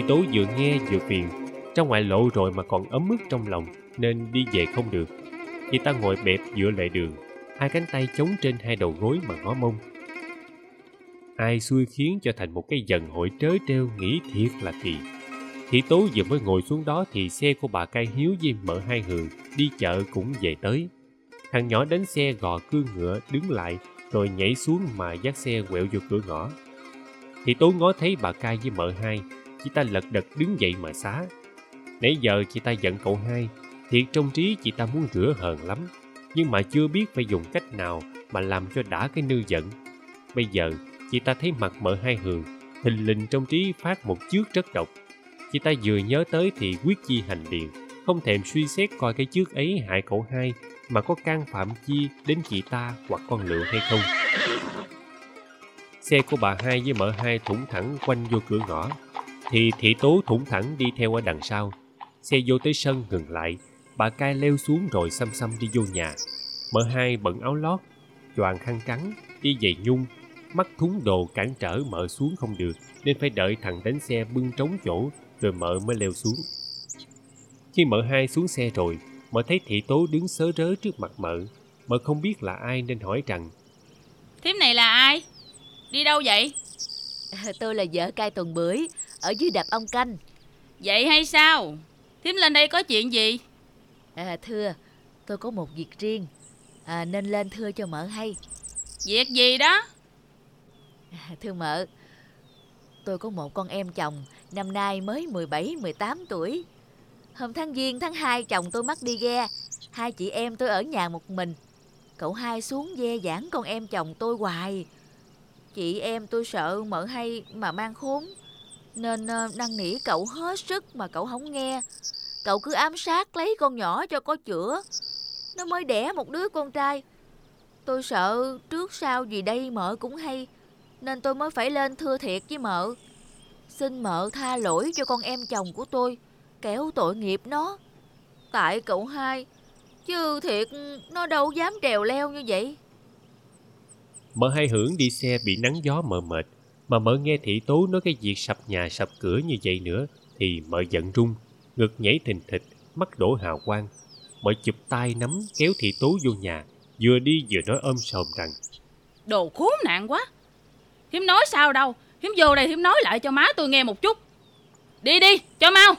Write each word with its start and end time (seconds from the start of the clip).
Thị 0.00 0.06
tố 0.08 0.22
vừa 0.32 0.46
nghe 0.58 0.78
vừa 0.78 0.98
phiền. 0.98 1.28
Trong 1.74 1.88
ngoại 1.88 2.02
lộ 2.02 2.28
rồi 2.34 2.52
mà 2.52 2.62
còn 2.62 2.90
ấm 2.90 3.08
ức 3.08 3.16
trong 3.30 3.48
lòng, 3.48 3.66
Nên 3.98 4.32
đi 4.32 4.44
về 4.52 4.66
không 4.66 4.90
được. 4.90 5.08
Chị 5.72 5.78
ta 5.78 5.92
ngồi 5.92 6.16
bẹp 6.24 6.40
giữa 6.56 6.70
lề 6.70 6.88
đường, 6.88 7.10
Hai 7.58 7.68
cánh 7.68 7.84
tay 7.92 8.08
chống 8.16 8.28
trên 8.42 8.56
hai 8.62 8.76
đầu 8.76 8.94
gối 9.00 9.20
mà 9.28 9.34
ngó 9.44 9.54
mông. 9.54 9.74
Ai 11.36 11.60
xui 11.60 11.86
khiến 11.86 12.18
cho 12.22 12.32
thành 12.36 12.54
một 12.54 12.68
cái 12.68 12.84
dần 12.86 13.08
hội 13.08 13.30
trớ 13.40 13.48
trêu 13.68 13.88
nghĩ 13.98 14.20
thiệt 14.32 14.50
là 14.62 14.72
kỳ. 14.82 14.94
Thị 15.70 15.82
tố 15.88 16.06
vừa 16.14 16.24
mới 16.24 16.40
ngồi 16.40 16.62
xuống 16.62 16.84
đó 16.84 17.04
thì 17.12 17.28
xe 17.28 17.54
của 17.54 17.68
bà 17.68 17.84
cai 17.84 18.08
hiếu 18.16 18.34
với 18.42 18.54
mợ 18.64 18.78
hai 18.78 19.00
hường 19.00 19.28
đi 19.56 19.70
chợ 19.78 20.02
cũng 20.12 20.32
về 20.40 20.54
tới. 20.60 20.88
Thằng 21.52 21.68
nhỏ 21.68 21.84
đến 21.84 22.04
xe 22.04 22.32
gò 22.32 22.58
cương 22.70 22.86
ngựa 22.96 23.20
đứng 23.32 23.50
lại, 23.50 23.78
rồi 24.12 24.30
nhảy 24.36 24.54
xuống 24.54 24.80
mà 24.96 25.12
dắt 25.12 25.36
xe 25.36 25.62
quẹo 25.62 25.86
vô 25.92 26.00
cửa 26.10 26.20
ngõ. 26.26 26.50
Thì 27.44 27.54
tố 27.54 27.72
ngó 27.78 27.92
thấy 27.92 28.16
bà 28.22 28.32
cai 28.32 28.56
với 28.56 28.70
mợ 28.70 28.92
hai 29.02 29.20
chị 29.64 29.70
ta 29.74 29.82
lật 29.82 30.04
đật 30.10 30.24
đứng 30.36 30.60
dậy 30.60 30.74
mà 30.80 30.92
xá. 30.92 31.24
Nãy 32.00 32.16
giờ 32.20 32.44
chị 32.48 32.60
ta 32.60 32.70
giận 32.70 32.98
cậu 33.04 33.20
hai 33.28 33.48
thiệt 33.90 34.04
trong 34.12 34.30
trí 34.30 34.56
chị 34.62 34.70
ta 34.70 34.86
muốn 34.86 35.06
rửa 35.12 35.34
hờn 35.38 35.58
lắm. 35.64 35.78
Nhưng 36.34 36.50
mà 36.50 36.62
chưa 36.62 36.88
biết 36.88 37.14
phải 37.14 37.24
dùng 37.24 37.44
cách 37.52 37.72
nào 37.72 38.02
mà 38.32 38.40
làm 38.40 38.66
cho 38.74 38.82
đã 38.82 39.08
cái 39.08 39.24
nư 39.28 39.42
giận. 39.46 39.70
Bây 40.34 40.44
giờ 40.44 40.70
chị 41.10 41.20
ta 41.20 41.34
thấy 41.34 41.52
mặt 41.52 41.72
mợ 41.80 41.98
hai 42.02 42.16
hường 42.16 42.44
thình 42.82 43.06
lình 43.06 43.26
trong 43.26 43.46
trí 43.46 43.72
phát 43.78 44.06
một 44.06 44.18
chước 44.30 44.52
rất 44.52 44.74
độc. 44.74 44.88
Chị 45.52 45.58
ta 45.58 45.72
vừa 45.84 45.96
nhớ 45.96 46.24
tới 46.30 46.52
thì 46.56 46.76
quyết 46.84 46.98
chi 47.06 47.22
hành 47.28 47.44
điền, 47.50 47.68
không 48.06 48.20
thèm 48.20 48.44
suy 48.44 48.66
xét 48.66 48.90
coi 48.98 49.14
cái 49.14 49.26
chước 49.30 49.54
ấy 49.54 49.82
hại 49.88 50.02
cậu 50.06 50.26
hai 50.30 50.52
mà 50.88 51.00
có 51.00 51.14
can 51.24 51.44
phạm 51.52 51.68
chi 51.86 52.08
đến 52.26 52.38
chị 52.48 52.62
ta 52.70 52.94
hoặc 53.08 53.22
con 53.28 53.46
lựa 53.46 53.64
hay 53.64 53.80
không. 53.90 54.00
Xe 56.00 56.22
của 56.30 56.36
bà 56.40 56.56
hai 56.64 56.80
với 56.80 56.92
mợ 56.92 57.10
hai 57.10 57.38
thủng 57.38 57.66
thẳng 57.70 57.96
quanh 58.06 58.24
vô 58.24 58.38
cửa 58.48 58.58
ngõ 58.68 58.90
thì 59.50 59.70
thị 59.78 59.94
tố 60.00 60.20
thủng 60.26 60.44
thẳng 60.44 60.74
đi 60.78 60.86
theo 60.96 61.14
ở 61.14 61.20
đằng 61.20 61.42
sau. 61.42 61.72
Xe 62.22 62.38
vô 62.46 62.58
tới 62.58 62.74
sân 62.74 63.04
ngừng 63.10 63.30
lại. 63.30 63.56
Bà 63.96 64.10
cai 64.10 64.34
leo 64.34 64.56
xuống 64.56 64.88
rồi 64.92 65.10
xăm 65.10 65.34
xăm 65.34 65.50
đi 65.60 65.68
vô 65.74 65.82
nhà. 65.92 66.14
Mợ 66.72 66.82
hai 66.82 67.16
bận 67.16 67.40
áo 67.40 67.54
lót 67.54 67.80
choàng 68.36 68.58
khăn 68.58 68.80
trắng 68.86 69.12
đi 69.42 69.56
giày 69.62 69.76
nhung. 69.84 70.06
Mắt 70.54 70.68
thúng 70.78 71.04
đồ 71.04 71.24
cản 71.34 71.54
trở 71.58 71.78
mợ 71.90 72.08
xuống 72.08 72.36
không 72.36 72.54
được 72.58 72.72
nên 73.04 73.18
phải 73.18 73.30
đợi 73.30 73.56
thằng 73.62 73.80
đánh 73.84 74.00
xe 74.00 74.24
bưng 74.24 74.52
trống 74.56 74.78
chỗ 74.84 75.10
rồi 75.40 75.52
mợ 75.52 75.78
mới 75.86 75.96
leo 75.96 76.12
xuống. 76.12 76.36
Khi 77.74 77.84
mợ 77.84 78.02
hai 78.10 78.28
xuống 78.28 78.48
xe 78.48 78.70
rồi 78.74 78.98
mợ 79.32 79.42
thấy 79.48 79.60
thị 79.66 79.82
tố 79.88 80.06
đứng 80.12 80.28
sớ 80.28 80.52
rớ 80.56 80.74
trước 80.74 81.00
mặt 81.00 81.10
mợ 81.18 81.40
mợ 81.86 81.98
không 82.04 82.20
biết 82.20 82.42
là 82.42 82.54
ai 82.54 82.82
nên 82.82 83.00
hỏi 83.00 83.22
rằng 83.26 83.50
thím 84.42 84.58
này 84.58 84.74
là 84.74 84.90
ai? 84.90 85.22
Đi 85.90 86.04
đâu 86.04 86.22
vậy? 86.24 86.54
Tôi 87.60 87.74
là 87.74 87.84
vợ 87.92 88.10
cai 88.10 88.30
tuần 88.30 88.54
bưởi 88.54 88.88
ở 89.20 89.30
dưới 89.30 89.50
đập 89.50 89.66
ông 89.70 89.88
canh. 89.88 90.16
Vậy 90.78 91.06
hay 91.06 91.24
sao? 91.24 91.76
Thím 92.24 92.36
lên 92.36 92.52
đây 92.52 92.68
có 92.68 92.82
chuyện 92.82 93.12
gì? 93.12 93.38
À, 94.14 94.36
thưa 94.42 94.74
tôi 95.26 95.38
có 95.38 95.50
một 95.50 95.68
việc 95.76 95.98
riêng. 95.98 96.26
À, 96.84 97.04
nên 97.04 97.26
lên 97.26 97.50
thưa 97.50 97.72
cho 97.72 97.86
mợ 97.86 98.04
hay. 98.04 98.36
Việc 99.06 99.28
gì 99.28 99.58
đó? 99.58 99.82
À, 101.12 101.30
thưa 101.40 101.52
mợ 101.52 101.86
tôi 103.04 103.18
có 103.18 103.30
một 103.30 103.54
con 103.54 103.68
em 103.68 103.92
chồng 103.92 104.24
năm 104.52 104.72
nay 104.72 105.00
mới 105.00 105.26
17, 105.26 105.76
18 105.80 106.26
tuổi. 106.28 106.64
Hôm 107.34 107.52
tháng 107.52 107.74
Giêng 107.74 108.00
tháng 108.00 108.14
2 108.14 108.44
chồng 108.44 108.70
tôi 108.70 108.82
mắc 108.82 108.98
đi 109.02 109.16
ghe, 109.16 109.46
hai 109.90 110.12
chị 110.12 110.30
em 110.30 110.56
tôi 110.56 110.68
ở 110.68 110.82
nhà 110.82 111.08
một 111.08 111.30
mình. 111.30 111.54
Cậu 112.16 112.32
hai 112.32 112.62
xuống 112.62 112.94
ghe 112.96 113.18
giảng 113.18 113.48
con 113.50 113.64
em 113.64 113.86
chồng 113.86 114.14
tôi 114.18 114.36
hoài. 114.36 114.86
Chị 115.74 116.00
em 116.00 116.26
tôi 116.26 116.44
sợ 116.44 116.82
mợ 116.82 117.04
hay 117.04 117.44
mà 117.54 117.72
mang 117.72 117.94
khốn, 117.94 118.26
nên 119.02 119.26
ờ, 119.26 119.48
năn 119.56 119.76
nỉ 119.76 119.98
cậu 119.98 120.26
hết 120.26 120.58
sức 120.58 120.96
mà 120.96 121.08
cậu 121.08 121.26
không 121.26 121.52
nghe. 121.52 121.82
Cậu 122.44 122.58
cứ 122.58 122.72
ám 122.72 122.96
sát 122.96 123.36
lấy 123.36 123.56
con 123.60 123.76
nhỏ 123.76 124.06
cho 124.06 124.20
có 124.20 124.36
chữa. 124.36 124.82
Nó 125.56 125.64
mới 125.64 125.84
đẻ 125.84 126.12
một 126.12 126.30
đứa 126.30 126.48
con 126.48 126.70
trai. 126.70 127.02
Tôi 127.84 128.02
sợ 128.02 128.58
trước 128.70 128.92
sau 128.92 129.24
gì 129.24 129.42
đây 129.42 129.70
mợ 129.70 129.96
cũng 129.96 130.16
hay, 130.16 130.46
nên 131.00 131.20
tôi 131.20 131.34
mới 131.34 131.50
phải 131.50 131.70
lên 131.70 131.96
thưa 131.96 132.18
thiệt 132.18 132.42
với 132.48 132.58
mợ. 132.58 132.94
Xin 133.80 134.02
mợ 134.02 134.30
tha 134.32 134.56
lỗi 134.56 134.90
cho 134.94 135.04
con 135.04 135.20
em 135.20 135.40
chồng 135.48 135.72
của 135.72 135.84
tôi 135.84 136.18
Kéo 136.62 136.90
tội 136.94 137.16
nghiệp 137.16 137.40
nó 137.44 137.78
Tại 138.52 138.80
cậu 138.80 139.06
hai 139.06 139.46
Chứ 140.06 140.40
thiệt 140.40 140.68
nó 141.12 141.26
đâu 141.26 141.52
dám 141.52 141.72
trèo 141.82 142.02
leo 142.02 142.30
như 142.30 142.42
vậy 142.46 142.76
Mợ 144.34 144.48
hai 144.48 144.68
hưởng 144.68 144.96
đi 144.96 145.10
xe 145.10 145.38
bị 145.44 145.56
nắng 145.56 145.74
gió 145.84 146.02
mờ 146.02 146.20
mệt 146.20 146.46
mà 146.90 146.98
mợ 146.98 147.16
nghe 147.16 147.36
thị 147.42 147.60
tố 147.66 147.86
nói 147.86 148.00
cái 148.00 148.16
việc 148.20 148.38
sập 148.38 148.58
nhà 148.68 148.88
sập 148.88 149.08
cửa 149.18 149.38
như 149.46 149.56
vậy 149.64 149.80
nữa 149.80 150.06
Thì 150.38 150.62
mợ 150.68 150.82
giận 150.90 151.12
rung 151.14 151.34
Ngực 151.76 151.94
nhảy 151.98 152.20
thình 152.24 152.40
thịch 152.48 152.62
Mắt 152.94 153.18
đổ 153.18 153.34
hào 153.34 153.60
quang. 153.64 153.88
Mợ 154.42 154.52
chụp 154.62 154.74
tay 154.88 155.14
nắm 155.14 155.40
kéo 155.58 155.72
thị 155.78 155.92
tố 156.00 156.18
vô 156.24 156.32
nhà 156.40 156.64
Vừa 157.02 157.18
đi 157.18 157.44
vừa 157.50 157.60
nói 157.66 157.78
ôm 157.82 157.96
sòm 157.98 158.26
rằng 158.38 158.48
Đồ 159.26 159.48
khốn 159.54 159.72
nạn 159.84 160.08
quá. 160.08 160.26
Hiếm 161.12 161.26
nói 161.26 161.44
sao 161.48 161.72
đâu 161.72 161.94
Hiếm 162.22 162.32
vô 162.36 162.54
đây 162.54 162.68
hiếm 162.68 162.82
nói 162.82 162.94
lại 163.02 163.20
cho 163.20 163.30
má 163.30 163.46
tôi 163.56 163.68
nghe 163.68 163.84
một 163.84 164.02
chút. 164.02 164.18
Đi 165.02 165.20
đi 165.20 165.38
cho 165.58 165.70
mau. 165.70 165.94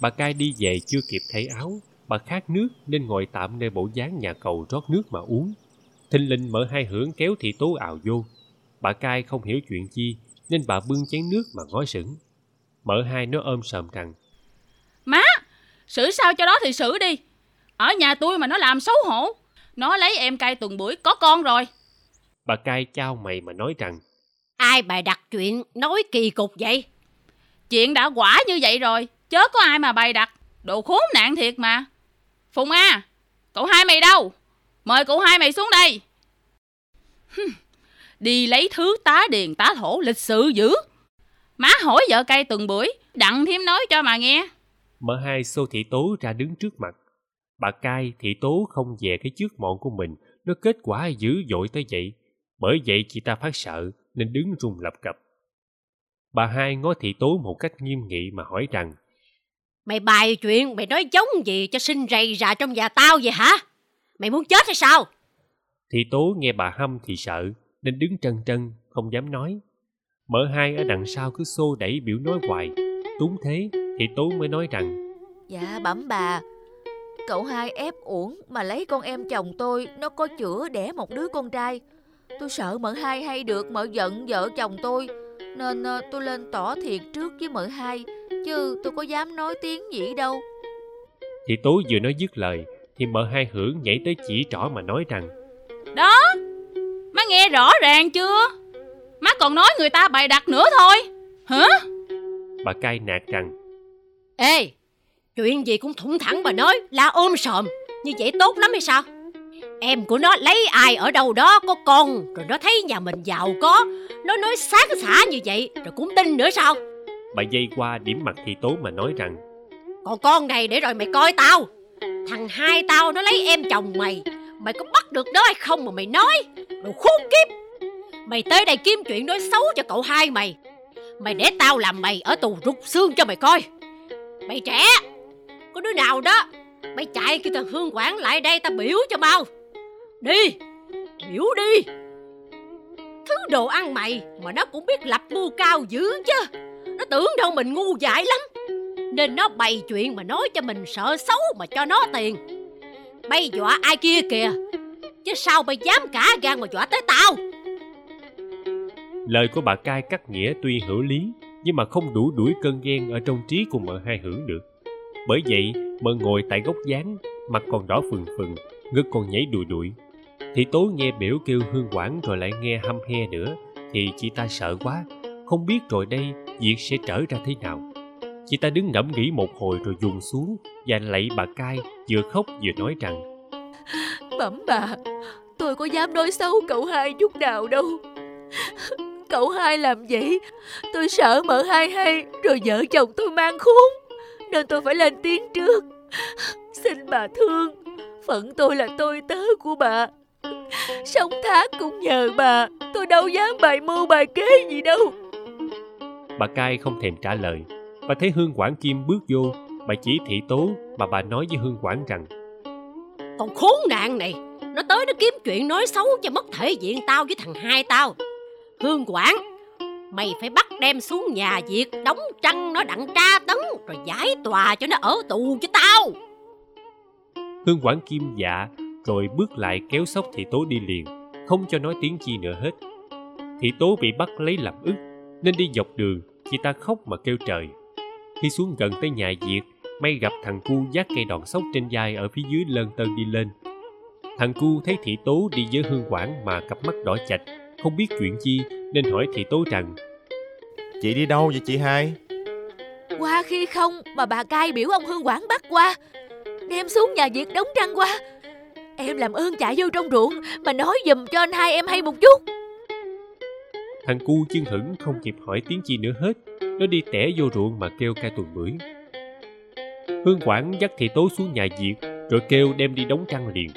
Bà 0.00 0.10
cai 0.10 0.32
đi 0.34 0.54
về 0.58 0.78
chưa 0.86 1.00
kịp 1.10 1.20
thay 1.32 1.46
áo 1.46 1.80
Bà 2.08 2.18
khát 2.18 2.50
nước 2.50 2.68
nên 2.86 3.06
ngồi 3.06 3.26
tạm 3.32 3.58
nơi 3.58 3.70
bộ 3.70 3.88
dáng 3.94 4.18
nhà 4.18 4.32
cầu 4.32 4.66
rót 4.70 4.90
nước 4.90 5.02
mà 5.10 5.20
uống. 5.20 5.52
Thinh 6.10 6.28
linh 6.28 6.52
mở 6.52 6.68
hai 6.70 6.84
hưởng 6.84 7.12
kéo 7.12 7.34
thị 7.40 7.52
tố 7.58 7.74
ào 7.74 7.98
vô 8.04 8.24
Bà 8.82 8.92
cai 8.92 9.22
không 9.22 9.44
hiểu 9.44 9.60
chuyện 9.68 9.88
chi 9.92 10.16
Nên 10.48 10.64
bà 10.66 10.80
bưng 10.88 11.04
chén 11.10 11.30
nước 11.30 11.42
mà 11.56 11.62
ngó 11.68 11.84
sững 11.84 12.16
Mở 12.84 13.02
hai 13.02 13.26
nó 13.26 13.40
ôm 13.40 13.60
sờm 13.62 13.88
rằng 13.92 14.14
Má 15.04 15.22
Xử 15.86 16.10
sao 16.10 16.34
cho 16.34 16.46
đó 16.46 16.58
thì 16.64 16.72
xử 16.72 16.98
đi 16.98 17.16
Ở 17.76 17.92
nhà 17.98 18.14
tôi 18.14 18.38
mà 18.38 18.46
nó 18.46 18.58
làm 18.58 18.80
xấu 18.80 18.94
hổ 19.06 19.36
Nó 19.76 19.96
lấy 19.96 20.16
em 20.16 20.36
cai 20.36 20.54
tuần 20.54 20.76
buổi 20.76 20.96
có 20.96 21.14
con 21.14 21.42
rồi 21.42 21.66
Bà 22.44 22.56
cai 22.56 22.84
trao 22.84 23.16
mày 23.16 23.40
mà 23.40 23.52
nói 23.52 23.74
rằng 23.78 23.98
Ai 24.56 24.82
bày 24.82 25.02
đặt 25.02 25.20
chuyện 25.30 25.62
nói 25.74 26.02
kỳ 26.12 26.30
cục 26.30 26.52
vậy? 26.58 26.84
Chuyện 27.70 27.94
đã 27.94 28.10
quả 28.14 28.38
như 28.46 28.58
vậy 28.62 28.78
rồi, 28.78 29.08
chớ 29.30 29.48
có 29.52 29.60
ai 29.60 29.78
mà 29.78 29.92
bày 29.92 30.12
đặt. 30.12 30.30
Đồ 30.62 30.82
khốn 30.82 31.00
nạn 31.14 31.36
thiệt 31.36 31.58
mà. 31.58 31.84
Phùng 32.52 32.70
A, 32.70 33.02
cậu 33.52 33.66
hai 33.66 33.84
mày 33.84 34.00
đâu? 34.00 34.32
Mời 34.84 35.04
cậu 35.04 35.20
hai 35.20 35.38
mày 35.38 35.52
xuống 35.52 35.68
đây. 35.72 36.00
Đi 38.22 38.46
lấy 38.46 38.68
thứ 38.72 38.96
tá 39.04 39.22
điền 39.30 39.54
tá 39.54 39.74
thổ 39.76 40.00
lịch 40.00 40.18
sự 40.18 40.50
dữ. 40.54 40.74
Má 41.58 41.68
hỏi 41.84 42.02
vợ 42.10 42.24
cây 42.24 42.44
tuần 42.44 42.66
buổi, 42.66 42.92
đặng 43.14 43.46
thêm 43.46 43.64
nói 43.64 43.86
cho 43.90 44.02
mà 44.02 44.16
nghe. 44.16 44.48
Mở 45.00 45.20
hai 45.24 45.44
xô 45.44 45.66
thị 45.66 45.84
tố 45.90 46.16
ra 46.20 46.32
đứng 46.32 46.54
trước 46.60 46.80
mặt. 46.80 46.94
Bà 47.60 47.70
cai 47.70 48.12
thị 48.18 48.34
tố 48.40 48.66
không 48.70 48.96
về 49.00 49.18
cái 49.22 49.32
trước 49.36 49.60
mọn 49.60 49.78
của 49.80 49.90
mình, 49.90 50.14
nó 50.44 50.54
kết 50.62 50.76
quả 50.82 51.06
dữ 51.06 51.42
dội 51.50 51.68
tới 51.68 51.84
vậy. 51.90 52.12
Bởi 52.58 52.80
vậy 52.86 53.04
chị 53.08 53.20
ta 53.20 53.34
phát 53.34 53.56
sợ, 53.56 53.90
nên 54.14 54.32
đứng 54.32 54.54
run 54.60 54.80
lập 54.80 54.92
cập. 55.02 55.16
Bà 56.34 56.46
hai 56.46 56.76
ngó 56.76 56.94
thị 56.94 57.14
tố 57.20 57.38
một 57.38 57.56
cách 57.60 57.72
nghiêm 57.80 57.98
nghị 58.06 58.30
mà 58.32 58.42
hỏi 58.50 58.68
rằng 58.72 58.92
Mày 59.86 60.00
bài 60.00 60.36
chuyện, 60.36 60.76
mày 60.76 60.86
nói 60.86 61.04
giống 61.12 61.28
gì 61.44 61.66
cho 61.66 61.78
sinh 61.78 62.06
rầy 62.10 62.34
ra 62.34 62.54
trong 62.54 62.72
nhà 62.72 62.88
tao 62.88 63.18
vậy 63.22 63.32
hả? 63.32 63.50
Mày 64.18 64.30
muốn 64.30 64.44
chết 64.44 64.66
hay 64.66 64.74
sao? 64.74 65.04
Thị 65.92 65.98
tố 66.10 66.34
nghe 66.38 66.52
bà 66.52 66.74
hâm 66.78 66.98
thì 67.04 67.16
sợ, 67.16 67.52
nên 67.82 67.98
đứng 67.98 68.18
trân 68.18 68.36
trân, 68.46 68.72
không 68.88 69.12
dám 69.12 69.30
nói. 69.30 69.60
Mở 70.28 70.46
hai 70.54 70.76
ở 70.76 70.84
đằng 70.84 71.06
sau 71.06 71.30
cứ 71.30 71.44
xô 71.44 71.76
đẩy 71.78 72.00
biểu 72.00 72.18
nói 72.18 72.38
hoài. 72.48 72.70
Túng 73.18 73.36
thế, 73.42 73.68
thị 73.72 74.08
tố 74.16 74.30
mới 74.30 74.48
nói 74.48 74.68
rằng 74.70 75.14
Dạ 75.48 75.80
bẩm 75.84 76.08
bà, 76.08 76.40
cậu 77.28 77.44
hai 77.44 77.70
ép 77.70 77.94
uổng 77.94 78.40
mà 78.48 78.62
lấy 78.62 78.84
con 78.84 79.02
em 79.02 79.28
chồng 79.28 79.52
tôi, 79.58 79.88
nó 79.98 80.08
có 80.08 80.28
chữa 80.38 80.68
đẻ 80.68 80.92
một 80.92 81.10
đứa 81.10 81.28
con 81.28 81.50
trai. 81.50 81.80
Tôi 82.40 82.48
sợ 82.48 82.78
mợ 82.78 82.92
hai 82.92 83.22
hay 83.22 83.44
được 83.44 83.70
mợ 83.70 83.86
giận 83.92 84.26
vợ 84.28 84.48
chồng 84.56 84.76
tôi 84.82 85.08
Nên 85.56 85.82
uh, 85.82 86.04
tôi 86.10 86.22
lên 86.22 86.50
tỏ 86.52 86.74
thiệt 86.74 87.00
trước 87.14 87.32
với 87.40 87.48
mợ 87.48 87.66
hai 87.66 88.04
Chứ 88.46 88.80
tôi 88.84 88.92
có 88.96 89.02
dám 89.02 89.36
nói 89.36 89.54
tiếng 89.62 89.82
gì 89.92 90.14
đâu 90.14 90.34
Thì 91.48 91.56
Tố 91.62 91.82
vừa 91.90 91.98
nói 91.98 92.14
dứt 92.18 92.38
lời 92.38 92.64
Thì 92.96 93.06
mợ 93.06 93.24
hai 93.24 93.48
hưởng 93.52 93.82
nhảy 93.82 94.00
tới 94.04 94.16
chỉ 94.28 94.44
trỏ 94.50 94.70
mà 94.74 94.82
nói 94.82 95.04
rằng 95.08 95.41
nghe 97.42 97.48
rõ 97.48 97.70
ràng 97.82 98.10
chưa? 98.10 98.48
Má 99.20 99.30
còn 99.40 99.54
nói 99.54 99.68
người 99.78 99.90
ta 99.90 100.08
bày 100.08 100.28
đặt 100.28 100.48
nữa 100.48 100.64
thôi. 100.78 100.96
Hả? 101.46 101.66
Bà 102.64 102.72
cay 102.80 102.98
nạt 102.98 103.22
rằng 103.26 103.50
Ê 104.36 104.70
Chuyện 105.36 105.66
gì 105.66 105.76
cũng 105.76 105.94
thủng 105.94 106.18
thẳng 106.18 106.42
bà 106.42 106.52
nói 106.52 106.80
Là 106.90 107.06
ôm 107.06 107.36
sòm. 107.36 107.68
Như 108.04 108.12
vậy 108.18 108.32
tốt 108.38 108.58
lắm 108.58 108.70
hay 108.72 108.80
sao? 108.80 109.02
Em 109.80 110.04
của 110.04 110.18
nó 110.18 110.36
lấy 110.36 110.66
ai 110.72 110.96
ở 110.96 111.10
đâu 111.10 111.32
đó 111.32 111.58
có 111.66 111.74
con 111.86 112.34
Rồi 112.34 112.46
nó 112.48 112.58
thấy 112.58 112.82
nhà 112.82 113.00
mình 113.00 113.22
giàu 113.24 113.54
có. 113.62 113.86
Nó 114.24 114.36
nói 114.36 114.56
sáng 114.56 114.88
xả 115.02 115.24
như 115.30 115.38
vậy 115.44 115.70
Rồi 115.74 115.92
cũng 115.96 116.08
tin 116.16 116.36
nữa 116.36 116.50
sao? 116.50 116.74
Bà 117.36 117.42
dây 117.50 117.68
qua 117.76 117.98
điểm 117.98 118.20
mặt 118.24 118.36
thị 118.46 118.56
tố 118.62 118.76
mà 118.82 118.90
nói 118.90 119.12
rằng 119.16 119.36
Còn 120.04 120.18
con 120.18 120.46
này 120.46 120.68
để 120.68 120.80
rồi 120.80 120.94
mày 120.94 121.06
coi 121.14 121.32
tao. 121.32 121.66
Thằng 122.00 122.48
hai 122.50 122.82
tao 122.88 123.12
nó 123.12 123.22
lấy 123.22 123.46
em 123.46 123.62
chồng 123.70 123.92
mày 123.96 124.22
Mày 124.64 124.72
có 124.72 124.84
bắt 124.92 125.12
được 125.12 125.26
nó 125.34 125.42
hay 125.44 125.54
không 125.54 125.84
mà 125.84 125.90
mày 125.90 126.06
nói? 126.06 126.42
Đồ 126.84 126.92
khốn 126.98 127.22
kiếp! 127.30 127.56
Mày 128.26 128.42
tới 128.42 128.64
đây 128.64 128.76
kiếm 128.76 129.02
chuyện 129.06 129.26
nói 129.26 129.40
xấu 129.52 129.62
cho 129.76 129.82
cậu 129.82 130.00
hai 130.00 130.30
mày. 130.30 130.56
Mày 131.18 131.34
để 131.34 131.50
tao 131.58 131.78
làm 131.78 132.02
mày 132.02 132.20
ở 132.24 132.36
tù 132.36 132.58
rút 132.64 132.78
xương 132.84 133.12
cho 133.14 133.24
mày 133.24 133.36
coi. 133.36 133.62
Mày 134.48 134.60
trẻ, 134.60 134.84
Có 135.74 135.80
đứa 135.80 135.92
nào 135.92 136.20
đó, 136.20 136.44
Mày 136.96 137.04
chạy 137.04 137.38
kêu 137.38 137.52
thằng 137.54 137.68
Hương 137.68 137.90
quản 137.92 138.16
lại 138.16 138.40
đây 138.40 138.60
ta 138.60 138.70
biểu 138.70 138.98
cho 139.10 139.16
mau. 139.16 139.44
Đi, 140.20 140.54
Biểu 141.32 141.44
đi. 141.56 141.82
Thứ 143.26 143.34
đồ 143.50 143.66
ăn 143.66 143.94
mày 143.94 144.22
Mà 144.42 144.52
nó 144.52 144.64
cũng 144.64 144.86
biết 144.86 145.06
lập 145.06 145.22
mưu 145.30 145.50
cao 145.50 145.84
dữ 145.88 146.22
chứ. 146.26 146.58
Nó 146.86 147.04
tưởng 147.04 147.28
đâu 147.38 147.50
mình 147.50 147.74
ngu 147.74 147.96
dại 148.00 148.24
lắm. 148.24 148.68
Nên 149.12 149.36
nó 149.36 149.48
bày 149.48 149.82
chuyện 149.88 150.16
mà 150.16 150.22
nói 150.22 150.48
cho 150.54 150.60
mình 150.60 150.84
sợ 150.86 151.16
xấu 151.16 151.38
Mà 151.58 151.66
cho 151.66 151.84
nó 151.84 152.06
tiền. 152.12 152.61
Bay 153.30 153.50
dọa 153.52 153.78
ai 153.82 153.96
kia 153.96 154.20
kìa 154.30 154.50
Chứ 155.24 155.34
sao 155.34 155.62
mày 155.62 155.76
dám 155.76 156.02
cả 156.12 156.26
gan 156.42 156.60
mà 156.60 156.66
dọa 156.72 156.86
tới 156.86 157.02
tao 157.06 157.36
Lời 159.28 159.48
của 159.48 159.60
bà 159.60 159.76
cai 159.76 160.02
cắt 160.02 160.30
nghĩa 160.30 160.52
tuy 160.62 160.80
hữu 160.86 161.02
lý, 161.02 161.32
nhưng 161.64 161.76
mà 161.76 161.84
không 161.84 162.14
đủ 162.14 162.30
đuổi 162.30 162.54
cơn 162.62 162.80
ghen 162.82 163.10
ở 163.10 163.20
trong 163.20 163.42
trí 163.48 163.64
của 163.70 163.78
mợ 163.78 164.00
hai 164.06 164.18
hưởng 164.22 164.46
được. 164.46 164.60
Bởi 165.28 165.42
vậy, 165.48 165.72
mợ 166.00 166.14
ngồi 166.20 166.42
tại 166.50 166.60
góc 166.60 166.76
dáng, 166.86 167.16
mặt 167.50 167.62
còn 167.70 167.86
đỏ 167.86 168.02
phừng 168.10 168.24
phừng, 168.38 168.54
ngực 168.92 169.06
còn 169.10 169.30
nhảy 169.30 169.46
đùi 169.46 169.64
đùi. 169.64 169.92
Thì 170.54 170.64
tố 170.72 170.90
nghe 170.94 171.12
biểu 171.18 171.38
kêu 171.46 171.60
hương 171.72 171.88
quảng 171.92 172.20
rồi 172.22 172.36
lại 172.36 172.50
nghe 172.62 172.80
hăm 172.84 172.98
he 173.08 173.26
nữa, 173.26 173.56
thì 173.92 174.08
chị 174.16 174.30
ta 174.34 174.48
sợ 174.48 174.76
quá, 174.84 175.04
không 175.46 175.66
biết 175.66 175.80
rồi 175.90 176.06
đây 176.06 176.32
việc 176.60 176.76
sẽ 176.78 176.96
trở 177.06 177.20
ra 177.28 177.38
thế 177.44 177.54
nào. 177.60 177.91
Chị 178.46 178.56
ta 178.56 178.70
đứng 178.70 178.92
ngẫm 178.92 179.10
nghĩ 179.16 179.30
một 179.30 179.48
hồi 179.58 179.78
rồi 179.84 179.94
dùng 180.00 180.20
xuống 180.20 180.56
và 180.86 180.98
lạy 181.02 181.28
bà 181.36 181.46
cai 181.56 181.78
vừa 182.10 182.22
khóc 182.32 182.46
vừa 182.48 182.72
nói 182.76 182.94
rằng 183.00 183.22
Bẩm 184.38 184.62
bà 184.66 184.96
Tôi 185.58 185.76
có 185.76 185.84
dám 185.84 186.14
nói 186.14 186.30
xấu 186.30 186.54
cậu 186.68 186.84
hai 186.84 187.14
chút 187.20 187.36
nào 187.36 187.66
đâu. 187.66 187.84
Cậu 189.28 189.48
hai 189.48 189.78
làm 189.78 190.06
vậy 190.10 190.40
Tôi 190.92 191.08
sợ 191.08 191.42
mợ 191.46 191.62
hai 191.62 191.90
hay 191.90 192.24
Rồi 192.42 192.60
vợ 192.64 192.84
chồng 192.90 193.12
tôi 193.16 193.30
mang 193.30 193.58
khốn 193.58 194.12
Nên 194.50 194.66
tôi 194.66 194.80
phải 194.82 194.94
lên 194.94 195.14
tiếng 195.22 195.42
trước. 195.54 195.84
Xin 196.72 196.98
bà 197.10 197.26
thương 197.36 197.74
Phận 198.26 198.54
tôi 198.56 198.76
là 198.76 198.88
tôi 198.98 199.20
tớ 199.28 199.40
của 199.60 199.74
bà. 199.74 200.06
Sống 201.04 201.30
thác 201.44 201.70
cũng 201.78 202.00
nhờ 202.00 202.28
bà 202.36 202.68
Tôi 202.94 203.06
đâu 203.06 203.28
dám 203.28 203.56
bày 203.60 203.80
mưu 203.80 204.06
bài 204.06 204.26
kế 204.26 204.68
gì 204.70 204.82
đâu. 204.82 205.12
Bà 206.38 206.46
cai 206.46 206.76
không 206.76 207.00
thèm 207.02 207.14
trả 207.22 207.34
lời 207.34 207.60
Bà 208.12 208.16
thấy 208.20 208.30
Hương 208.30 208.52
Quảng 208.52 208.76
Kim 208.76 209.06
bước 209.06 209.18
vô 209.28 209.52
Bà 209.88 209.94
chỉ 210.02 210.18
thị 210.26 210.40
tố 210.48 210.70
mà 210.98 211.06
bà 211.06 211.22
nói 211.22 211.46
với 211.48 211.58
Hương 211.58 211.76
Quảng 211.82 212.04
rằng 212.08 212.26
Còn 213.38 213.54
khốn 213.54 213.74
nạn 213.88 214.18
này 214.18 214.34
Nó 214.74 214.82
tới 214.88 215.04
nó 215.06 215.12
kiếm 215.18 215.34
chuyện 215.44 215.68
nói 215.68 215.86
xấu 215.86 216.06
cho 216.22 216.30
mất 216.30 216.46
thể 216.52 216.72
diện 216.72 216.98
tao 217.06 217.24
với 217.24 217.34
thằng 217.38 217.54
hai 217.54 217.84
tao. 217.84 218.14
Hương 218.80 219.04
Quảng 219.04 219.36
Mày 220.10 220.34
phải 220.40 220.50
bắt 220.50 220.66
đem 220.80 221.00
xuống 221.00 221.26
nhà 221.34 221.60
Việt 221.68 221.90
Đóng 222.04 222.18
trăng 222.42 222.72
nó 222.72 222.84
đặng 222.84 223.06
tra 223.14 223.38
tấn 223.46 223.56
Rồi 223.86 223.96
giải 224.06 224.36
tòa 224.44 224.74
cho 224.74 224.86
nó 224.86 224.96
ở 225.02 225.16
tù 225.28 225.58
cho 225.60 225.68
tao. 225.72 226.12
Hương 227.66 227.80
Quảng 227.82 228.00
Kim 228.00 228.34
dạ 228.36 228.68
Rồi 229.04 229.28
bước 229.36 229.58
lại 229.58 229.80
kéo 229.90 230.04
sóc 230.04 230.26
thị 230.32 230.44
tố 230.50 230.64
đi 230.64 230.80
liền 230.80 231.04
Không 231.48 231.64
cho 231.68 231.78
nói 231.78 231.94
tiếng 232.00 232.18
chi 232.18 232.36
nữa 232.38 232.54
hết. 232.60 232.70
Thị 233.60 233.72
tố 233.78 233.96
bị 234.00 234.12
bắt 234.18 234.28
lấy 234.38 234.56
làm 234.56 234.74
ức 234.84 234.94
Nên 235.42 235.54
đi 235.58 235.70
dọc 235.74 235.86
đường 235.96 236.20
Chị 236.50 236.58
ta 236.62 236.72
khóc 236.72 236.98
mà 237.08 237.16
kêu 237.16 237.36
trời 237.46 237.68
Khi 238.42 238.50
xuống 238.50 238.74
gần 238.78 238.92
tới 239.00 239.10
nhà 239.10 239.32
Việt 239.40 239.60
May 240.00 240.14
gặp 240.14 240.32
thằng 240.44 240.60
cu 240.64 240.74
dắt 240.92 241.06
cây 241.14 241.24
đòn 241.24 241.40
sóc 241.46 241.62
trên 241.74 241.88
vai 241.90 242.16
Ở 242.16 242.28
phía 242.28 242.42
dưới 242.52 242.64
lơn 242.68 242.90
tơn 242.96 243.16
đi 243.16 243.24
lên. 243.24 243.48
Thằng 244.38 244.52
cu 244.52 244.80
thấy 244.84 244.96
thị 245.02 245.16
tố 245.24 245.48
đi 245.56 245.66
với 245.72 245.82
Hương 245.90 246.04
Quảng 246.08 246.44
Mà 246.44 246.60
cặp 246.68 246.84
mắt 246.84 246.94
đỏ 247.04 247.16
chạch 247.28 247.40
Không 247.82 247.96
biết 247.96 248.06
chuyện 248.18 248.36
chi 248.42 248.60
Nên 248.92 249.10
hỏi 249.12 249.26
thị 249.34 249.44
tố 249.50 249.64
rằng 249.70 249.94
Chị 251.02 251.14
đi 251.14 251.26
đâu 251.26 251.46
vậy 251.46 251.60
chị 251.64 251.76
hai? 251.76 252.12
Qua 253.18 253.42
khi 253.46 253.66
không 253.66 253.92
mà 254.16 254.26
bà 254.26 254.44
cai 254.44 254.72
biểu 254.72 254.88
ông 254.88 255.06
Hương 255.06 255.26
Quảng 255.26 255.44
bắt 255.48 255.62
qua. 255.68 255.94
Đem 256.68 256.88
xuống 256.88 257.14
nhà 257.14 257.28
Việt 257.34 257.48
đóng 257.54 257.68
trăng 257.74 257.90
qua. 257.94 258.20
Em 258.96 259.16
làm 259.16 259.32
ơn 259.32 259.56
chạy 259.56 259.74
vô 259.78 259.86
trong 259.92 260.10
ruộng 260.10 260.34
Mà 260.64 260.72
nói 260.72 260.98
giùm 261.06 261.24
cho 261.32 261.40
anh 261.40 261.52
hai 261.52 261.72
em 261.72 261.86
hay 261.86 262.02
một 262.02 262.14
chút. 262.20 262.42
Thằng 264.04 264.18
cu 264.26 264.44
chân 264.48 264.64
hững 264.64 264.94
không 264.98 265.14
kịp 265.22 265.34
hỏi 265.46 265.62
tiếng 265.68 265.80
chi 265.84 265.96
nữa 265.96 266.12
hết 266.20 266.32
nó 266.80 266.86
đi 266.86 267.02
tẻ 267.12 267.30
vô 267.36 267.48
ruộng 267.54 267.78
mà 267.78 267.88
kêu 267.98 268.14
cai 268.14 268.30
tuần 268.30 268.46
bưởi. 268.54 268.72
Hương 270.24 270.40
Quảng 270.44 270.74
dắt 270.80 270.92
thị 270.98 271.08
tố 271.14 271.28
xuống 271.28 271.52
nhà 271.54 271.66
diệt 271.78 272.10
Rồi 272.30 272.40
kêu 272.48 272.72
đem 272.76 272.94
đi 272.94 273.04
đóng 273.04 273.24
trăng 273.28 273.48
liền. 273.54 273.68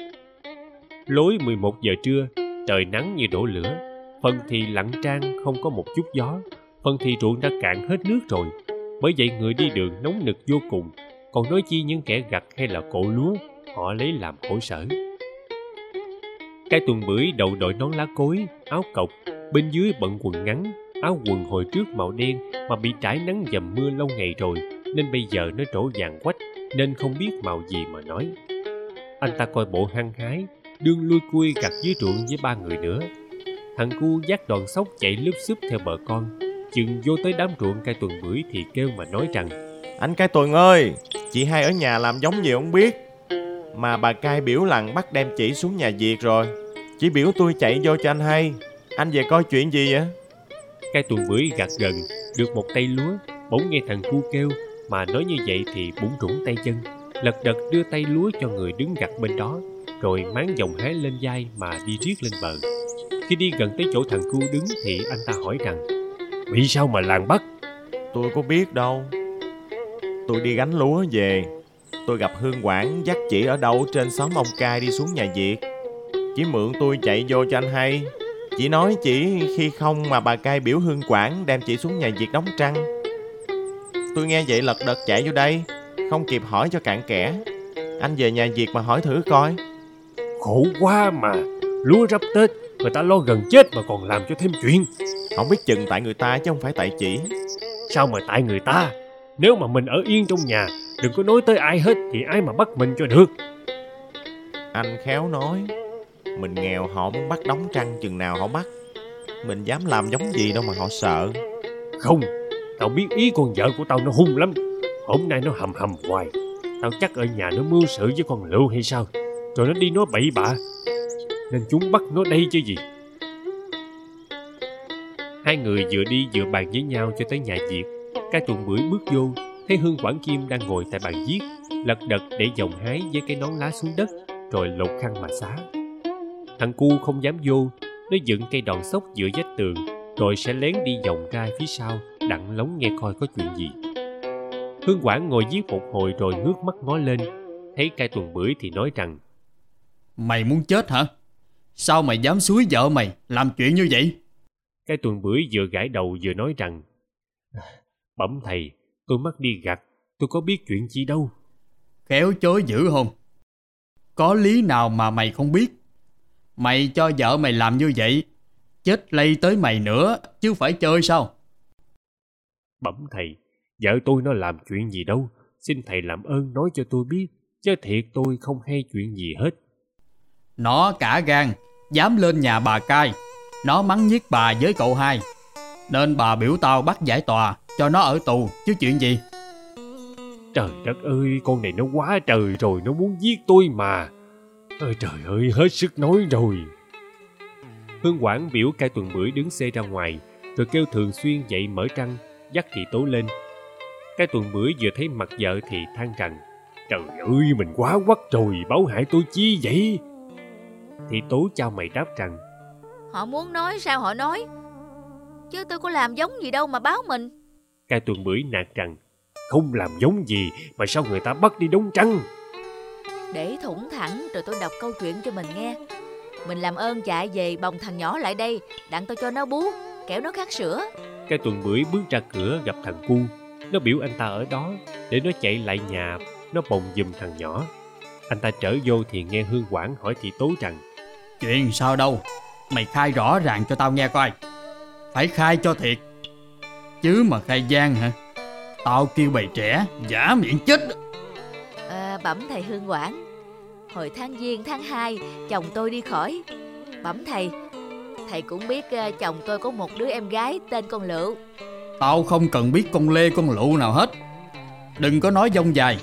Lối 1.06 1.38
11 1.44 1.82
giờ 1.82 1.92
trưa, 2.02 2.26
Trời 2.66 2.84
nắng 2.84 3.16
như 3.16 3.26
đổ 3.26 3.44
lửa. 3.44 3.78
Phần 4.22 4.38
thì 4.48 4.66
lặng 4.66 4.90
trang 5.02 5.20
không 5.44 5.54
có 5.62 5.70
một 5.70 5.84
chút 5.96 6.06
gió. 6.14 6.40
Phần 6.82 6.96
thì 7.00 7.16
ruộng 7.20 7.40
đã 7.40 7.50
cạn 7.62 7.88
hết 7.88 7.96
nước 8.08 8.20
rồi. 8.28 8.46
Bởi 9.02 9.12
vậy 9.18 9.30
người 9.40 9.54
đi 9.54 9.70
đường 9.74 9.92
nóng 10.02 10.24
nực 10.24 10.36
vô 10.46 10.58
cùng. 10.70 10.90
Còn 11.32 11.50
nói 11.50 11.62
chi 11.62 11.82
những 11.82 12.02
kẻ 12.02 12.22
gặt 12.30 12.44
hay 12.56 12.68
là 12.68 12.80
cộ 12.92 13.02
lúa, 13.02 13.34
Họ 13.74 13.92
lấy 13.92 14.12
làm 14.12 14.34
khổ 14.48 14.60
sở. 14.60 14.86
Cái 16.70 16.80
tuần 16.86 17.00
bưởi 17.06 17.32
đầu 17.32 17.56
đội 17.58 17.74
nón 17.74 17.92
lá 17.92 18.06
cối, 18.16 18.46
Áo 18.64 18.82
cộc, 18.94 19.08
Bên 19.52 19.70
dưới 19.70 19.92
bận 20.00 20.18
quần 20.20 20.44
ngắn. 20.44 20.64
Áo 21.02 21.20
quần 21.26 21.44
hồi 21.44 21.64
trước 21.72 21.84
màu 21.94 22.12
đen 22.12 22.38
Mà 22.68 22.76
bị 22.76 22.92
trải 23.00 23.18
nắng 23.26 23.44
dầm 23.52 23.74
mưa 23.74 23.90
lâu 23.90 24.08
ngày 24.16 24.34
rồi 24.38 24.58
Nên 24.94 25.12
bây 25.12 25.26
giờ 25.30 25.50
nó 25.56 25.64
trổ 25.72 25.90
vàng 25.94 26.18
quách 26.22 26.36
Nên 26.76 26.94
không 26.94 27.14
biết 27.18 27.30
màu 27.42 27.62
gì 27.68 27.84
mà 27.90 28.00
nói 28.00 28.28
Anh 29.20 29.30
ta 29.38 29.46
coi 29.46 29.66
bộ 29.66 29.88
hăng 29.94 30.12
hái 30.18 30.46
Đương 30.80 31.02
lui 31.02 31.18
cui 31.32 31.54
gặt 31.62 31.72
dưới 31.82 31.94
ruộng 31.94 32.26
với 32.28 32.38
ba 32.42 32.54
người 32.54 32.76
nữa 32.76 32.98
Thằng 33.76 33.90
cu 34.00 34.20
dắt 34.26 34.48
đoàn 34.48 34.66
sóc 34.66 34.88
chạy 34.98 35.16
lướt 35.16 35.34
xúp 35.46 35.58
theo 35.70 35.78
bờ 35.84 35.96
con 36.06 36.38
Chừng 36.72 37.00
vô 37.04 37.16
tới 37.24 37.32
đám 37.38 37.50
ruộng 37.60 37.80
cai 37.84 37.94
tuần 37.94 38.12
bưởi 38.22 38.44
Thì 38.52 38.64
kêu 38.74 38.88
mà 38.96 39.04
nói 39.04 39.28
rằng 39.34 39.48
Anh 40.00 40.14
cai 40.14 40.28
tuần 40.28 40.52
ơi, 40.52 40.92
chị 41.30 41.44
hai 41.44 41.62
ở 41.62 41.70
nhà 41.70 41.98
làm 41.98 42.18
giống 42.18 42.44
gì 42.44 42.52
không 42.52 42.72
biết. 42.72 42.96
Mà 43.76 43.96
bà 43.96 44.12
cai 44.12 44.40
biểu 44.40 44.64
lặng 44.64 44.94
bắt 44.94 45.12
đem 45.12 45.28
chị 45.36 45.54
xuống 45.54 45.76
nhà 45.76 45.90
Việt 45.98 46.20
rồi. 46.20 46.46
Chỉ 46.98 47.10
biểu 47.10 47.32
tôi 47.38 47.54
chạy 47.60 47.80
vô 47.84 47.96
cho 48.02 48.10
anh 48.10 48.20
hay. 48.20 48.52
Anh 48.96 49.10
về 49.10 49.24
coi 49.30 49.44
chuyện 49.44 49.72
gì 49.72 49.92
vậy? 49.92 50.02
Cây 50.96 51.02
tuần 51.02 51.20
bưởi 51.28 51.50
gạt 51.56 51.68
gần, 51.78 51.92
Được 52.38 52.54
một 52.54 52.64
tay 52.74 52.86
lúa, 52.86 53.16
Bỗng 53.50 53.70
nghe 53.70 53.80
thằng 53.88 54.02
cu 54.10 54.22
kêu, 54.32 54.48
Mà 54.88 55.04
nói 55.04 55.24
như 55.24 55.36
vậy 55.46 55.64
thì 55.74 55.92
búng 56.02 56.10
rủng 56.20 56.42
tay 56.46 56.56
chân 56.64 56.74
Lật 57.22 57.36
đật 57.44 57.56
đưa 57.72 57.82
tay 57.82 58.04
lúa 58.08 58.30
cho 58.40 58.48
người 58.48 58.72
đứng 58.72 58.94
gặt 58.94 59.10
bên 59.20 59.36
đó, 59.36 59.60
Rồi 60.00 60.24
máng 60.34 60.58
dòng 60.58 60.74
hái 60.78 60.94
lên 60.94 61.18
vai 61.22 61.46
Mà 61.58 61.78
đi 61.86 61.98
riết 62.00 62.14
lên 62.22 62.32
bờ 62.42 62.54
Khi 63.28 63.36
đi 63.36 63.50
gần 63.58 63.70
tới 63.78 63.86
chỗ 63.92 64.04
thằng 64.10 64.22
cu 64.32 64.40
đứng 64.52 64.64
Thì 64.84 65.00
anh 65.10 65.18
ta 65.26 65.32
hỏi 65.44 65.58
rằng, 65.64 65.86
Vì 66.52 66.68
sao 66.68 66.86
mà 66.86 67.00
làng 67.00 67.28
bắt 67.28 67.42
Tôi 68.14 68.30
có 68.34 68.42
biết 68.42 68.74
đâu. 68.74 69.02
Tôi 70.28 70.40
đi 70.40 70.54
gánh 70.54 70.78
lúa 70.78 71.04
về. 71.12 71.44
Tôi 72.06 72.18
gặp 72.18 72.32
Hương 72.40 72.62
Quảng 72.62 73.02
dắt 73.04 73.16
chỉ 73.30 73.46
ở 73.46 73.56
đâu 73.56 73.86
trên 73.92 74.10
xóm 74.10 74.30
ông 74.34 74.46
cai 74.58 74.80
đi 74.80 74.90
xuống 74.90 75.14
nhà 75.14 75.32
Việt. 75.34 75.56
Chỉ 76.36 76.44
mượn 76.44 76.72
tôi 76.80 76.98
chạy 77.02 77.24
vô 77.28 77.44
cho 77.50 77.58
anh 77.58 77.72
hay. 77.72 78.02
Chị 78.56 78.68
nói 78.68 78.96
chỉ 79.02 79.42
khi 79.56 79.70
không 79.70 80.02
mà 80.10 80.20
bà 80.20 80.36
cai 80.36 80.60
biểu 80.60 80.78
Hương 80.78 81.02
Quảng 81.08 81.46
đem 81.46 81.60
chị 81.60 81.76
xuống 81.76 81.98
nhà 81.98 82.10
Việt 82.18 82.26
đóng 82.32 82.44
trăng. 82.56 82.74
Tôi 84.14 84.26
nghe 84.26 84.44
vậy 84.48 84.62
lật 84.62 84.76
đật 84.86 84.98
chạy 85.06 85.22
vô 85.22 85.32
đây. 85.32 85.62
Không 86.10 86.24
kịp 86.26 86.42
hỏi 86.48 86.68
cho 86.68 86.80
cạn 86.80 87.02
kẽ. 87.06 87.34
Anh 88.00 88.14
về 88.16 88.30
nhà 88.30 88.48
Việt 88.54 88.68
mà 88.72 88.80
hỏi 88.80 89.00
thử 89.00 89.22
coi. 89.30 89.54
Khổ 90.40 90.66
quá 90.80 91.10
mà 91.10 91.32
Lúa 91.84 92.06
rắp 92.06 92.20
Tết 92.34 92.50
Người 92.78 92.90
ta 92.90 93.02
lo 93.02 93.18
gần 93.18 93.42
chết 93.50 93.66
mà 93.76 93.82
còn 93.88 94.04
làm 94.04 94.22
cho 94.28 94.34
thêm 94.38 94.52
chuyện 94.62 94.84
Không 95.36 95.48
biết 95.50 95.56
chừng 95.66 95.86
tại 95.88 96.00
người 96.00 96.14
ta 96.14 96.38
chứ 96.38 96.50
không 96.50 96.60
phải 96.60 96.72
tại 96.72 96.90
chị. 96.98 97.20
Sao 97.94 98.06
mà 98.06 98.18
tại 98.28 98.42
người 98.42 98.60
ta 98.60 98.90
Nếu 99.38 99.56
mà 99.56 99.66
mình 99.66 99.86
ở 99.86 100.02
yên 100.06 100.26
trong 100.26 100.38
nhà 100.46 100.66
Đừng 101.02 101.12
có 101.16 101.22
nói 101.22 101.40
tới 101.46 101.56
ai 101.56 101.78
hết 101.78 101.94
Thì 102.12 102.18
ai 102.28 102.40
mà 102.40 102.52
bắt 102.52 102.68
mình 102.76 102.94
cho 102.98 103.06
được 103.06 103.30
Anh 104.72 104.96
khéo 105.04 105.28
nói 105.28 105.64
mình 106.40 106.54
nghèo 106.54 106.86
họ 106.86 107.10
muốn 107.10 107.28
bắt 107.28 107.38
đóng 107.44 107.68
trăng 107.72 107.98
chừng 108.02 108.18
nào 108.18 108.36
họ 108.38 108.48
bắt. 108.48 108.66
Mình 109.46 109.64
dám 109.64 109.80
làm 109.86 110.08
giống 110.08 110.32
gì 110.32 110.52
đâu 110.52 110.64
mà 110.66 110.72
họ 110.78 110.88
sợ. 110.88 111.32
Không, 112.00 112.20
Tao 112.78 112.88
biết 112.88 113.06
ý 113.16 113.32
con 113.34 113.54
vợ 113.56 113.70
của 113.78 113.84
tao 113.88 113.98
nó 113.98 114.10
hung 114.10 114.36
lắm. 114.36 114.52
Hôm 115.06 115.28
nay 115.28 115.40
nó 115.44 115.52
hầm 115.58 115.72
hầm 115.74 115.94
hoài. 116.08 116.26
Tao 116.82 116.90
chắc 117.00 117.14
ở 117.14 117.24
nhà 117.24 117.50
nó 117.56 117.62
mưu 117.62 117.86
sự 117.86 118.06
với 118.06 118.24
con 118.28 118.44
lựu 118.44 118.68
hay 118.68 118.82
sao? 118.82 119.06
Rồi 119.56 119.66
nó 119.66 119.72
đi 119.72 119.90
nói 119.90 120.06
bậy 120.12 120.30
bạ. 120.34 120.54
Nên 121.52 121.62
chúng 121.70 121.92
bắt 121.92 122.02
nó 122.12 122.24
đây 122.30 122.46
chứ 122.50 122.58
gì? 122.64 122.76
Hai 125.44 125.56
người 125.56 125.84
vừa 125.92 126.04
đi 126.04 126.26
vừa 126.34 126.44
bàn 126.44 126.70
với 126.70 126.82
nhau 126.82 127.12
cho 127.18 127.24
tới 127.28 127.38
nhà 127.38 127.56
diệp. 127.70 127.86
Cái 128.32 128.40
tuần 128.46 128.66
bưởi 128.66 128.80
bước 128.90 129.00
vô, 129.12 129.30
Thấy 129.68 129.76
Hương 129.76 129.96
Quảng 130.02 130.18
Kim 130.18 130.48
đang 130.48 130.60
ngồi 130.68 130.84
tại 130.90 131.00
bàn 131.04 131.24
viết, 131.28 131.40
Lật 131.86 131.98
đật 132.08 132.22
để 132.38 132.46
dòng 132.54 132.72
hái 132.84 133.02
với 133.12 133.22
cái 133.28 133.36
nón 133.36 133.50
lá 133.58 133.70
xuống 133.70 133.90
đất, 133.96 134.08
Rồi 134.52 134.68
lột 134.68 134.90
khăn 135.02 135.14
mà 135.22 135.28
xá. 135.40 135.56
Thằng 136.58 136.72
cu 136.72 136.98
không 136.98 137.22
dám 137.22 137.38
vô 137.44 137.70
Nó 138.10 138.16
dựng 138.24 138.40
cây 138.50 138.60
đòn 138.60 138.84
sốc 138.84 139.04
giữa 139.14 139.28
vách 139.34 139.46
tường 139.58 139.74
Rồi 140.16 140.36
sẽ 140.36 140.52
lén 140.52 140.74
đi 140.84 140.98
vòng 141.06 141.26
ra 141.32 141.48
phía 141.58 141.66
sau 141.66 141.98
Đặng 142.30 142.56
lóng 142.56 142.78
nghe 142.78 142.90
coi 143.00 143.14
có 143.14 143.26
chuyện 143.36 143.46
gì 143.56 143.68
Hương 144.86 145.00
Quảng 145.02 145.28
ngồi 145.28 145.44
viết 145.50 145.62
một 145.68 145.82
hồi 145.92 146.14
rồi 146.18 146.34
ngước 146.34 146.64
mắt 146.64 146.74
ngó 146.82 146.96
lên 146.96 147.20
Thấy 147.76 147.90
cây 147.96 148.08
tuần 148.08 148.34
bưởi 148.34 148.54
thì 148.60 148.70
nói 148.70 148.90
rằng 148.94 149.18
Mày 150.16 150.44
muốn 150.44 150.64
chết 150.64 150.90
hả? 150.90 151.06
Sao 151.74 152.02
mày 152.02 152.18
dám 152.18 152.40
suối 152.40 152.66
vợ 152.70 152.88
mày 152.88 153.16
làm 153.28 153.50
chuyện 153.56 153.74
như 153.74 153.88
vậy? 153.90 154.16
Cây 154.86 154.96
tuần 154.96 155.22
bưởi 155.22 155.48
vừa 155.52 155.66
gãi 155.66 155.88
đầu 155.88 156.16
vừa 156.22 156.34
nói 156.34 156.54
rằng 156.56 156.82
Bẩm 158.16 158.40
thầy, 158.44 158.70
tôi 159.06 159.18
mất 159.18 159.40
đi 159.40 159.60
gặt, 159.64 159.80
tôi 160.18 160.28
có 160.30 160.40
biết 160.40 160.58
chuyện 160.66 160.88
gì 160.88 161.04
đâu. 161.04 161.30
Khéo 162.04 162.32
chối 162.40 162.62
dữ 162.66 162.88
không? 162.90 163.06
Có 164.14 164.34
lý 164.34 164.62
nào 164.62 164.88
mà 164.88 165.10
mày 165.10 165.30
không 165.30 165.52
biết? 165.52 165.72
Mày 166.56 166.90
cho 166.94 167.10
vợ 167.18 167.36
mày 167.36 167.52
làm 167.52 167.78
như 167.78 167.92
vậy, 167.96 168.24
chết 168.84 169.14
lây 169.14 169.36
tới 169.40 169.56
mày 169.56 169.80
nữa, 169.80 170.18
chứ 170.40 170.54
phải 170.54 170.72
chơi 170.72 171.02
sao? 171.02 171.34
Bẩm 172.80 173.06
thầy, 173.10 173.36
vợ 173.82 173.90
tôi 174.04 174.22
nó 174.22 174.32
làm 174.32 174.58
chuyện 174.68 174.90
gì 174.90 175.04
đâu, 175.04 175.28
xin 175.60 175.82
thầy 175.86 176.02
làm 176.02 176.22
ơn 176.22 176.52
nói 176.54 176.70
cho 176.74 176.84
tôi 176.90 177.04
biết, 177.04 177.26
chứ 177.62 177.74
thiệt 177.82 178.04
tôi 178.14 178.38
không 178.40 178.60
hay 178.66 178.84
chuyện 178.92 179.14
gì 179.14 179.34
hết. 179.38 179.50
Nó 180.56 180.92
cả 180.92 181.20
gan, 181.20 181.48
dám 181.92 182.16
lên 182.16 182.40
nhà 182.40 182.60
bà 182.60 182.78
cai, 182.78 183.12
nó 183.66 183.82
mắng 183.82 184.06
nhiếc 184.06 184.22
bà 184.30 184.54
với 184.60 184.72
cậu 184.72 184.94
hai. 184.94 185.20
Nên 185.90 186.16
bà 186.16 186.36
biểu 186.36 186.56
tao 186.56 186.82
bắt 186.82 187.02
giải 187.02 187.20
tòa, 187.20 187.56
cho 187.78 187.88
nó 187.88 188.00
ở 188.00 188.18
tù, 188.26 188.48
chứ 188.66 188.74
chuyện 188.80 188.98
gì? 188.98 189.18
Trời 190.54 190.70
đất 190.84 190.96
ơi, 191.04 191.40
con 191.44 191.62
này 191.62 191.72
nó 191.72 191.84
quá 191.92 192.18
trời 192.26 192.56
rồi, 192.60 192.80
nó 192.84 192.92
muốn 192.92 193.16
giết 193.20 193.38
tôi 193.46 193.68
mà. 193.68 194.08
Ôi 194.80 194.96
trời 195.00 195.20
ơi, 195.26 195.50
hết 195.54 195.68
sức 195.68 195.98
nói 195.98 196.26
rồi. 196.30 196.56
Hương 198.02 198.18
Quảng 198.20 198.48
biểu 198.52 198.72
cai 198.78 198.88
tuần 198.88 199.08
bưởi 199.14 199.30
đứng 199.30 199.50
xe 199.50 199.70
ra 199.70 199.82
ngoài, 199.82 200.20
rồi 200.56 200.66
kêu 200.72 200.84
thường 200.92 201.12
xuyên 201.12 201.42
dậy 201.48 201.68
mở 201.68 201.86
trăng, 201.96 202.16
dắt 202.52 202.66
thị 202.72 202.80
tố 202.92 203.04
lên. 203.04 203.26
Cai 204.16 204.26
tuần 204.26 204.44
bưởi 204.52 204.72
vừa 204.80 204.90
thấy 204.96 205.08
mặt 205.08 205.28
vợ 205.40 205.60
thì 205.68 205.78
than 205.96 206.12
rằng, 206.18 206.38
Trời 206.88 207.00
ơi, 207.18 207.44
mình 207.56 207.72
quá 207.76 207.98
quắc 208.06 208.18
rồi, 208.30 208.54
báo 208.68 208.84
hại 208.84 209.04
tôi 209.04 209.22
chi 209.30 209.58
vậy? 209.62 209.98
Thị 211.10 211.22
tố 211.28 211.48
trao 211.54 211.70
mày 211.70 211.88
đáp 211.88 212.06
rằng, 212.16 212.38
Họ 213.12 213.26
muốn 213.26 213.52
nói 213.52 213.78
sao 213.78 214.00
họ 214.00 214.14
nói 214.14 214.44
Chứ 215.50 215.64
tôi 215.68 215.78
có 215.78 215.90
làm 215.90 216.14
giống 216.14 216.32
gì 216.42 216.50
đâu 216.50 216.66
mà 216.66 216.78
báo 216.78 217.02
mình 217.08 217.30
Cai 217.88 218.00
tuần 218.00 218.24
bưởi 218.24 218.42
nạt 218.42 218.66
rằng, 218.74 218.96
không 219.50 219.74
làm 219.74 219.90
giống 219.98 220.28
gì 220.28 220.50
mà 220.76 220.86
sao 220.86 221.04
người 221.10 221.20
ta 221.20 221.34
bắt 221.34 221.58
đi 221.58 221.68
đóng 221.68 221.90
trăng? 221.94 222.18
Để 223.32 223.56
thủng 223.62 223.88
thẳng 223.90 224.28
rồi 224.34 224.42
tôi 224.46 224.56
đọc 224.60 224.72
câu 224.80 224.92
chuyện 225.00 225.14
cho 225.24 225.30
mình 225.30 225.46
nghe 225.56 225.76
Mình 226.48 226.58
làm 226.58 226.74
ơn 226.74 227.02
chạy 227.02 227.28
về 227.28 227.56
bồng 227.56 227.78
thằng 227.78 227.98
nhỏ 227.98 228.18
lại 228.18 228.34
đây 228.34 228.60
Đặng 228.90 229.06
tôi 229.06 229.16
cho 229.20 229.30
nó 229.30 229.46
bú 229.46 229.62
Kẻo 230.08 230.20
nó 230.20 230.32
khát 230.32 230.52
sữa 230.52 230.84
Cai 231.28 231.38
tuần 231.38 231.62
bưởi 231.64 231.84
bước 231.92 232.02
ra 232.10 232.20
cửa 232.32 232.60
gặp 232.64 232.76
thằng 232.84 233.02
cu. 233.08 233.18
Nó 233.72 233.78
biểu 233.78 233.98
anh 234.02 234.18
ta 234.18 234.26
ở 234.26 234.44
đó 234.50 234.70
để 235.10 235.20
nó 235.20 235.30
chạy 235.40 235.58
lại 235.58 235.80
nhà, 235.90 236.18
nó 236.52 236.62
bồng 236.70 236.82
giùm 236.96 237.12
thằng 237.20 237.36
nhỏ. 237.38 237.64
Anh 238.28 238.38
ta 238.38 238.50
trở 238.60 238.76
vô 238.84 239.02
thì 239.10 239.22
nghe 239.22 239.42
Hương 239.42 239.64
Quảng 239.70 239.94
hỏi 240.00 240.14
thị 240.22 240.32
tố 240.38 240.52
rằng 240.60 240.78
Chuyện 241.40 241.72
sao 241.72 241.96
đâu? 241.96 242.20
Mày 242.70 242.84
khai 242.84 243.10
rõ 243.10 243.38
ràng 243.38 243.64
cho 243.68 243.74
tao 243.74 243.92
nghe 243.92 244.08
coi. 244.08 244.32
Phải 245.12 245.28
khai 245.28 245.56
cho 245.56 245.74
thiệt. 245.74 245.98
Chứ 247.02 247.24
mà 247.28 247.40
khai 247.40 247.62
gian 247.68 247.94
hả? 247.94 248.12
Tao 248.84 249.06
kêu 249.06 249.30
bầy 249.30 249.48
trẻ, 249.54 249.86
giả 250.08 250.34
miệng 250.34 250.58
chết. 250.58 250.80
À, 251.88 252.18
Bẩm 252.24 252.46
thầy 252.48 252.62
Hương 252.62 252.90
Quảng 252.90 253.24
Hồi 253.94 254.10
tháng 254.16 254.36
Giêng 254.40 254.64
tháng 254.64 254.82
2 254.82 255.18
Chồng 255.50 255.64
tôi 255.74 255.90
đi 255.90 256.00
khỏi 256.00 256.42
Bẩm 257.02 257.24
thầy 257.24 257.50
Thầy 258.30 258.42
cũng 258.42 258.68
biết 258.68 258.84
ờ, 258.90 259.10
chồng 259.10 259.40
tôi 259.46 259.58
có 259.58 259.70
một 259.70 259.90
đứa 259.98 260.06
em 260.06 260.28
gái 260.28 260.60
tên 260.70 260.84
con 260.88 261.02
Lựu 261.02 261.36
Tao 262.00 262.22
không 262.22 262.48
cần 262.48 262.72
biết 262.72 262.92
con 262.92 263.10
lê 263.10 263.30
con 263.30 263.50
lụ 263.50 263.76
nào 263.76 263.92
hết. 263.92 264.10
Đừng 264.98 265.20
có 265.20 265.30
nói 265.30 265.50
dông 265.54 265.76
dài. 265.76 265.98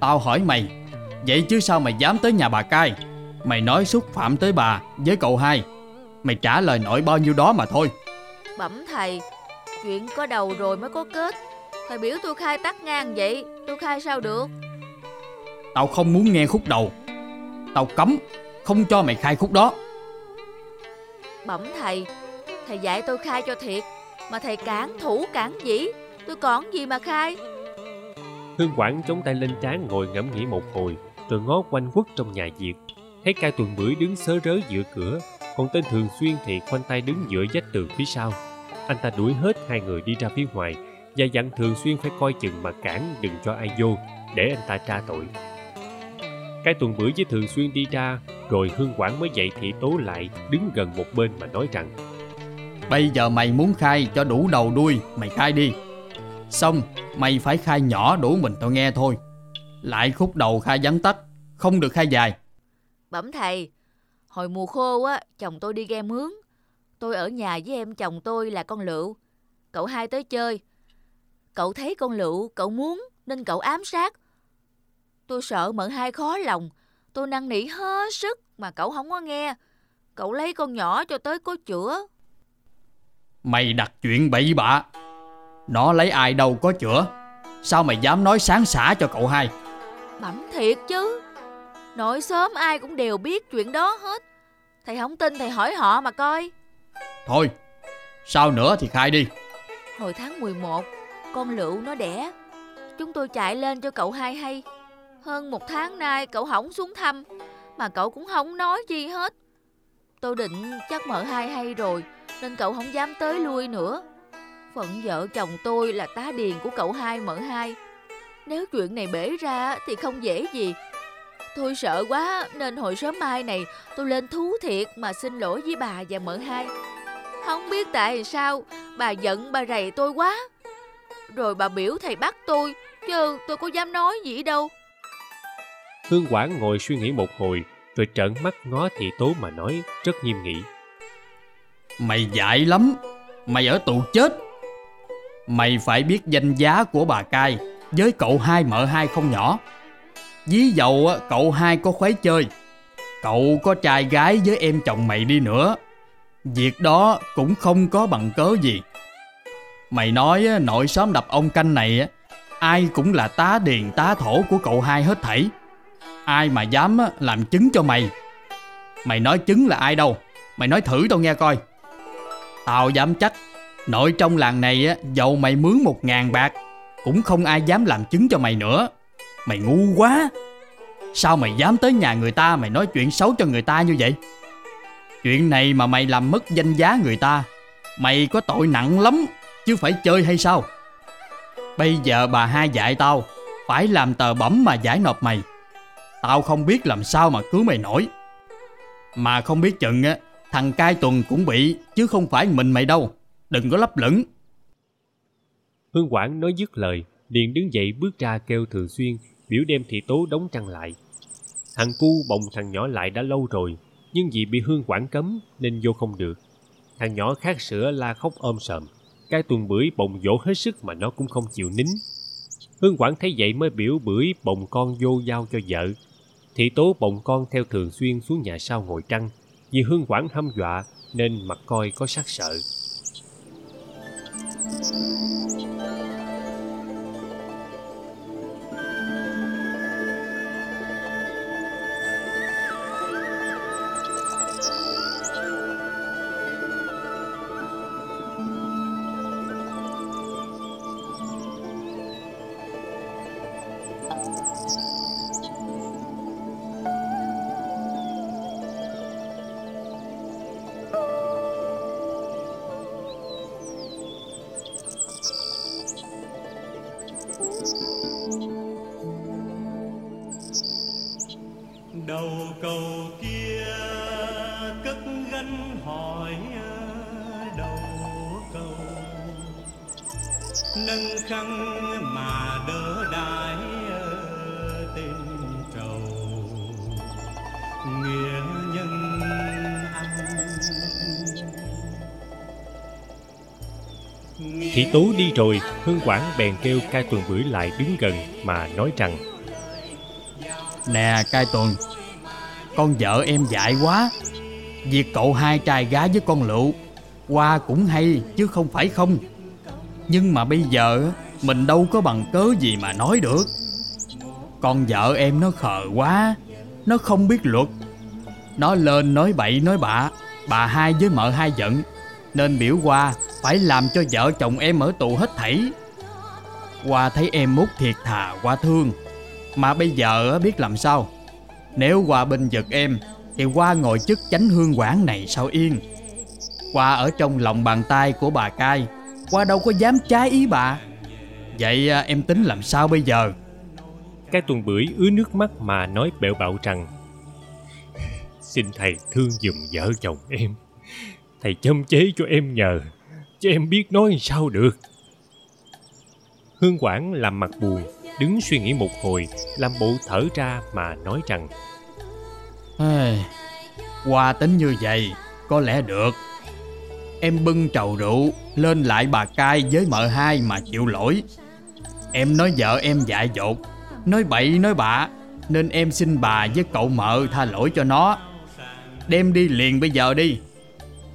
Tao 0.00 0.18
hỏi 0.18 0.38
mày, 0.38 0.68
vậy 1.26 1.44
chứ 1.48 1.60
sao 1.60 1.80
mày 1.80 1.94
dám 1.98 2.18
tới 2.18 2.32
nhà 2.32 2.48
bà 2.48 2.62
cai? 2.62 2.92
Mày 3.44 3.60
nói 3.60 3.84
xúc 3.84 4.14
phạm 4.14 4.36
tới 4.36 4.52
bà 4.52 4.80
với 4.96 5.16
cậu 5.16 5.36
hai. 5.36 5.62
Mày 6.22 6.34
trả 6.34 6.60
lời 6.60 6.78
nổi 6.78 7.02
bao 7.02 7.18
nhiêu 7.18 7.34
đó 7.34 7.52
mà 7.52 7.66
thôi. 7.66 7.90
Bẩm 8.58 8.84
thầy 8.88 9.20
Chuyện 9.82 10.06
có 10.16 10.26
đầu 10.26 10.54
rồi 10.58 10.76
mới 10.76 10.90
có 10.90 11.04
kết 11.14 11.34
Thầy 11.88 11.98
biểu 11.98 12.16
tôi 12.22 12.34
khai 12.34 12.58
tắt 12.58 12.76
ngang 12.84 13.14
vậy 13.14 13.44
Tôi 13.66 13.78
khai 13.78 14.00
sao 14.00 14.20
được 14.20 14.48
Tao 15.78 15.86
không 15.86 16.12
muốn 16.12 16.32
nghe 16.32 16.46
khúc 16.46 16.62
đầu. 16.68 16.90
Tao 17.74 17.86
cấm, 17.96 18.16
không 18.64 18.84
cho 18.84 19.02
mày 19.02 19.14
khai 19.14 19.36
khúc 19.36 19.52
đó. 19.52 19.74
Bẩm 21.46 21.60
thầy 21.80 22.06
Thầy 22.68 22.78
dạy 22.78 23.02
tôi 23.06 23.18
khai 23.18 23.42
cho 23.46 23.54
thiệt 23.54 23.84
Mà 24.30 24.38
thầy 24.38 24.56
cản 24.56 24.96
thủ 25.00 25.24
cản 25.32 25.58
dĩ 25.64 25.86
Tôi 26.26 26.36
còn 26.36 26.72
gì 26.72 26.86
mà 26.86 26.98
khai 26.98 27.36
Hương 28.58 28.70
Quảng 28.76 29.02
chống 29.08 29.22
tay 29.24 29.34
lên 29.34 29.50
trán 29.62 29.86
ngồi 29.88 30.08
ngẫm 30.08 30.30
nghĩ 30.34 30.46
một 30.46 30.62
hồi 30.74 30.96
rồi 31.30 31.40
ngó 31.40 31.62
quanh 31.70 31.90
quất 31.94 32.06
trong 32.16 32.32
nhà 32.32 32.48
Diệt. 32.58 32.76
Thấy 33.24 33.32
cai 33.32 33.52
tuần 33.52 33.74
bưởi 33.76 33.94
đứng 33.94 34.16
sớ 34.16 34.38
rớ 34.44 34.56
giữa 34.68 34.82
cửa, 34.94 35.18
còn 35.56 35.68
tên 35.72 35.84
Thường 35.90 36.08
Xuyên 36.20 36.36
thì 36.44 36.60
khoanh 36.70 36.82
tay 36.88 37.00
đứng 37.00 37.24
giữa 37.28 37.44
vách 37.54 37.64
tường 37.72 37.88
phía 37.96 38.04
sau. 38.04 38.32
Anh 38.86 38.96
ta 39.02 39.10
đuổi 39.18 39.32
hết 39.32 39.56
hai 39.68 39.80
người 39.80 40.02
đi 40.02 40.14
ra 40.20 40.28
phía 40.36 40.44
ngoài 40.52 40.74
và 41.16 41.24
dặn 41.32 41.50
Thường 41.56 41.74
Xuyên 41.84 41.96
phải 41.98 42.10
coi 42.20 42.32
chừng 42.32 42.62
mà 42.62 42.72
cản 42.82 43.14
đừng 43.20 43.34
cho 43.44 43.52
ai 43.52 43.70
vô 43.80 43.96
để 44.36 44.54
anh 44.56 44.68
ta 44.68 44.78
tra 44.78 45.02
tội. 45.06 45.26
Cai 46.64 46.74
tuần 46.74 46.94
bưởi 46.98 47.12
với 47.16 47.24
Thường 47.24 47.48
Xuyên 47.48 47.72
đi 47.72 47.86
ra 47.90 48.20
rồi 48.50 48.70
Hương 48.76 48.94
Quảng 48.96 49.20
mới 49.20 49.30
dậy 49.34 49.50
thị 49.60 49.72
tố 49.80 49.96
lại 49.96 50.30
đứng 50.50 50.70
gần 50.74 50.90
một 50.96 51.04
bên 51.14 51.30
mà 51.40 51.46
nói 51.46 51.68
rằng 51.72 51.90
Bây 52.90 53.10
giờ 53.14 53.28
mày 53.28 53.52
muốn 53.52 53.74
khai 53.74 54.08
cho 54.14 54.24
đủ 54.24 54.48
đầu 54.52 54.72
đuôi, 54.76 55.00
mày 55.16 55.28
khai 55.28 55.52
đi. 55.52 55.72
Xong, 56.50 56.82
mày 57.16 57.38
phải 57.38 57.56
khai 57.56 57.80
nhỏ 57.80 58.16
đủ 58.16 58.36
mình 58.36 58.54
tao 58.60 58.70
nghe 58.70 58.90
thôi. 58.90 59.16
Lại 59.82 60.12
khúc 60.12 60.36
đầu 60.36 60.60
khai 60.60 60.80
vắn 60.82 60.98
tắt, 60.98 61.16
không 61.56 61.80
được 61.80 61.92
khai 61.92 62.06
dài. 62.06 62.36
Bẩm 63.10 63.32
thầy 63.32 63.70
Hồi 64.28 64.48
mùa 64.48 64.66
khô 64.66 65.02
á 65.02 65.20
Chồng 65.38 65.60
tôi 65.60 65.72
đi 65.74 65.84
ghe 65.84 66.02
mướn 66.02 66.30
Tôi 66.98 67.16
ở 67.16 67.28
nhà 67.28 67.58
với 67.66 67.76
em 67.76 67.94
chồng 67.94 68.20
tôi 68.20 68.50
là 68.50 68.62
con 68.62 68.80
Lựu 68.80 69.16
Cậu 69.72 69.86
hai 69.86 70.06
tới 70.06 70.24
chơi 70.24 70.60
Cậu 71.54 71.72
thấy 71.72 71.94
con 71.94 72.12
Lựu 72.12 72.48
Cậu 72.48 72.70
muốn 72.70 73.08
Nên 73.26 73.44
cậu 73.44 73.58
ám 73.58 73.84
sát 73.84 74.14
Tôi 75.28 75.42
sợ 75.42 75.72
mợ 75.72 75.88
hai 75.88 76.12
khó 76.12 76.38
lòng 76.38 76.70
Tôi 77.12 77.26
năn 77.26 77.48
nỉ 77.48 77.66
hết 77.66 78.14
sức 78.14 78.40
Mà 78.58 78.70
cậu 78.70 78.90
không 78.90 79.10
có 79.10 79.20
nghe 79.20 79.54
Cậu 80.14 80.32
lấy 80.32 80.52
con 80.52 80.74
nhỏ 80.74 81.04
cho 81.04 81.18
tới 81.18 81.38
có 81.38 81.56
chữa 81.66 82.06
Mày 83.44 83.72
đặt 83.72 83.92
chuyện 84.02 84.30
bậy 84.30 84.54
bạ. 84.54 84.84
Nó 85.68 85.92
lấy 85.92 86.10
ai 86.10 86.34
đâu 86.34 86.58
có 86.62 86.72
chữa. 86.72 87.06
Sao 87.62 87.82
mày 87.82 87.96
dám 87.96 88.24
nói 88.24 88.38
sáng 88.38 88.64
xả 88.64 88.94
cho 88.98 89.06
cậu 89.06 89.26
hai? 89.26 89.48
Bẩm 90.20 90.46
thiệt 90.52 90.78
chứ 90.88 91.20
Nội 91.96 92.20
sớm 92.20 92.54
ai 92.54 92.78
cũng 92.78 92.96
đều 92.96 93.18
biết 93.18 93.50
chuyện 93.50 93.72
đó 93.72 93.98
hết 94.02 94.22
Thầy 94.86 94.98
không 94.98 95.16
tin 95.16 95.38
thầy 95.38 95.50
hỏi 95.50 95.74
họ 95.74 96.00
mà 96.00 96.10
coi 96.10 96.50
Thôi, 97.26 97.50
sao 98.26 98.50
nữa 98.50 98.76
thì 98.80 98.88
khai 98.88 99.10
đi. 99.10 99.26
Hồi 99.98 100.12
tháng 100.12 100.40
11 100.40 100.84
Con 101.34 101.50
Lựu 101.56 101.80
nó 101.80 101.94
đẻ 101.94 102.32
Chúng 102.98 103.12
tôi 103.12 103.28
chạy 103.28 103.56
lên 103.56 103.80
cho 103.80 103.90
cậu 103.90 104.10
hai 104.10 104.34
hay 104.34 104.62
hơn 105.28 105.50
một 105.50 105.68
tháng 105.68 105.98
nay 105.98 106.26
cậu 106.26 106.44
hỏng 106.44 106.72
xuống 106.72 106.92
thăm, 106.94 107.24
Mà 107.76 107.88
cậu 107.88 108.10
cũng 108.10 108.26
không 108.26 108.56
nói 108.56 108.82
gì 108.88 109.06
hết. 109.06 109.34
Tôi 110.20 110.36
định 110.36 110.72
chắc 110.90 111.06
mợ 111.06 111.22
hai 111.22 111.48
hay 111.48 111.74
rồi, 111.74 112.04
Nên 112.42 112.56
cậu 112.56 112.72
không 112.72 112.94
dám 112.94 113.14
tới 113.20 113.38
lui 113.38 113.68
nữa. 113.68 114.02
Phận 114.74 114.86
vợ 115.04 115.26
chồng 115.34 115.50
tôi 115.64 115.92
là 115.92 116.06
tá 116.14 116.32
điền 116.36 116.52
của 116.62 116.70
cậu 116.76 116.92
hai, 116.92 117.20
mợ 117.20 117.34
hai. 117.34 117.74
Nếu 118.46 118.66
chuyện 118.66 118.94
này 118.94 119.06
bể 119.12 119.30
ra 119.40 119.78
thì 119.86 119.94
không 119.94 120.24
dễ 120.24 120.46
gì. 120.52 120.74
Tôi 121.56 121.74
sợ 121.74 122.04
quá, 122.08 122.48
nên 122.54 122.76
hồi 122.76 122.96
sớm 122.96 123.18
mai 123.18 123.42
này 123.42 123.66
tôi 123.96 124.06
lên 124.06 124.28
thú 124.28 124.56
thiệt 124.62 124.88
mà 124.96 125.12
xin 125.12 125.38
lỗi 125.38 125.60
với 125.60 125.76
bà 125.76 126.02
và 126.08 126.18
mợ 126.18 126.36
hai. 126.36 126.68
Không 127.44 127.70
biết 127.70 127.88
tại 127.92 128.24
sao, 128.24 128.62
bà 128.98 129.10
giận 129.10 129.52
bà 129.52 129.64
rầy 129.64 129.90
tôi 129.90 130.10
quá. 130.10 130.38
Rồi 131.34 131.54
bà 131.54 131.68
biểu 131.68 131.96
thầy 132.02 132.16
bắt 132.16 132.36
tôi, 132.46 132.74
Chứ 133.06 133.38
tôi 133.48 133.56
có 133.56 133.66
dám 133.66 133.92
nói 133.92 134.20
gì 134.24 134.42
đâu. 134.42 134.68
Hương 136.08 136.26
Quảng 136.30 136.58
ngồi 136.58 136.78
suy 136.78 136.96
nghĩ 136.96 137.12
một 137.12 137.28
hồi 137.38 137.64
rồi 137.96 138.06
trợn 138.14 138.34
mắt 138.42 138.54
ngó 138.64 138.88
thị 138.98 139.10
tố 139.18 139.32
mà 139.40 139.50
nói 139.50 139.82
rất 140.04 140.16
nghiêm 140.24 140.42
nghị. 140.42 140.56
Mày 141.98 142.28
dại 142.32 142.58
lắm. 142.58 142.94
Mày 143.46 143.66
ở 143.66 143.78
tù 143.78 144.02
chết. 144.12 144.38
Mày 145.46 145.78
phải 145.84 146.02
biết 146.02 146.26
danh 146.26 146.54
giá 146.54 146.84
của 146.84 147.04
bà 147.04 147.22
cai 147.22 147.58
với 147.90 148.12
cậu 148.12 148.38
hai 148.38 148.64
mợ 148.64 148.84
hai 148.84 149.06
không 149.06 149.30
nhỏ. 149.30 149.58
Ví 150.46 150.70
dầu 150.70 151.06
á, 151.08 151.16
cậu 151.28 151.50
hai 151.50 151.76
có 151.76 151.92
khuấy 151.92 152.12
chơi. 152.12 152.46
Cậu 153.22 153.58
có 153.62 153.74
trai 153.74 154.04
gái 154.04 154.40
với 154.46 154.56
em 154.56 154.80
chồng 154.84 155.06
mày 155.06 155.24
đi 155.24 155.40
nữa. 155.40 155.76
Việc 156.44 156.80
đó 156.80 157.20
cũng 157.34 157.54
không 157.54 157.88
có 157.88 158.06
bằng 158.06 158.30
cớ 158.36 158.56
gì. 158.62 158.82
Mày 159.90 160.12
nói 160.12 160.48
nội 160.60 160.88
xóm 160.88 161.12
đập 161.12 161.26
ông 161.28 161.50
canh 161.50 161.74
này 161.74 162.00
á, 162.00 162.06
ai 162.58 162.88
cũng 162.94 163.14
là 163.14 163.28
tá 163.28 163.58
điền 163.64 163.90
tá 163.90 164.14
thổ 164.14 164.42
của 164.50 164.58
cậu 164.58 164.80
hai 164.80 165.02
hết 165.02 165.22
thảy. 165.22 165.48
Ai 166.28 166.48
mà 166.48 166.62
dám 166.62 166.98
làm 167.20 167.44
chứng 167.44 167.68
cho 167.72 167.82
mày. 167.82 168.10
Mày 169.04 169.20
nói 169.20 169.38
chứng 169.38 169.68
là 169.68 169.76
ai 169.76 169.96
đâu? 169.96 170.16
Mày 170.56 170.68
nói 170.68 170.80
thử 170.80 171.06
tao 171.10 171.18
nghe 171.18 171.34
coi. 171.34 171.58
Tao 172.66 172.90
dám 172.90 173.14
chắc 173.14 173.32
Nội 173.86 174.14
trong 174.18 174.36
làng 174.36 174.60
này 174.60 174.86
á, 174.86 174.94
Dầu 175.12 175.36
mày 175.36 175.56
mướn 175.56 175.82
một 175.84 176.04
ngàn 176.04 176.32
bạc, 176.32 176.52
Cũng 177.04 177.22
không 177.22 177.44
ai 177.44 177.62
dám 177.62 177.84
làm 177.84 178.04
chứng 178.04 178.28
cho 178.28 178.38
mày 178.38 178.54
nữa. 178.54 178.88
Mày 179.46 179.58
ngu 179.58 179.94
quá. 179.96 180.28
Sao 181.14 181.36
mày 181.36 181.52
dám 181.56 181.76
tới 181.76 181.92
nhà 181.92 182.14
người 182.14 182.30
ta 182.30 182.56
Mày 182.56 182.70
nói 182.70 182.86
chuyện 182.86 183.10
xấu 183.10 183.34
cho 183.38 183.44
người 183.44 183.62
ta 183.62 183.82
như 183.82 183.96
vậy? 183.98 184.14
Chuyện 185.22 185.50
này 185.50 185.74
mà 185.74 185.86
mày 185.86 186.06
làm 186.06 186.30
mất 186.30 186.50
danh 186.50 186.74
giá 186.74 186.98
người 187.04 187.16
ta, 187.16 187.42
Mày 187.98 188.28
có 188.32 188.40
tội 188.40 188.66
nặng 188.66 189.00
lắm, 189.00 189.26
chứ 189.66 189.76
phải 189.76 189.92
chơi 190.04 190.24
hay 190.24 190.38
sao? 190.38 190.64
Bây 191.78 191.98
giờ 192.02 192.26
bà 192.26 192.46
hai 192.46 192.68
dạy 192.68 192.94
tao, 192.94 193.24
phải 193.68 193.86
làm 193.86 194.14
tờ 194.14 194.34
bẩm 194.34 194.64
mà 194.64 194.74
giải 194.74 194.98
nộp 194.98 195.22
mày. 195.22 195.42
Tao 196.28 196.42
không 196.42 196.66
biết 196.66 196.86
làm 196.86 197.04
sao 197.04 197.30
mà 197.30 197.42
cứu 197.50 197.64
mày 197.64 197.78
nổi. 197.78 198.08
Mà 199.16 199.40
không 199.40 199.60
biết 199.60 199.80
chừng 199.80 200.02
á, 200.02 200.18
thằng 200.50 200.72
cai 200.72 200.94
tuần 200.94 201.22
cũng 201.28 201.46
bị 201.46 201.76
chứ 201.96 202.06
không 202.06 202.26
phải 202.26 202.46
mình 202.46 202.72
mày 202.72 202.84
đâu. 202.84 203.10
Đừng 203.50 203.70
có 203.70 203.76
lấp 203.76 203.96
lửng. 203.96 204.22
Hương 205.94 206.08
Quảng 206.08 206.40
nói 206.40 206.52
dứt 206.56 206.78
lời, 206.78 207.04
liền 207.28 207.54
đứng 207.54 207.72
dậy 207.72 207.92
bước 208.00 208.18
ra 208.18 208.38
kêu 208.38 208.66
Thường 208.66 208.88
Xuyên 208.88 209.16
biểu 209.48 209.64
đem 209.66 209.82
thị 209.88 210.00
tố 210.06 210.26
đóng 210.30 210.48
trăng 210.52 210.68
lại. 210.68 210.94
Thằng 211.76 211.88
cu 211.98 212.22
bồng 212.28 212.42
thằng 212.52 212.70
nhỏ 212.70 212.86
lại 212.86 213.10
đã 213.10 213.22
lâu 213.22 213.46
rồi, 213.50 213.76
nhưng 214.12 214.30
vì 214.32 214.44
bị 214.44 214.60
Hương 214.60 214.84
Quảng 214.84 215.08
cấm 215.08 215.40
nên 215.58 215.80
vô 215.84 215.92
không 215.92 216.18
được. 216.18 216.38
Thằng 216.98 217.14
nhỏ 217.14 217.34
khát 217.34 217.60
sữa 217.60 217.90
la 217.90 218.14
khóc 218.14 218.32
ôm 218.38 218.56
sờm. 218.60 218.82
Cái 219.30 219.42
tuần 219.42 219.68
bưởi 219.68 219.90
bồng 219.96 220.20
dỗ 220.24 220.38
hết 220.44 220.54
sức 220.54 220.84
mà 220.84 220.94
nó 220.94 221.10
cũng 221.10 221.28
không 221.28 221.44
chịu 221.52 221.70
nín. 221.70 221.86
Hương 222.80 222.96
Quảng 222.96 223.14
thấy 223.20 223.34
vậy 223.38 223.52
mới 223.52 223.70
biểu 223.70 223.98
bưởi 223.98 224.34
bồng 224.44 224.66
con 224.70 224.94
vô 225.00 225.20
giao 225.24 225.46
cho 225.52 225.58
vợ. 225.68 225.92
Thị 226.58 226.70
tố 226.70 226.96
bồng 227.00 227.20
con 227.24 227.46
theo 227.50 227.64
thường 227.64 227.90
xuyên 227.90 228.20
xuống 228.20 228.42
nhà 228.42 228.58
sau 228.58 228.82
ngồi 228.82 229.02
trăng. 229.08 229.30
Vì 229.70 229.82
Hương 229.82 230.04
quản 230.08 230.28
hăm 230.32 230.50
dọa 230.56 230.84
nên 231.14 231.48
mặt 231.48 231.58
coi 231.66 231.90
có 231.90 232.06
sắc 232.06 232.28
sợ. 232.28 232.58
Rồi, 295.38 295.60
Hương 295.84 296.00
Quảng 296.04 296.22
bèn 296.38 296.54
kêu 296.62 296.80
cai 296.92 297.02
tuần 297.02 297.22
bưởi 297.28 297.44
lại 297.44 297.72
đứng 297.78 297.96
gần 297.98 298.12
mà 298.44 298.68
nói 298.76 298.92
rằng 298.96 299.16
Nè 300.86 301.22
cai 301.32 301.46
tuần 301.52 301.74
Con 302.76 302.94
vợ 302.98 303.22
em 303.26 303.46
dại 303.50 303.76
quá. 303.82 304.10
Việc 304.84 305.14
cậu 305.14 305.34
hai 305.34 305.58
trai 305.58 305.84
gái 305.84 306.08
với 306.08 306.20
con 306.20 306.42
lựu 306.42 306.72
Qua 307.28 307.58
cũng 307.58 307.86
hay 307.86 308.22
chứ 308.36 308.46
không 308.46 308.68
phải 308.68 308.88
không. 308.88 309.18
Nhưng 310.08 310.34
mà 310.34 310.44
bây 310.44 310.62
giờ 310.62 311.10
Mình 311.42 311.66
đâu 311.66 311.86
có 311.90 312.00
bằng 312.00 312.24
cớ 312.32 312.44
gì 312.60 312.76
mà 312.76 312.92
nói 312.92 313.20
được. 313.20 313.46
Con 314.60 314.86
vợ 314.86 315.14
em 315.14 315.40
nó 315.40 315.50
khờ 315.50 315.80
quá 315.94 316.34
Nó 316.86 316.98
không 316.98 317.28
biết 317.28 317.40
luật. 317.42 317.68
Nó 318.56 318.74
lên 318.74 319.14
nói 319.14 319.32
bậy 319.32 319.60
nói 319.60 319.78
bạ 319.78 320.10
Bà 320.48 320.66
hai 320.66 320.92
với 320.92 321.10
mợ 321.10 321.30
hai 321.30 321.52
giận. 321.56 321.82
Nên 322.38 322.58
biểu 322.58 322.78
qua, 322.82 323.14
Phải 323.42 323.58
làm 323.58 323.88
cho 323.94 324.02
vợ 324.12 324.32
chồng 324.38 324.58
em 324.58 324.80
ở 324.80 324.92
tù 324.98 325.16
hết 325.16 325.30
thảy. 325.36 325.62
Qua 326.86 327.08
thấy 327.08 327.30
em 327.32 327.54
mút 327.54 327.68
thiệt 327.78 327.94
thà 328.04 328.34
qua 328.42 328.56
thương. 328.56 328.92
Mà 329.56 329.74
bây 329.74 329.90
giờ 329.90 330.38
biết 330.42 330.60
làm 330.60 330.76
sao? 330.76 331.08
Nếu 331.76 332.04
qua 332.06 332.24
bên 332.24 332.48
giật 332.48 332.66
em, 332.70 332.98
Thì 333.36 333.44
qua 333.44 333.74
ngồi 333.74 333.98
chức 333.98 334.18
chánh 334.30 334.48
hương 334.48 334.78
quản 334.78 335.06
này 335.06 335.26
sao 335.28 335.46
yên? 335.46 335.80
Qua 336.72 336.94
ở 336.94 337.10
trong 337.18 337.38
lòng 337.38 337.64
bàn 337.64 337.82
tay 337.88 338.12
của 338.12 338.30
bà 338.30 338.48
cai, 338.48 338.86
Qua 339.30 339.44
đâu 339.44 339.58
có 339.58 339.70
dám 339.70 339.98
trái 340.08 340.30
ý 340.30 340.46
bà? 340.46 340.80
Vậy 341.58 341.90
em 341.90 342.22
tính 342.22 342.44
làm 342.44 342.62
sao 342.62 342.88
bây 342.88 343.02
giờ? 343.02 343.32
Cái 344.32 344.42
tuần 344.42 344.64
bưởi 344.64 344.86
ứa 344.98 345.10
nước 345.10 345.34
mắt 345.34 345.50
mà 345.60 345.86
nói 345.86 346.10
bẹo 346.20 346.34
bạo 346.40 346.56
rằng, 346.62 346.86
Xin 348.40 348.66
thầy 348.76 348.96
thương 349.12 349.30
dùm 349.30 349.54
vợ 349.72 349.90
chồng 350.00 350.16
em. 350.30 350.54
Thầy 351.42 351.54
châm 351.60 351.84
chế 351.84 352.12
cho 352.16 352.24
em 352.24 352.54
nhờ, 352.54 352.80
Chứ 353.40 353.50
em 353.50 353.68
biết 353.68 353.92
nói 353.92 354.16
sao 354.20 354.48
được. 354.48 354.76
Hương 356.60 356.78
Quảng 356.78 357.12
làm 357.12 357.40
mặt 357.40 357.50
buồn 357.60 357.82
Đứng 358.20 358.40
suy 358.40 358.58
nghĩ 358.58 358.72
một 358.72 358.90
hồi, 359.02 359.28
Làm 359.58 359.72
bộ 359.80 359.94
thở 360.06 360.24
ra 360.34 360.60
mà 360.74 360.94
nói 360.94 361.20
rằng 361.26 361.48
Qua 364.06 364.32
tính 364.32 364.56
như 364.56 364.76
vậy, 364.80 365.12
Có 365.48 365.60
lẽ 365.60 365.82
được. 365.82 366.14
Em 367.20 367.44
bưng 367.44 367.68
trầu 367.68 367.96
rượu, 367.96 368.32
Lên 368.54 368.82
lại 368.82 369.06
bà 369.06 369.24
cai 369.24 369.64
với 369.72 369.86
mợ 369.90 370.06
hai 370.06 370.42
mà 370.42 370.60
chịu 370.60 370.86
lỗi. 370.86 371.22
Em 372.12 372.36
nói 372.36 372.52
vợ 372.56 372.78
em 372.82 373.00
dại 373.00 373.30
dột, 373.34 373.58
Nói 374.06 374.24
bậy, 374.24 374.58
nói 374.58 374.74
bạ, 374.74 375.08
Nên 375.48 375.68
em 375.68 375.90
xin 375.90 376.20
bà 376.20 376.46
với 376.54 376.64
cậu 376.72 376.88
mợ 376.88 377.26
tha 377.32 377.44
lỗi 377.44 377.72
cho 377.74 377.84
nó. 377.84 378.18
Đem 379.08 379.32
đi 379.32 379.48
liền 379.48 379.80
bây 379.80 379.90
giờ 379.90 380.14
đi. 380.14 380.38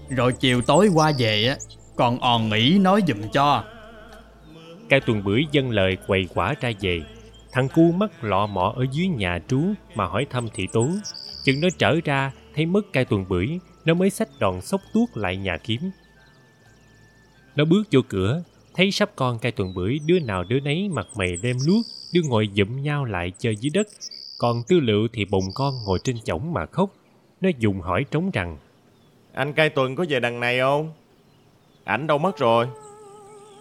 Rồi 0.10 0.34
chiều 0.34 0.62
tối 0.62 0.90
qua 0.94 1.12
về 1.18 1.48
á 1.48 1.58
Còn 1.96 2.20
òn 2.20 2.50
nghỉ 2.50 2.80
nói 2.80 3.02
giùm 3.08 3.18
cho 3.34 3.64
Cái 4.90 5.00
tuần 5.00 5.24
bưởi 5.24 5.46
dân 5.52 5.70
lời 5.70 5.98
quầy 6.08 6.28
quả 6.34 6.54
ra 6.62 6.72
về 6.82 7.02
Thằng 7.54 7.68
cu 7.70 7.92
mắt 7.92 8.24
lọ 8.24 8.48
mọ 8.48 8.74
ở 8.76 8.86
dưới 8.92 9.08
nhà 9.08 9.40
trú 9.48 9.62
mà 9.96 10.06
hỏi 10.06 10.28
thăm 10.30 10.48
thị 10.54 10.68
tố. 10.74 10.88
Chừng 11.44 11.62
nó 11.62 11.68
trở 11.78 12.00
ra, 12.06 12.32
thấy 12.56 12.66
mất 12.66 12.94
cai 12.94 13.06
tuần 13.06 13.26
bưởi, 13.30 13.60
nó 13.86 13.94
mới 13.94 14.10
xách 14.10 14.30
đòn 14.40 14.62
sốc 14.62 14.82
tuốt 14.94 15.10
lại 15.14 15.38
nhà 15.38 15.58
kiếm. 15.58 15.80
Nó 17.56 17.66
bước 17.66 17.84
vô 17.92 18.02
cửa, 18.10 18.44
thấy 18.74 18.92
sắp 18.92 19.12
con 19.16 19.40
cai 19.40 19.52
tuần 19.52 19.74
bưởi 19.74 20.00
đứa 20.06 20.20
nào 20.20 20.44
đứa 20.44 20.60
nấy 20.60 20.90
mặt 20.90 21.08
mày 21.16 21.38
đem 21.42 21.58
luốt, 21.66 21.86
đứa 22.14 22.22
ngồi 22.22 22.50
dụm 22.56 22.82
nhau 22.82 23.06
lại 23.06 23.32
chơi 23.38 23.56
dưới 23.56 23.70
đất. 23.74 23.88
Còn 24.38 24.64
tư 24.68 24.80
liệu 24.80 25.08
thì 25.14 25.26
bồng 25.26 25.46
con 25.54 25.74
ngồi 25.86 26.00
trên 26.04 26.22
chổng 26.22 26.54
mà 26.54 26.66
khóc. 26.66 26.90
Nó 27.42 27.50
dùng 27.60 27.82
hỏi 27.82 28.06
trống 28.12 28.32
rằng 28.34 28.58
anh 29.34 29.54
cai 29.54 29.70
tuần 29.70 29.96
có 29.96 30.06
về 30.10 30.20
đằng 30.20 30.40
này 30.40 30.60
không? 30.60 30.94
Ảnh 31.84 32.08
đâu 32.08 32.18
mất 32.18 32.38
rồi? 32.38 32.68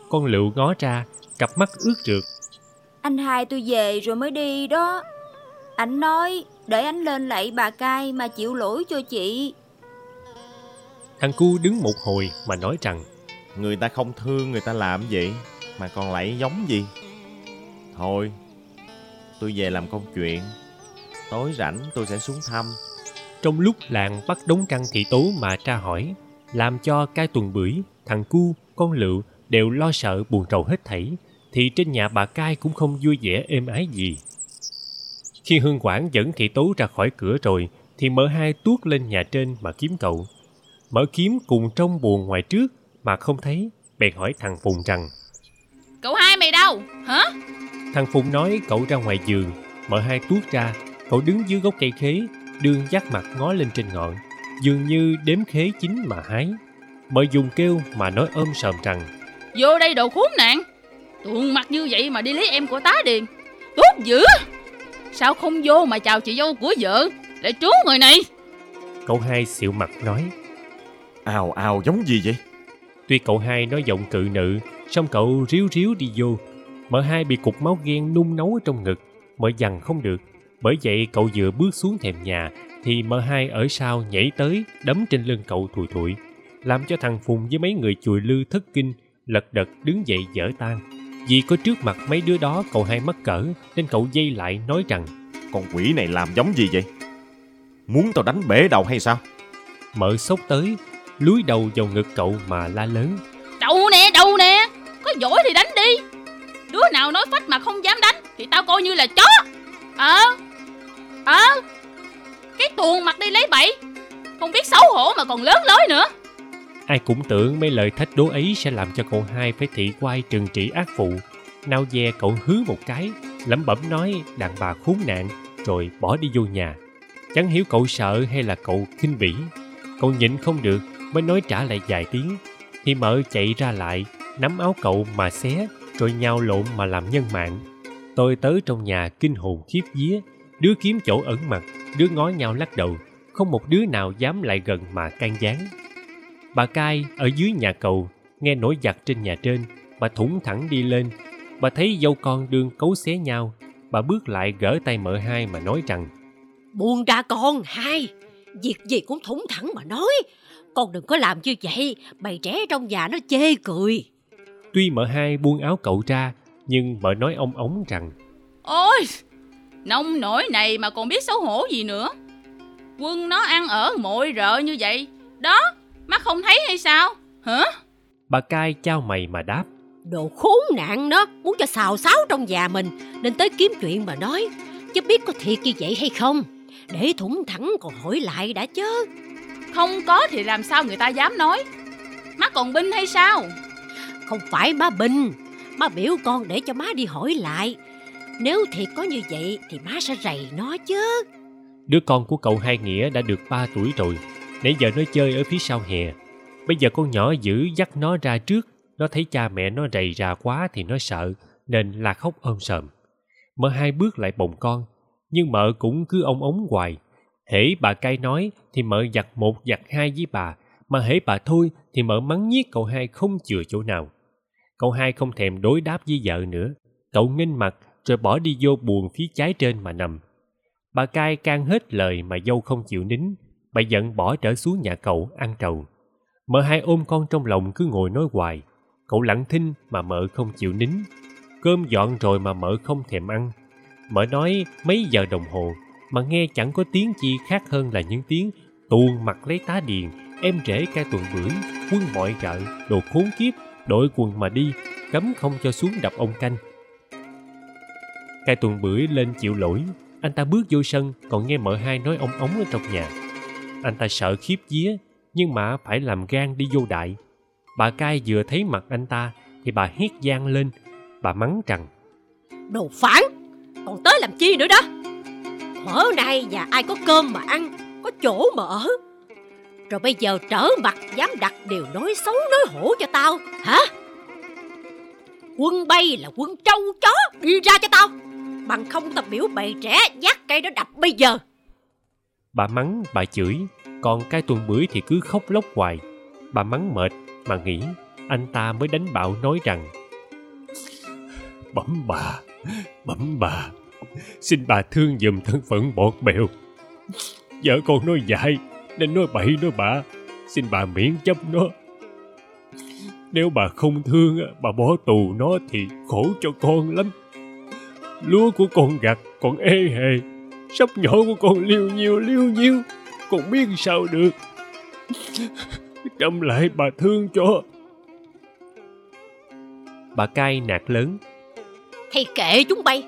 Con 0.09 0.25
lựu 0.25 0.53
ngó 0.57 0.75
ra, 0.79 1.05
cặp 1.39 1.51
mắt 1.59 1.71
ướt 1.85 1.95
rượt, 2.05 2.25
Anh 3.03 3.19
hai 3.19 3.45
tôi 3.45 3.63
về 3.67 4.01
rồi 4.01 4.17
mới 4.17 4.31
đi 4.31 4.67
đó. 4.67 5.03
Anh 5.77 6.01
nói 6.01 6.45
để 6.67 6.85
anh 6.85 7.05
lên 7.05 7.29
lạy 7.29 7.51
bà 7.51 7.71
cai 7.71 8.13
mà 8.13 8.29
chịu 8.29 8.55
lỗi 8.55 8.85
cho 8.89 9.03
chị. 9.03 9.55
Thằng 11.21 11.33
cu 11.33 11.59
đứng 11.63 11.83
một 11.83 11.95
hồi 12.05 12.31
mà 12.49 12.57
nói 12.57 12.77
rằng 12.81 13.05
Người 13.57 13.77
ta 13.77 13.89
không 13.89 14.13
thương 14.13 14.53
người 14.53 14.61
ta 14.61 14.73
làm 14.73 15.09
gì 15.09 15.33
Mà 15.79 15.89
còn 15.89 16.13
lại 16.13 16.39
giống 16.39 16.65
gì 16.69 16.85
Thôi 17.97 18.33
Tôi 19.41 19.53
về 19.57 19.71
làm 19.71 19.89
công 19.89 20.05
chuyện 20.15 20.43
Tối 21.31 21.53
rảnh 21.59 21.79
tôi 21.95 22.07
sẽ 22.07 22.19
xuống 22.19 22.41
thăm 22.47 22.67
Trong 23.43 23.61
lúc 23.61 23.77
làng 23.89 24.21
bắt 24.29 24.39
đống 24.47 24.67
căng 24.67 24.83
thị 24.93 25.05
tố 25.11 25.31
mà 25.41 25.57
tra 25.57 25.77
hỏi, 25.77 26.15
làm 26.53 26.79
cho 26.79 27.07
cai 27.07 27.27
tuần 27.27 27.53
bưởi, 27.53 27.75
thằng 28.07 28.25
cu, 28.25 28.55
con 28.77 28.93
lựu 28.93 29.23
đều 29.49 29.71
lo 29.71 29.93
sợ 29.93 30.23
buồn 30.31 30.45
rầu 30.51 30.65
hết 30.65 30.85
thảy, 30.85 31.13
thì 31.53 31.71
trên 31.77 31.93
nhà 31.93 32.09
bà 32.09 32.27
cai 32.27 32.57
cũng 32.57 32.73
không 32.73 32.99
vui 33.03 33.19
vẻ 33.23 33.45
êm 33.49 33.67
ái 33.67 33.87
gì. 33.87 34.19
Khi 35.45 35.59
Hương 35.59 35.79
Quảng 35.79 36.09
dẫn 36.13 36.33
thị 36.37 36.49
tố 36.49 36.75
ra 36.77 36.87
khỏi 36.87 37.11
cửa 37.17 37.37
rồi, 37.43 37.69
thì 37.99 38.09
mở 38.09 38.27
hai 38.27 38.53
tuốt 38.53 38.87
lên 38.87 39.09
nhà 39.09 39.23
trên 39.23 39.57
mà 39.61 39.73
kiếm 39.73 39.97
cậu. 40.01 40.27
Mở 40.91 41.05
kiếm 41.13 41.39
cùng 41.47 41.71
trong 41.77 42.01
buồn 42.01 42.27
ngoài 42.27 42.43
trước 42.43 42.73
mà 43.03 43.17
không 43.17 43.37
thấy, 43.43 43.71
bèn 43.99 44.15
hỏi 44.17 44.35
thằng 44.39 44.57
Phùng 44.63 44.83
rằng 44.85 45.09
Cậu 46.03 46.15
hai 46.15 46.37
mày 46.37 46.51
đâu? 46.51 46.83
Hả? 47.07 47.25
Thằng 47.95 48.07
Phùng 48.13 48.33
nói 48.33 48.61
cậu 48.69 48.85
ra 48.89 48.97
ngoài 48.97 49.19
giường, 49.27 49.51
mở 49.89 50.01
hai 50.01 50.21
tuốt 50.29 50.51
ra, 50.51 50.75
cậu 51.11 51.21
đứng 51.21 51.49
dưới 51.49 51.61
gốc 51.61 51.75
cây 51.81 51.93
khế, 51.99 52.21
đương 52.63 52.83
dắt 52.91 53.05
mặt 53.13 53.25
ngó 53.39 53.53
lên 53.53 53.69
trên 53.75 53.87
ngọn, 53.95 54.17
dường 54.63 54.87
như 54.87 55.17
đếm 55.25 55.45
khế 55.45 55.71
chín 55.81 56.03
mà 56.07 56.17
hái. 56.29 56.49
Mở 57.09 57.25
dùng 57.31 57.49
kêu 57.57 57.81
mà 57.97 58.11
nói 58.11 58.29
ôm 58.35 58.49
sờm 58.55 58.75
rằng 58.83 59.01
Vô 59.57 59.79
đây 59.79 59.95
đồ 59.95 60.09
khốn 60.09 60.31
nạn 60.39 60.63
Tuồn 61.25 61.55
mặt 61.55 61.71
như 61.71 61.89
vậy 61.91 62.11
mà 62.11 62.23
đi 62.23 62.33
lấy 62.33 62.49
em 62.49 62.67
của 62.67 62.81
tá 62.81 62.93
điền 63.05 63.25
Tốt 63.77 64.05
dữ 64.05 64.23
Sao 65.13 65.35
không 65.35 65.61
vô 65.65 65.85
mà 65.85 65.99
chào 65.99 66.21
chị 66.21 66.37
dâu 66.37 66.55
của 66.55 66.75
vợ 66.81 67.09
Lại 67.43 67.53
trốn 67.53 67.73
người 67.87 67.99
này 67.99 68.19
Cậu 69.07 69.19
hai 69.19 69.47
xịu 69.47 69.73
mặt 69.73 69.91
nói 70.05 70.25
Ào 71.25 71.53
ào 71.53 71.83
giống 71.85 72.03
gì 72.07 72.21
vậy 72.25 72.37
Tuy 73.09 73.19
cậu 73.19 73.39
hai 73.39 73.67
nói 73.67 73.83
giọng 73.87 74.05
cự 74.11 74.29
nữ 74.33 74.59
Xong 74.93 75.07
cậu 75.07 75.47
ríu 75.49 75.69
ríu 75.73 75.95
đi 75.95 76.11
vô. 76.17 76.39
Mợ 76.89 77.01
hai 77.01 77.25
bị 77.25 77.37
cục 77.37 77.63
máu 77.63 77.79
ghen 77.85 78.15
nung 78.15 78.37
nấu 78.37 78.55
ở 78.55 78.61
trong 78.65 78.85
ngực. 78.85 79.01
Mợ 79.39 79.51
dằn 79.57 79.81
không 79.81 80.03
được. 80.03 80.17
Bởi 80.63 80.77
vậy 80.85 81.07
cậu 81.13 81.31
vừa 81.35 81.51
bước 81.51 81.75
xuống 81.75 81.99
thềm 81.99 82.23
nhà 82.23 82.51
thì 82.85 83.03
mợ 83.03 83.21
hai 83.21 83.49
ở 83.49 83.69
sau 83.69 84.05
nhảy 84.11 84.31
tới 84.37 84.65
đấm 84.85 85.05
trên 85.11 85.25
lưng 85.25 85.43
cậu 85.47 85.69
thùi 85.75 85.87
thụi 85.87 86.15
làm 86.65 86.85
cho 86.89 86.97
thằng 86.97 87.19
Phùng 87.25 87.49
với 87.49 87.59
mấy 87.59 87.73
người 87.73 87.97
chùi 88.01 88.21
lư 88.21 88.45
thất 88.51 88.63
kinh 88.75 88.93
lật 89.27 89.53
đật 89.53 89.69
đứng 89.85 90.07
dậy 90.07 90.19
dở 90.35 90.51
tan 90.59 90.81
vì 91.29 91.43
có 91.49 91.57
trước 91.65 91.75
mặt 91.83 91.97
mấy 92.09 92.21
đứa 92.21 92.39
đó 92.39 92.65
cậu 92.73 92.85
hai 92.85 93.01
mắc 93.01 93.17
cỡ 93.25 93.45
nên 93.77 93.87
cậu 93.87 94.09
dây 94.13 94.31
lại 94.31 94.61
nói 94.69 94.85
rằng 94.89 95.07
Con 95.53 95.65
quỷ 95.75 95.93
này 95.93 96.07
làm 96.07 96.29
giống 96.35 96.53
gì 96.57 96.69
vậy? 96.73 96.85
Muốn 97.87 98.13
tao 98.13 98.23
đánh 98.23 98.43
bể 98.49 98.69
đầu 98.71 98.85
hay 98.85 99.01
sao? 99.01 99.19
Mợ 99.95 100.17
sốc 100.17 100.41
tới 100.49 100.77
lúi 101.19 101.43
đầu 101.43 101.71
vào 101.77 101.87
ngực 101.87 102.07
cậu 102.15 102.37
mà 102.49 102.69
la 102.69 102.87
lớn. 102.87 103.19
Đầu 103.61 103.91
nè, 103.93 104.11
đầu 104.15 104.37
nè 104.37 104.69
Có 105.03 105.15
giỏi 105.19 105.43
thì 105.45 105.53
đánh 105.53 105.69
đi. 105.77 106.03
Đứa 106.73 106.83
nào 106.93 107.13
nói 107.13 107.25
phách 107.31 107.49
mà 107.49 107.59
không 107.59 107.85
dám 107.85 107.99
đánh 108.01 108.15
Thì 108.39 108.47
tao 108.51 108.63
coi 108.63 108.83
như 108.83 108.95
là 108.95 109.07
chó. 109.07 109.45
Ờ 109.97 110.19
Ờ 111.25 111.41
Cái 112.59 112.71
tuồng 112.77 113.05
mặt 113.05 113.19
đi 113.19 113.31
lấy 113.31 113.47
bậy 113.51 113.77
Không 114.41 114.53
biết 114.53 114.67
xấu 114.67 114.81
hổ 114.95 115.13
mà 115.17 115.25
còn 115.25 115.43
lớn 115.43 115.63
lối 115.67 115.87
nữa. 115.89 116.05
Ai 116.87 116.99
cũng 116.99 117.25
tưởng 117.25 117.61
mấy 117.61 117.71
lời 117.71 117.91
thách 117.91 118.17
đố 118.17 118.29
ấy 118.29 118.55
sẽ 118.57 118.71
làm 118.71 118.89
cho 118.97 119.03
cậu 119.11 119.25
hai 119.35 119.53
phải 119.53 119.69
thị 119.75 119.93
quay 120.01 120.23
trừng 120.31 120.47
trị 120.53 120.71
ác 120.75 120.89
phụ. 120.97 121.13
Nào 121.67 121.85
dè 121.91 122.13
cậu 122.19 122.39
hứ 122.45 122.63
một 122.67 122.79
cái, 122.87 123.11
lẩm 123.47 123.67
bẩm 123.67 123.79
nói, 123.91 124.23
đàn 124.37 124.51
bà 124.61 124.75
khốn 124.85 124.97
nạn, 125.07 125.29
rồi 125.65 125.91
bỏ 126.01 126.17
đi 126.17 126.31
vô 126.35 126.43
nhà. 126.43 126.75
Chẳng 127.35 127.49
hiểu 127.49 127.65
cậu 127.69 127.87
sợ 127.87 128.25
hay 128.31 128.43
là 128.43 128.55
cậu 128.55 128.87
khinh 128.99 129.19
bỉ. 129.19 129.35
Cậu 130.01 130.13
nhịn 130.13 130.39
không 130.39 130.63
được 130.63 130.79
mới 131.13 131.23
nói 131.23 131.41
trả 131.49 131.65
lại 131.65 131.81
vài 131.89 132.05
tiếng. 132.05 132.37
Thì 132.85 132.95
mợ 132.95 133.23
chạy 133.31 133.55
ra 133.57 133.73
lại, 133.73 134.05
nắm 134.39 134.59
áo 134.59 134.75
cậu 134.83 135.07
mà 135.17 135.31
xé, 135.31 135.67
rồi 135.99 136.13
nhào 136.13 136.41
lộn 136.41 136.65
mà 136.77 136.87
làm 136.87 137.11
nhân 137.11 137.25
mạng. 137.33 137.61
Tôi 138.17 138.37
tới 138.37 138.61
trong 138.67 138.85
nhà 138.85 139.09
kinh 139.21 139.35
hồn 139.35 139.63
khiếp 139.69 139.83
vía 139.95 140.21
đứa 140.63 140.75
kiếm 140.81 140.99
chỗ 141.05 141.23
ẩn 141.23 141.39
mặt 141.49 141.63
đứa 141.99 142.09
ngó 142.09 142.29
nhau 142.29 142.55
lắc 142.55 142.77
đầu 142.77 142.97
không 143.33 143.51
một 143.51 143.69
đứa 143.69 143.87
nào 143.87 144.13
dám 144.19 144.43
lại 144.43 144.63
gần 144.65 144.81
mà 144.93 145.11
can 145.11 145.37
gián 145.41 145.57
bà 146.55 146.67
cai 146.67 147.05
ở 147.19 147.31
dưới 147.37 147.53
nhà 147.53 147.73
cầu 147.73 148.09
nghe 148.41 148.55
nổi 148.55 148.77
giặc 148.83 149.07
trên 149.07 149.23
nhà 149.23 149.35
trên 149.35 149.65
bà 150.01 150.09
thủng 150.09 150.41
thẳng 150.45 150.67
đi 150.71 150.83
lên 150.83 151.11
bà 151.61 151.71
thấy 151.71 151.99
dâu 152.03 152.15
con 152.15 152.47
đương 152.51 152.71
cấu 152.79 152.95
xé 152.95 153.17
nhau 153.17 153.55
bà 153.91 154.03
bước 154.03 154.29
lại 154.29 154.55
gỡ 154.59 154.79
tay 154.85 154.99
mợ 154.99 155.19
hai 155.19 155.47
mà 155.47 155.61
nói 155.61 155.83
rằng 155.87 156.09
Buông 156.73 157.05
ra 157.05 157.23
con, 157.23 157.63
hai. 157.65 158.09
Việc 158.63 158.85
gì 158.85 159.01
cũng 159.01 159.19
thủng 159.25 159.45
thẳng 159.49 159.71
mà 159.75 159.85
nói. 159.85 160.13
Con 160.75 160.93
đừng 160.93 161.07
có 161.07 161.17
làm 161.17 161.39
như 161.43 161.55
vậy, 161.63 161.97
bầy 162.19 162.39
trẻ 162.43 162.59
trong 162.69 162.87
nhà 162.87 163.09
nó 163.09 163.19
chê 163.29 163.55
cười. 163.55 164.05
tuy 164.73 164.91
mợ 164.91 165.05
hai 165.05 165.37
buông 165.37 165.59
áo 165.59 165.77
cậu 165.77 166.03
ra 166.07 166.33
nhưng 166.67 166.99
mợ 167.03 167.15
nói 167.15 167.35
ông 167.35 167.57
ống 167.57 167.85
rằng 167.89 168.11
Ôi 168.63 169.01
Nông 169.85 170.21
nổi 170.21 170.45
này 170.53 170.79
mà 170.79 170.91
còn 170.91 171.09
biết 171.09 171.25
xấu 171.25 171.41
hổ 171.41 171.67
gì 171.71 171.85
nữa 171.85 172.09
Quân 172.99 173.29
nó 173.29 173.39
ăn 173.41 173.69
ở 173.69 173.97
mội 173.99 174.33
rợ 174.37 174.59
như 174.59 174.77
vậy 174.81 175.07
Đó 175.39 175.61
Mắt 176.07 176.23
không 176.23 176.43
thấy 176.43 176.61
hay 176.67 176.79
sao 176.79 177.15
Hả 177.45 177.65
bà 178.29 178.41
cai 178.41 178.75
trao 178.83 179.01
mày 179.01 179.27
mà 179.27 179.43
đáp 179.43 179.65
Đồ 180.05 180.31
khốn 180.37 180.59
nạn 180.77 181.09
nó, 181.09 181.27
muốn 181.43 181.57
cho 181.59 181.67
xào 181.67 181.97
xáo 181.97 182.17
trong 182.29 182.45
nhà 182.45 182.69
mình, 182.69 182.91
nên 183.23 183.35
tới 183.35 183.49
kiếm 183.49 183.73
chuyện 183.81 184.07
mà 184.07 184.15
nói. 184.15 184.49
Chứ 184.95 185.01
biết 185.01 185.25
có 185.27 185.33
thiệt 185.41 185.59
như 185.63 185.73
vậy 185.79 185.97
hay 186.01 186.09
không? 186.09 186.43
Để 186.93 187.13
thủng 187.17 187.43
thẳng 187.47 187.73
còn 187.81 187.95
hỏi 188.03 188.21
lại 188.21 188.53
đã 188.53 188.67
chứ. 188.67 189.07
Không 189.75 189.91
có 190.07 190.27
thì 190.31 190.43
làm 190.43 190.63
sao 190.63 190.85
người 190.85 190.97
ta 190.97 191.09
dám 191.09 191.39
nói 191.39 191.65
Má 192.37 192.49
còn 192.49 192.73
binh 192.73 192.93
hay 192.93 193.07
sao 193.07 193.45
Không 194.27 194.39
phải 194.51 194.73
má 194.73 194.91
Bình, 194.91 195.33
má 195.77 195.89
biểu 195.89 196.17
con 196.25 196.49
để 196.49 196.61
cho 196.61 196.73
má 196.73 196.87
đi 196.95 197.05
hỏi 197.05 197.35
lại. 197.35 197.77
Nếu 198.41 198.65
thiệt 198.73 198.89
có 198.97 199.03
như 199.03 199.21
vậy 199.31 199.59
thì 199.71 199.79
má 199.79 199.93
sẽ 200.01 200.15
rầy 200.15 200.49
nó 200.57 200.77
chứ. 200.87 201.23
đứa 201.87 202.01
con 202.01 202.25
của 202.25 202.37
cậu 202.37 202.59
hai 202.59 202.79
nghĩa 202.79 203.11
đã 203.11 203.23
được 203.23 203.41
3 203.51 203.67
tuổi 203.75 203.93
rồi. 203.97 204.19
Nãy 204.65 204.77
giờ 204.79 204.91
nó 204.97 205.03
chơi 205.13 205.37
ở 205.37 205.43
phía 205.47 205.59
sau 205.59 205.81
hè. 205.89 206.13
Bây 206.67 206.77
giờ 206.77 206.91
con 206.91 207.11
nhỏ 207.11 207.33
giữ 207.41 207.69
dắt 207.77 207.97
nó 207.97 208.17
ra 208.23 208.39
trước. 208.39 208.67
Nó 208.99 209.09
thấy 209.09 209.25
cha 209.31 209.49
mẹ 209.49 209.71
nó 209.71 209.87
rầy 209.93 210.11
ra 210.11 210.35
quá 210.35 210.69
thì 210.73 210.83
nó 210.83 210.99
sợ, 210.99 211.33
nên 211.67 211.93
là 211.93 212.15
khóc 212.15 212.35
ôm 212.41 212.61
sờm 212.61 212.89
mợ 213.57 213.69
hai 213.69 213.93
bước 213.93 214.19
lại 214.19 214.33
bồng 214.37 214.57
con, 214.61 214.85
nhưng 215.31 215.53
mợ 215.53 215.73
cũng 215.79 216.07
cứ 216.07 216.23
ông 216.23 216.43
ống 216.43 216.67
hoài. 216.71 216.97
Hễ 217.51 217.75
bà 217.81 217.95
cay 217.95 218.17
nói 218.17 218.51
thì 218.73 218.83
mợ 218.83 219.05
giặt 219.15 219.27
một 219.35 219.57
giặt 219.65 219.81
hai 219.91 220.13
với 220.17 220.27
bà, 220.33 220.57
mà 220.89 221.01
hễ 221.01 221.21
bà 221.27 221.39
thôi 221.39 221.71
thì 221.95 222.03
mợ 222.03 222.21
mắng 222.21 222.49
nhiếc 222.49 222.67
cậu 222.73 222.85
hai 222.85 223.07
không 223.07 223.39
chừa 223.45 223.63
chỗ 223.69 223.83
nào. 223.83 224.11
Cậu 224.79 224.91
hai 224.91 225.13
không 225.13 225.33
thèm 225.33 225.61
đối 225.61 225.81
đáp 225.81 225.99
với 226.07 226.21
vợ 226.25 226.45
nữa. 226.49 226.69
Cậu 227.13 227.29
nghênh 227.29 227.59
mặt 227.59 227.75
rồi 228.05 228.17
bỏ 228.17 228.39
đi 228.39 228.57
vô 228.61 228.77
buồn 228.77 229.09
phía 229.15 229.27
trái 229.35 229.53
trên 229.53 229.83
mà 229.83 229.93
nằm. 229.93 230.21
Bà 230.95 231.07
cai 231.07 231.37
can 231.37 231.67
hết 231.67 231.95
lời 231.95 232.23
mà 232.23 232.37
dâu 232.47 232.61
không 232.61 232.83
chịu 232.87 233.05
nín, 233.05 233.21
bà 233.73 233.81
giận 233.81 234.17
bỏ 234.17 234.37
trở 234.37 234.55
xuống 234.55 234.83
nhà 234.83 234.95
cậu 234.95 235.31
ăn 235.37 235.55
trầu. 235.59 235.87
Mợ 236.47 236.61
hai 236.61 236.81
ôm 236.81 237.05
con 237.07 237.27
trong 237.31 237.47
lòng 237.47 237.73
cứ 237.75 237.87
ngồi 237.87 238.11
nói 238.11 238.27
hoài, 238.33 238.63
cậu 239.07 239.23
lặng 239.23 239.45
thinh 239.49 239.73
mà 239.91 240.03
mợ 240.03 240.27
không 240.33 240.53
chịu 240.57 240.73
nín. 240.73 240.91
Cơm 241.63 241.85
dọn 241.89 242.17
rồi 242.21 242.39
mà 242.39 242.53
mợ 242.53 242.77
không 242.83 243.03
thèm 243.09 243.29
ăn. 243.31 243.51
Mợ 244.11 244.27
nói 244.27 244.65
mấy 244.85 245.05
giờ 245.05 245.27
đồng 245.31 245.45
hồ 245.51 245.73
mà 246.11 246.23
nghe 246.23 246.47
chẳng 246.55 246.73
có 246.73 246.85
tiếng 246.93 247.13
chi 247.21 247.37
khác 247.47 247.71
hơn 247.71 247.91
là 247.93 248.01
những 248.01 248.23
tiếng 248.29 248.51
tuôn 248.91 249.25
mặt 249.25 249.49
lấy 249.49 249.61
tá 249.67 249.81
điền, 249.87 250.11
em 250.43 250.61
rể 250.67 250.85
ca 250.95 251.05
tuần 251.13 251.23
bưởi, 251.35 251.51
quân 251.93 252.01
mọi 252.15 252.35
rợ 252.43 252.61
đồ 252.91 253.01
khốn 253.13 253.25
kiếp, 253.39 253.55
đội 253.87 254.09
quần 254.17 254.41
mà 254.41 254.49
đi, 254.49 254.73
cấm 255.13 255.33
không 255.37 255.53
cho 255.63 255.73
xuống 255.73 255.91
đập 256.03 256.13
ông 256.17 256.33
canh. 256.41 256.57
Cai 258.47 258.57
tuần 258.57 258.81
bưởi 258.83 259.07
lên 259.09 259.35
chịu 259.41 259.55
lỗi 259.55 259.85
anh 260.23 260.33
ta 260.33 260.45
bước 260.45 260.63
vô 260.71 260.83
sân 260.83 261.13
còn 261.31 261.47
nghe 261.47 261.59
mợ 261.59 261.77
hai 261.77 261.99
nói 261.99 262.17
ông 262.17 262.33
ống 262.39 262.51
ở 262.59 262.65
trong 262.71 262.83
nhà 262.93 263.09
anh 263.83 263.95
ta 263.99 264.09
sợ 264.09 264.37
khiếp 264.41 264.57
vía 264.69 264.97
nhưng 265.35 265.55
mà 265.55 265.77
phải 265.77 266.01
làm 266.01 266.27
gan 266.29 266.57
đi 266.57 266.67
vô 266.75 266.81
đại 266.89 267.17
bà 267.79 267.91
cai 267.91 268.23
vừa 268.27 268.43
thấy 268.43 268.65
mặt 268.65 268.85
anh 268.89 269.07
ta 269.07 269.33
thì 269.65 269.73
bà 269.73 269.91
hét 269.97 270.09
gian 270.21 270.47
lên 270.47 270.71
bà 271.23 271.33
mắng 271.33 271.61
rằng 271.67 271.87
Đồ 272.71 272.91
phản, 272.93 273.23
còn 273.87 274.03
tới 274.05 274.19
làm 274.21 274.31
chi 274.39 274.57
nữa 274.57 274.67
đó. 274.69 274.81
Ở 275.87 276.05
nay 276.17 276.45
nhà 276.45 276.67
ai 276.71 276.83
có 276.83 276.97
cơm 277.07 277.33
mà 277.33 277.41
ăn, 277.47 277.77
có 278.03 278.11
chỗ 278.23 278.51
mà 278.57 278.63
ở. 278.63 278.87
Rồi 279.91 280.01
bây 280.01 280.15
giờ 280.19 280.39
trở 280.51 280.69
mặt 280.83 280.97
dám 281.17 281.31
đặt 281.41 281.55
điều 281.69 281.87
nói 281.95 282.15
xấu 282.25 282.35
nói 282.35 282.61
hổ 282.73 282.95
cho 282.99 283.07
tao, 283.13 283.39
hả? 283.65 283.79
Quân 285.57 285.89
bay 285.89 286.17
là 286.17 286.29
quân 286.37 286.55
trâu 286.65 286.81
chó, 287.01 287.13
đi 287.41 287.61
ra 287.61 287.73
cho 287.83 287.89
tao. 287.91 288.09
Bằng 288.67 288.85
không 288.89 289.13
tao 289.15 289.25
biểu 289.31 289.49
bày 289.55 289.75
trẻ 289.81 289.97
dắt 290.21 290.39
cây 290.49 290.61
đó 290.61 290.71
đập 290.77 290.89
bây 290.97 291.13
giờ. 291.13 291.39
bà 292.53 292.67
mắng, 292.67 293.03
bà 293.15 293.25
chửi, 293.25 293.57
còn 294.03 294.23
cái 294.31 294.43
tuần 294.43 294.61
bưởi 294.69 294.87
thì 294.91 295.03
cứ 295.07 295.21
khóc 295.21 295.51
lóc 295.51 295.65
hoài. 295.75 295.99
Bà 296.53 296.63
mắng 296.63 296.95
mệt, 296.95 297.13
mà 297.47 297.57
nghĩ 297.65 297.81
anh 298.29 298.47
ta 298.53 298.73
mới 298.73 298.89
đánh 298.89 299.07
bạo 299.13 299.37
nói 299.43 299.59
rằng 299.65 299.89
bấm 301.75 302.05
bà 302.07 302.41
bấm 303.05 303.39
bà, 303.39 303.71
xin 304.41 304.65
bà 304.69 304.83
thương 304.83 305.19
dùm 305.19 305.41
thân 305.41 305.61
phận 305.69 305.95
bọt 305.95 306.15
bèo. 306.21 306.47
Vợ 307.65 307.81
con 307.85 308.07
nói 308.07 308.21
dại, 308.27 308.57
nên 308.99 309.15
nói 309.15 309.27
bậy 309.33 309.57
nói 309.63 309.71
bạ, 309.77 310.03
xin 310.49 310.65
bà 310.71 310.85
miễn 310.85 311.17
chấp 311.25 311.37
nó. 311.53 311.69
Nếu 313.33 313.51
bà 313.51 313.69
không 313.69 314.03
thương, 314.03 314.39
bà 314.63 314.73
bỏ 314.73 314.97
tù 315.07 315.35
nó 315.37 315.59
thì 315.71 315.87
khổ 316.09 316.27
cho 316.41 316.51
con 316.61 316.97
lắm 316.97 317.11
lúa 318.27 318.51
của 318.51 318.67
con 318.73 318.99
gặt 319.03 319.19
còn 319.41 319.57
ê 319.59 319.89
hề 319.89 320.19
sắp 320.75 320.91
nhỏ 320.97 321.13
của 321.27 321.35
con 321.35 321.65
liêu 321.65 321.91
nhiêu 321.91 322.21
liêu 322.21 322.43
nhiêu 322.43 322.83
con 323.31 323.51
biết 323.51 323.67
sao 323.77 324.07
được 324.13 324.31
trâm 326.19 326.41
lại 326.41 326.69
bà 326.75 326.85
thương 326.99 327.29
cho 327.29 327.63
bà 330.17 330.27
cai 330.27 330.61
nạt 330.61 330.83
lớn 330.87 331.19
Thì 332.13 332.27
kệ 332.35 332.65
chúng 332.65 332.85
bay. 332.85 333.05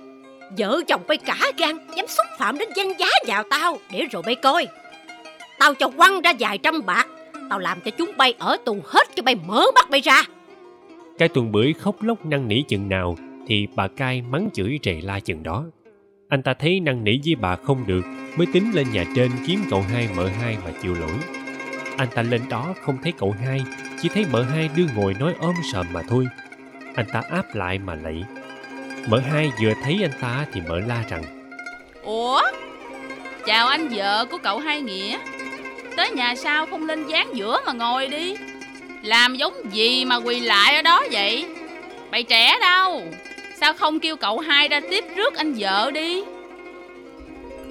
Vợ 0.59 0.81
chồng 0.89 1.01
bay 1.09 1.17
cả 1.17 1.37
gan 1.59 1.77
dám 1.97 2.07
xúc 2.07 2.27
phạm 2.39 2.59
đến 2.59 2.69
danh 2.77 2.93
giá 2.99 3.07
nhà 3.27 3.43
tao 3.51 3.79
để 3.93 4.07
rồi 4.13 4.23
bay 4.27 4.35
coi. 4.35 4.67
Tao 5.59 5.75
cho 5.75 5.89
quăng 5.89 6.23
ra 6.23 6.33
vài 6.39 6.59
trăm 6.59 6.87
bạc. 6.87 7.07
Tao 7.51 7.59
làm 7.59 7.79
cho 7.85 7.91
chúng 7.91 8.11
bay 8.17 8.35
ở 8.39 8.57
tù 8.65 8.79
hết 8.85 9.09
cho 9.17 9.23
bay 9.23 9.35
mở 9.47 9.65
mắt 9.75 9.91
bay 9.91 10.01
ra. 10.01 10.23
cái 11.19 11.29
tuần 11.29 11.53
bưởi 11.53 11.73
khóc 11.73 12.03
lóc 12.03 12.27
năn 12.27 12.49
nỉ 12.49 12.63
chừng 12.69 12.89
nào 12.89 13.17
thì 13.47 13.67
bà 13.75 13.89
cai 13.89 14.23
mắng 14.23 14.49
chửi 14.55 14.79
rề 14.83 15.01
la 15.03 15.21
chừng 15.21 15.43
đó. 15.43 15.65
Anh 16.29 16.43
ta 16.43 16.55
thấy 16.55 16.81
năn 16.81 17.05
nỉ 17.05 17.19
với 17.25 17.35
bà 17.35 17.57
không 17.57 17.87
được, 17.87 18.05
mới 18.37 18.47
tính 18.53 18.71
lên 18.75 18.87
nhà 18.93 19.05
trên 19.17 19.31
kiếm 19.47 19.61
cậu 19.71 19.83
hai 19.83 20.09
mợ 20.17 20.29
hai 20.29 20.57
mà 20.65 20.71
chịu 20.83 20.95
lỗi. 20.95 21.19
Anh 21.97 22.09
ta 22.15 22.23
lên 22.23 22.41
đó 22.51 22.75
không 22.81 22.99
thấy 23.03 23.13
cậu 23.19 23.35
hai, 23.45 23.65
chỉ 24.03 24.09
thấy 24.09 24.25
mợ 24.33 24.43
hai 24.43 24.71
đưa 24.77 24.87
ngồi 24.97 25.15
nói 25.21 25.35
ôm 25.39 25.55
sờm 25.73 25.87
mà 25.93 26.03
thôi. 26.09 26.27
Anh 26.95 27.07
ta 27.13 27.23
áp 27.31 27.55
lại 27.55 27.79
mà 27.79 27.95
lạy. 27.95 28.25
Mợ 29.09 29.19
hai 29.19 29.51
vừa 29.63 29.73
thấy 29.83 29.99
anh 30.03 30.21
ta 30.21 30.47
thì 30.53 30.61
mợ 30.69 30.81
la 30.81 31.05
rằng, 31.09 31.23
Ủa? 32.03 32.43
Chào 33.47 33.67
anh 33.67 33.89
vợ 33.89 34.27
của 34.31 34.39
cậu 34.43 34.59
hai 34.59 34.81
nghĩa. 34.81 35.19
Tới 35.97 36.11
nhà 36.11 36.35
sao 36.35 36.67
không 36.67 36.87
lên 36.87 37.07
dáng 37.07 37.31
giữa 37.35 37.61
mà 37.67 37.73
ngồi 37.73 38.07
đi? 38.09 38.37
Làm 39.03 39.37
giống 39.37 39.55
gì 39.73 40.05
mà 40.05 40.17
quỳ 40.17 40.41
lại 40.41 40.77
ở 40.77 40.83
đó 40.83 41.03
vậy? 41.13 41.47
Bày 42.11 42.23
trẻ 42.23 42.59
đâu? 42.61 43.03
Sao 43.61 43.75
không 43.75 44.01
kêu 44.01 44.17
cậu 44.17 44.39
hai 44.39 44.69
ra 44.69 44.81
tiếp 44.91 45.05
rước 45.17 45.35
anh 45.35 45.55
vợ 45.59 45.91
đi? 45.95 46.23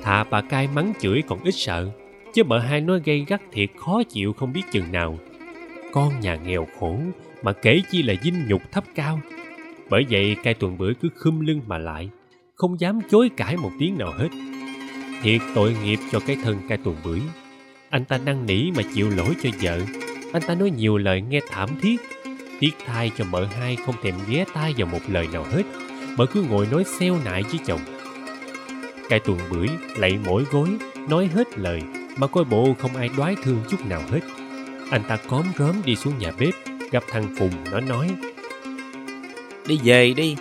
Thà 0.04 0.24
bà 0.24 0.41
cai 0.41 0.67
mắng 0.76 0.93
chửi 1.00 1.22
còn 1.28 1.43
ít 1.43 1.52
sợ, 1.52 1.89
Chứ 2.34 2.43
bà 2.43 2.60
hai 2.60 2.82
nói 2.82 3.02
gây 3.06 3.26
gắt 3.28 3.41
thiệt 3.52 3.69
khó 3.78 4.04
chịu 4.04 4.34
không 4.34 4.54
biết 4.54 4.62
chừng 4.72 4.91
nào. 4.91 5.19
Con 5.91 6.19
nhà 6.19 6.36
nghèo 6.36 6.67
khổ 6.80 6.98
Mà 7.41 7.54
kể 7.54 7.82
chi 7.91 8.04
là 8.04 8.13
dinh 8.24 8.48
nhục 8.48 8.72
thấp 8.72 8.84
cao. 8.96 9.19
Bởi 9.89 10.06
vậy 10.10 10.36
cai 10.43 10.54
tuần 10.54 10.78
bữa 10.78 10.93
cứ 10.93 11.10
khum 11.15 11.39
lưng 11.39 11.62
mà 11.67 11.78
lại, 11.78 12.10
Không 12.56 12.80
dám 12.80 13.00
chối 13.12 13.30
cãi 13.38 13.58
một 13.58 13.72
tiếng 13.80 13.98
nào 13.98 14.12
hết. 14.17 14.30
Thiệt 15.24 15.41
tội 15.56 15.76
nghiệp 15.84 16.00
cho 16.12 16.19
cái 16.28 16.38
thân 16.43 16.58
cai 16.69 16.78
tuần 16.78 16.96
bưởi 17.04 17.19
Anh 17.89 18.06
ta 18.06 18.17
năn 18.17 18.46
nỉ 18.46 18.72
mà 18.76 18.84
chịu 18.96 19.10
lỗi 19.10 19.36
cho 19.43 19.50
vợ. 19.62 19.80
Anh 20.34 20.41
ta 20.48 20.56
nói 20.56 20.72
nhiều 20.78 20.98
lời 20.98 21.22
nghe 21.22 21.39
thảm 21.50 21.69
thiết 21.82 22.02
Tiếc 22.60 22.76
thai 22.86 23.12
cho 23.18 23.26
mợ 23.26 23.46
hai 23.60 23.78
không 23.86 23.96
thèm 24.04 24.16
ghé 24.28 24.46
tai 24.54 24.74
vào 24.78 24.88
một 24.88 25.00
lời 25.08 25.28
nào 25.34 25.46
hết. 25.52 25.63
Mợ 26.18 26.26
cứ 26.26 26.44
ngồi 26.50 26.68
nói 26.72 26.84
xeo 27.00 27.18
nại 27.26 27.44
với 27.44 27.60
chồng. 27.66 27.82
Cai 29.10 29.20
tuần 29.20 29.39
bưởi 29.50 29.68
lạy 29.98 30.20
mỗi 30.26 30.44
gối 30.52 30.70
Nói 31.10 31.30
hết 31.36 31.58
lời 31.58 31.82
Mà 32.18 32.28
coi 32.28 32.44
bộ 32.44 32.76
không 32.80 32.96
ai 32.96 33.10
đoái 33.18 33.36
thương 33.44 33.63
chút 33.70 33.86
nào 33.86 34.02
hết. 34.12 34.20
Anh 34.89 35.02
ta 35.08 35.18
cóm 35.30 35.46
rớm 35.58 35.76
đi 35.86 35.96
xuống 35.96 36.18
nhà 36.18 36.32
bếp 36.39 36.54
Gặp 36.92 37.04
thằng 37.12 37.36
Phùng 37.39 37.52
nó 37.72 37.80
nói 37.80 38.10
Đi 39.68 39.80
về 39.84 40.13
đi 40.13 40.36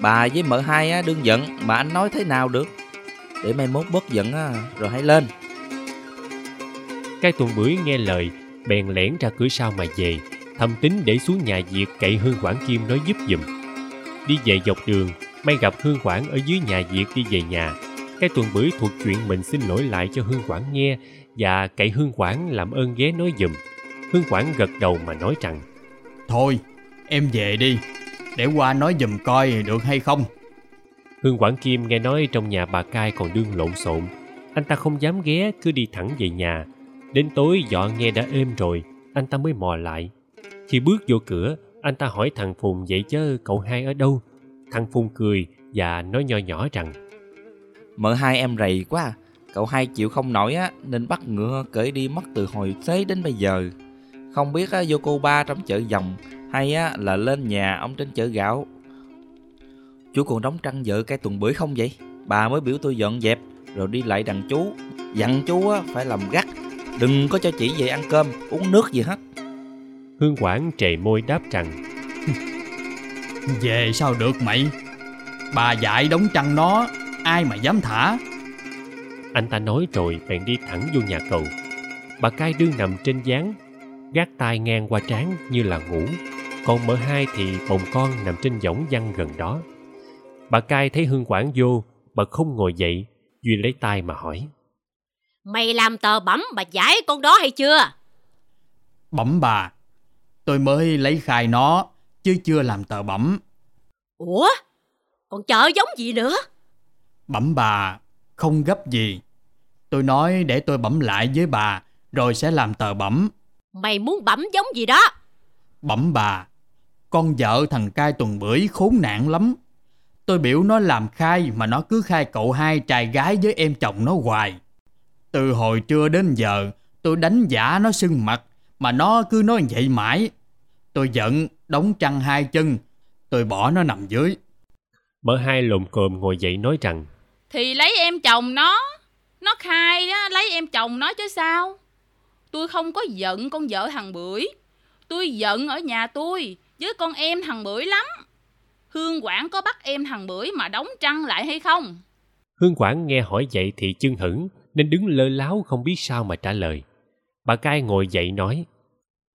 Bà 0.00 0.28
với 0.28 0.42
mợ 0.42 0.60
hai 0.60 0.90
á, 0.90 1.02
đương 1.02 1.20
giận 1.22 1.58
Mà 1.66 1.74
anh 1.76 1.92
nói 1.92 2.08
thế 2.10 2.24
nào 2.24 2.48
được? 2.48 2.68
Để 3.44 3.52
mai 3.52 3.66
mốt 3.66 3.86
bớt 3.90 4.08
giận 4.08 4.32
á, 4.32 4.54
rồi 4.78 4.90
hãy 4.90 5.02
lên. 5.02 5.26
Cai 7.20 7.32
tuần 7.32 7.50
bưởi 7.56 7.78
nghe 7.84 7.98
lời 7.98 8.30
Bèn 8.66 8.88
lẻn 8.88 9.16
ra 9.20 9.30
cửa 9.38 9.48
sau 9.48 9.72
mà 9.76 9.84
về 9.96 10.18
Thầm 10.60 10.74
tính 10.80 10.92
để 11.04 11.18
xuống 11.18 11.44
nhà 11.44 11.60
Việt 11.70 11.86
cậy 12.00 12.16
Hương 12.16 12.34
Quảng 12.42 12.56
Kim 12.66 12.88
nói 12.88 13.00
giúp 13.06 13.16
giùm. 13.28 13.40
Đi 14.28 14.38
về 14.44 14.60
dọc 14.66 14.76
đường 14.86 15.08
May 15.44 15.56
gặp 15.60 15.74
Hương 15.82 15.98
Quảng 16.02 16.30
ở 16.30 16.38
dưới 16.46 16.60
nhà 16.68 16.82
Việt 16.90 17.04
đi 17.14 17.24
về 17.30 17.42
nhà. 17.42 17.74
Cái 18.20 18.30
tuần 18.34 18.46
bưởi 18.54 18.70
thuộc 18.78 18.90
chuyện 19.04 19.16
mình 19.28 19.42
xin 19.42 19.60
lỗi 19.68 19.82
lại 19.82 20.08
cho 20.12 20.22
Hương 20.22 20.42
Quảng 20.46 20.62
nghe 20.72 20.98
Và 21.36 21.66
cậy 21.66 21.90
Hương 21.90 22.12
Quảng 22.12 22.50
làm 22.50 22.70
ơn 22.70 22.94
ghé 22.94 23.12
nói 23.12 23.32
giùm. 23.38 23.50
Hương 24.12 24.22
Quảng 24.30 24.52
gật 24.56 24.70
đầu 24.80 24.98
mà 25.06 25.14
nói 25.14 25.34
rằng 25.40 25.60
Thôi 26.28 26.58
em 27.08 27.28
về 27.32 27.56
đi 27.56 27.78
Để 28.36 28.46
qua 28.46 28.72
nói 28.72 28.94
giùm 29.00 29.18
coi 29.24 29.62
được 29.66 29.82
hay 29.82 30.00
không. 30.00 30.24
Hương 31.22 31.38
Quảng 31.38 31.56
Kim 31.56 31.88
nghe 31.88 31.98
nói 31.98 32.28
trong 32.32 32.48
nhà 32.48 32.66
bà 32.66 32.82
cai 32.82 33.10
còn 33.10 33.32
đương 33.34 33.56
lộn 33.56 33.74
xộn. 33.76 34.02
Anh 34.54 34.64
ta 34.64 34.76
không 34.76 35.02
dám 35.02 35.22
ghé 35.22 35.50
cứ 35.62 35.72
đi 35.72 35.86
thẳng 35.92 36.10
về 36.18 36.30
nhà. 36.30 36.64
Đến 37.12 37.28
tối 37.34 37.62
dọn 37.68 37.98
nghe 37.98 38.10
đã 38.10 38.26
êm 38.32 38.54
rồi 38.56 38.82
Anh 39.14 39.26
ta 39.26 39.38
mới 39.38 39.52
mò 39.52 39.76
lại 39.76 40.10
khi 40.70 40.80
bước 40.80 41.04
vô 41.08 41.18
cửa 41.26 41.56
Anh 41.82 41.94
ta 41.94 42.06
hỏi 42.06 42.30
thằng 42.34 42.54
Phùng 42.54 42.84
vậy 42.88 43.04
chứ 43.08 43.38
cậu 43.44 43.58
hai 43.58 43.84
ở 43.84 43.94
đâu? 43.94 44.20
Thằng 44.72 44.86
Phùng 44.92 45.08
cười 45.08 45.46
và 45.74 46.02
nói 46.02 46.24
nho 46.24 46.38
nhỏ 46.38 46.68
rằng 46.72 46.92
Mợ 47.96 48.14
hai 48.14 48.38
em 48.38 48.56
rầy 48.58 48.84
quá 48.88 49.02
à. 49.02 49.14
Cậu 49.54 49.66
hai 49.66 49.86
chịu 49.86 50.08
không 50.08 50.32
nổi 50.32 50.54
á 50.54 50.70
Nên 50.84 51.08
bắt 51.08 51.28
ngựa 51.28 51.64
cởi 51.72 51.90
đi 51.90 52.08
mất 52.08 52.24
từ 52.34 52.46
hồi 52.52 52.76
xế 52.82 53.04
đến 53.04 53.22
bây 53.22 53.32
giờ. 53.32 53.70
Không 54.32 54.52
biết 54.52 54.70
á, 54.70 54.82
vô 54.88 54.98
cô 55.02 55.18
ba 55.18 55.44
trong 55.44 55.58
chợ 55.66 55.76
dòng 55.88 56.14
Hay 56.52 56.74
á, 56.74 56.96
là 56.98 57.16
lên 57.16 57.48
nhà 57.48 57.76
ông 57.76 57.94
trên 57.94 58.08
chợ 58.14 58.26
gạo. 58.26 58.66
Chú 60.14 60.24
còn 60.24 60.42
đóng 60.42 60.58
trăng 60.62 60.82
vợ 60.86 61.02
cái 61.02 61.18
tuần 61.18 61.40
bưởi 61.40 61.54
không 61.54 61.74
vậy? 61.76 61.92
Bà 62.26 62.48
mới 62.48 62.60
biểu 62.60 62.78
tôi 62.78 62.96
dọn 62.96 63.20
dẹp 63.20 63.38
Rồi 63.74 63.88
đi 63.88 64.02
lại 64.02 64.22
đằng 64.22 64.42
chú. 64.48 64.72
Dặn 65.14 65.42
chú 65.46 65.68
á, 65.68 65.82
phải 65.94 66.04
làm 66.04 66.20
gắt 66.30 66.46
Đừng 67.00 67.28
có 67.28 67.38
cho 67.38 67.50
chị 67.58 67.72
về 67.78 67.88
ăn 67.88 68.00
cơm 68.10 68.26
Uống 68.50 68.70
nước 68.70 68.92
gì 68.92 69.00
hết. 69.00 69.18
Hương 70.20 70.36
Quảng 70.36 70.70
trề 70.76 70.96
môi 70.96 71.22
đáp 71.22 71.42
rằng 71.50 71.66
Về 73.60 73.90
sao 73.94 74.14
được 74.18 74.42
mày? 74.42 74.70
Bà 75.54 75.72
dạy 75.72 76.08
đóng 76.08 76.28
trăng 76.34 76.54
nó 76.54 76.86
Ai 77.24 77.44
mà 77.44 77.56
dám 77.56 77.80
thả? 77.80 78.18
Anh 79.34 79.48
ta 79.48 79.58
nói 79.58 79.86
rồi 79.92 80.20
bèn 80.28 80.44
đi 80.44 80.56
thẳng 80.68 80.88
vô 80.94 81.00
nhà 81.08 81.18
cầu. 81.30 81.44
Bà 82.20 82.30
cai 82.30 82.52
đương 82.58 82.72
nằm 82.78 82.96
trên 83.04 83.22
gián 83.22 83.54
Gác 84.14 84.28
tai 84.38 84.58
ngang 84.58 84.88
qua 84.88 85.00
trán 85.08 85.36
như 85.50 85.62
là 85.62 85.78
ngủ. 85.78 86.06
Còn 86.66 86.86
mợ 86.86 86.94
hai 86.94 87.26
thì 87.34 87.58
bồng 87.68 87.82
con 87.92 88.10
nằm 88.24 88.34
trên 88.42 88.58
võng 88.58 88.86
văng 88.90 89.12
gần 89.16 89.28
đó. 89.36 89.58
Bà 90.50 90.60
cai 90.60 90.90
thấy 90.90 91.04
Hương 91.04 91.24
Quảng 91.24 91.52
vô 91.54 91.84
Bà 92.14 92.24
không 92.30 92.56
ngồi 92.56 92.74
dậy 92.74 93.06
Duy 93.42 93.56
lấy 93.56 93.74
tay 93.80 94.02
mà 94.02 94.14
hỏi. 94.14 94.48
Mày 95.44 95.74
làm 95.74 95.98
tờ 95.98 96.20
bẩm 96.20 96.42
bà 96.54 96.62
giải 96.62 96.96
con 97.06 97.20
đó 97.20 97.36
hay 97.40 97.50
chưa? 97.50 97.78
Bẩm 99.10 99.40
bà 99.40 99.70
Tôi 100.50 100.58
mới 100.58 100.98
lấy 100.98 101.20
khai 101.20 101.46
nó 101.46 101.86
Chứ 102.22 102.36
chưa 102.44 102.62
làm 102.62 102.84
tờ 102.84 103.02
bẩm 103.02 103.38
Ủa? 104.18 104.48
Còn 105.28 105.42
chợ 105.42 105.70
giống 105.76 105.88
gì 105.96 106.12
nữa? 106.12 106.36
Bẩm 107.28 107.54
bà 107.54 107.98
Không 108.36 108.64
gấp 108.64 108.86
gì 108.86 109.20
Tôi 109.90 110.02
nói 110.02 110.44
để 110.44 110.60
tôi 110.60 110.78
bẩm 110.78 111.00
lại 111.00 111.30
với 111.34 111.46
bà 111.46 111.82
Rồi 112.12 112.34
sẽ 112.34 112.50
làm 112.50 112.74
tờ 112.74 112.94
bẩm 112.94 113.28
Mày 113.72 113.98
muốn 113.98 114.24
bẩm 114.24 114.44
giống 114.52 114.66
gì 114.74 114.86
đó? 114.86 115.00
Bẩm 115.82 116.12
bà 116.12 116.46
Con 117.10 117.34
vợ 117.38 117.66
thằng 117.70 117.90
cai 117.90 118.12
tuần 118.12 118.38
bưởi 118.38 118.68
khốn 118.72 118.98
nạn 119.00 119.28
lắm 119.28 119.54
Tôi 120.26 120.38
biểu 120.38 120.62
nó 120.62 120.78
làm 120.78 121.08
khai 121.08 121.50
Mà 121.56 121.66
nó 121.66 121.80
cứ 121.80 122.02
khai 122.02 122.24
cậu 122.24 122.52
hai 122.52 122.80
trai 122.80 123.06
gái 123.06 123.36
với 123.42 123.52
em 123.52 123.74
chồng 123.74 124.04
nó 124.04 124.14
hoài 124.14 124.56
Từ 125.30 125.52
hồi 125.52 125.80
trưa 125.80 126.08
đến 126.08 126.34
giờ 126.34 126.70
Tôi 127.02 127.16
đánh 127.16 127.46
giả 127.48 127.78
nó 127.78 127.92
sưng 127.92 128.24
mặt 128.24 128.42
Mà 128.78 128.92
nó 128.92 129.22
cứ 129.22 129.42
nói 129.44 129.66
vậy 129.70 129.88
mãi 129.88 130.30
Tôi 130.92 131.08
giận 131.12 131.48
đóng 131.68 131.94
trăng 131.94 132.20
hai 132.20 132.44
chân. 132.44 132.78
Tôi 133.30 133.44
bỏ 133.44 133.70
nó 133.70 133.82
nằm 133.82 134.06
dưới. 134.08 134.36
Mợ 135.22 135.36
hai 135.36 135.62
lồm 135.62 135.86
cồm 135.86 136.20
ngồi 136.20 136.36
dậy 136.36 136.56
nói 136.56 136.78
rằng 136.80 137.06
Thì 137.50 137.74
lấy 137.74 137.94
em 137.98 138.20
chồng 138.20 138.54
nó. 138.54 138.80
Nó 139.40 139.54
khai 139.58 140.08
đó, 140.08 140.28
lấy 140.28 140.50
em 140.50 140.66
chồng 140.66 140.98
nó 140.98 141.12
chứ 141.14 141.28
sao? 141.28 141.78
Tôi 142.50 142.68
không 142.68 142.92
có 142.92 143.02
giận 143.10 143.50
con 143.50 143.66
vợ 143.70 143.88
thằng 143.92 144.12
Bưởi. 144.12 144.48
Tôi 145.08 145.30
giận 145.36 145.68
ở 145.68 145.78
nhà 145.78 146.06
tôi 146.06 146.56
Với 146.80 146.94
con 146.98 147.12
em 147.12 147.42
thằng 147.42 147.64
Bưởi 147.64 147.86
lắm. 147.86 148.06
Hương 148.88 149.24
Quảng 149.24 149.48
có 149.48 149.60
bắt 149.60 149.82
em 149.82 150.04
thằng 150.04 150.26
Bưởi 150.26 150.50
mà 150.56 150.68
đóng 150.68 150.88
trăng 151.00 151.24
lại 151.24 151.46
hay 151.46 151.60
không? 151.60 151.98
Hương 152.60 152.74
Quảng 152.74 153.06
nghe 153.06 153.20
hỏi 153.20 153.46
vậy 153.52 153.72
thì 153.76 153.94
chưng 153.98 154.16
hửng 154.16 154.48
Nên 154.74 154.90
đứng 154.90 155.06
lơ 155.06 155.28
láo 155.28 155.64
không 155.66 155.84
biết 155.84 155.94
sao 155.98 156.24
mà 156.24 156.36
trả 156.36 156.52
lời. 156.52 156.82
Bà 157.44 157.56
cai 157.56 157.82
ngồi 157.82 158.06
dậy 158.10 158.30
nói 158.32 158.64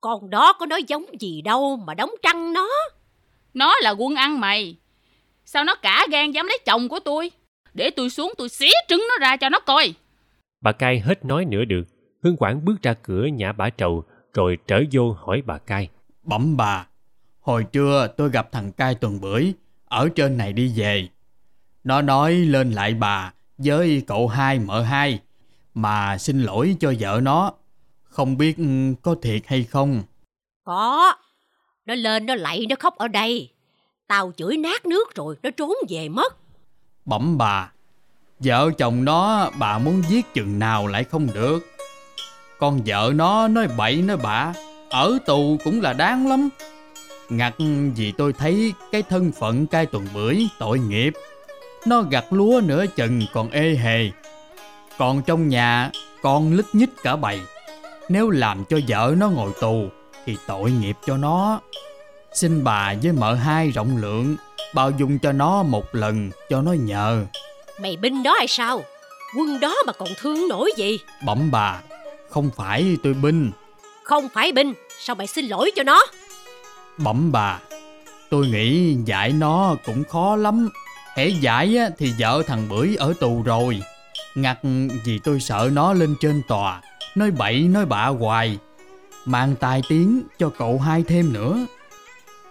Con 0.06 0.30
đó 0.30 0.54
có 0.54 0.66
nói 0.66 0.84
giống 0.88 1.06
gì 1.20 1.42
đâu 1.42 1.78
mà 1.78 1.94
đóng 1.94 2.10
trăng 2.24 2.54
nó. 2.54 2.70
Nó 3.54 3.76
là 3.82 3.90
quân 3.90 4.16
ăn 4.16 4.40
mày. 4.40 4.76
Sao 5.46 5.64
nó 5.64 5.76
cả 5.76 6.08
gan 6.12 6.32
dám 6.32 6.48
lấy 6.48 6.58
chồng 6.66 6.90
của 6.90 7.00
tôi? 7.00 7.32
Để 7.74 7.90
tôi 7.90 8.10
xuống 8.10 8.34
tôi 8.38 8.50
xé 8.50 8.68
trứng 8.88 9.06
nó 9.10 9.26
ra 9.26 9.38
cho 9.38 9.50
nó 9.50 9.60
coi. 9.60 9.94
Bà 10.62 10.72
cai 10.72 11.00
hết 11.00 11.26
nói 11.26 11.46
nữa 11.46 11.66
được. 11.66 11.84
Hương 12.24 12.38
Quảng 12.38 12.66
bước 12.66 12.82
ra 12.82 12.94
cửa 12.94 13.26
nhả 13.26 13.52
bả 13.52 13.70
trầu 13.70 14.04
Rồi 14.34 14.58
trở 14.68 14.84
vô 14.92 15.12
hỏi 15.12 15.42
bà 15.46 15.58
cai. 15.58 15.90
Bẩm 16.24 16.58
bà 16.58 16.88
Hồi 17.40 17.66
trưa 17.72 18.08
tôi 18.18 18.30
gặp 18.30 18.52
thằng 18.52 18.72
cai 18.72 18.96
tuần 18.96 19.22
bưởi 19.22 19.54
Ở 19.86 20.10
trên 20.16 20.38
này 20.38 20.54
đi 20.54 20.74
về. 20.76 21.08
Nó 21.84 22.02
nói 22.02 22.34
lên 22.34 22.72
lại 22.72 22.94
bà 22.94 23.34
Với 23.58 24.04
cậu 24.08 24.28
hai 24.28 24.60
mợ 24.60 24.82
hai 24.82 25.20
Mà 25.74 26.18
xin 26.18 26.44
lỗi 26.44 26.76
cho 26.80 26.94
vợ 27.00 27.20
nó 27.24 27.54
Không 28.16 28.38
biết 28.38 28.58
ừ, 28.58 28.64
có 29.02 29.16
thiệt 29.22 29.42
hay 29.46 29.64
không 29.64 30.04
Có. 30.64 31.14
Nó 31.86 31.96
lên 31.96 32.26
nó 32.26 32.36
lạy 32.36 32.66
nó 32.70 32.76
khóc 32.80 32.98
ở 32.98 33.08
đây. 33.08 33.50
Tao 34.08 34.32
chửi 34.38 34.58
nát 34.58 34.86
nước 34.86 35.16
rồi 35.16 35.36
nó 35.44 35.50
trốn 35.50 35.74
về 35.90 36.10
mất. 36.10 36.38
Bẩm 37.06 37.38
bà 37.38 37.72
Vợ 38.40 38.72
chồng 38.78 39.06
nó 39.06 39.52
bà 39.60 39.78
muốn 39.78 40.04
giết 40.10 40.34
chừng 40.34 40.60
nào 40.60 40.88
lại 40.88 41.04
không 41.04 41.28
được 41.34 41.60
Con 42.60 42.82
vợ 42.86 43.12
nó 43.16 43.48
nói 43.48 43.68
bậy 43.78 43.96
nói 43.96 44.18
bạ 44.18 44.54
Ở 44.90 45.18
tù 45.26 45.58
cũng 45.64 45.82
là 45.82 45.94
đáng 45.94 46.28
lắm 46.28 46.50
Ngặt 47.30 47.54
vì 47.96 48.12
tôi 48.18 48.34
thấy 48.34 48.74
cái 48.92 49.02
thân 49.02 49.32
phận 49.32 49.68
cai 49.68 49.86
tuần 49.86 50.08
bưởi 50.14 50.48
tội 50.60 50.80
nghiệp 50.80 51.14
Nó 51.86 52.02
gặt 52.02 52.26
lúa 52.30 52.62
nửa 52.66 52.86
chừng 52.96 53.22
còn 53.34 53.50
ê 53.50 53.76
hề 53.76 54.10
Còn 54.98 55.22
trong 55.22 55.48
nhà 55.48 55.92
con 56.22 56.54
lít 56.54 56.66
nhít 56.74 56.90
cả 57.04 57.16
bầy 57.16 57.40
Nếu 58.10 58.30
làm 58.30 58.66
cho 58.66 58.80
vợ 58.88 59.16
nó 59.18 59.30
ngồi 59.30 59.52
tù 59.62 59.90
Thì 60.26 60.38
tội 60.48 60.72
nghiệp 60.72 60.98
cho 61.06 61.18
nó 61.18 61.60
Xin 62.34 62.64
bà 62.64 62.94
với 63.04 63.12
mợ 63.12 63.34
hai 63.34 63.72
rộng 63.72 63.98
lượng 63.98 64.36
Bao 64.74 64.92
dung 64.92 65.20
cho 65.20 65.32
nó 65.32 65.64
một 65.64 65.96
lần 65.96 66.32
cho 66.50 66.62
nó 66.62 66.74
nhờ 66.74 67.26
Mày 67.82 67.98
binh 67.98 68.24
đó 68.24 68.36
hay 68.38 68.48
sao? 68.48 68.84
Quân 69.38 69.60
đó 69.60 69.76
mà 69.88 69.94
còn 69.94 70.10
thương 70.18 70.48
nổi 70.48 70.72
gì? 70.78 71.00
Bẩm 71.26 71.52
bà 71.52 71.82
Không 72.30 72.50
phải 72.56 72.98
tôi 73.04 73.14
binh 73.14 73.52
Không 74.04 74.30
phải 74.34 74.52
binh, 74.52 74.74
sao 75.00 75.16
mày 75.16 75.28
xin 75.28 75.46
lỗi 75.46 75.72
cho 75.76 75.84
nó? 75.84 76.06
Bẩm 76.98 77.32
bà 77.32 77.60
Tôi 78.30 78.48
nghĩ 78.48 78.96
giải 79.06 79.32
nó 79.32 79.76
cũng 79.86 80.04
khó 80.04 80.36
lắm 80.36 80.70
Hễ 81.16 81.28
giải 81.28 81.78
á, 81.78 81.90
thì 81.98 82.14
vợ 82.20 82.44
thằng 82.48 82.70
Bưởi 82.70 82.96
ở 82.96 83.14
tù 83.20 83.44
rồi 83.46 83.82
Ngặt 84.36 84.60
vì 85.06 85.20
tôi 85.24 85.40
sợ 85.40 85.70
nó 85.74 85.94
lên 85.94 86.16
trên 86.22 86.42
tòa 86.48 86.82
Nói 87.16 87.32
bậy 87.32 87.60
nói 87.62 87.86
bạ 87.86 88.06
hoài. 88.06 88.58
Mang 89.26 89.56
tai 89.60 89.82
tiếng 89.90 90.24
cho 90.40 90.50
cậu 90.58 90.80
hai 90.80 91.04
thêm 91.08 91.34
nữa. 91.34 91.58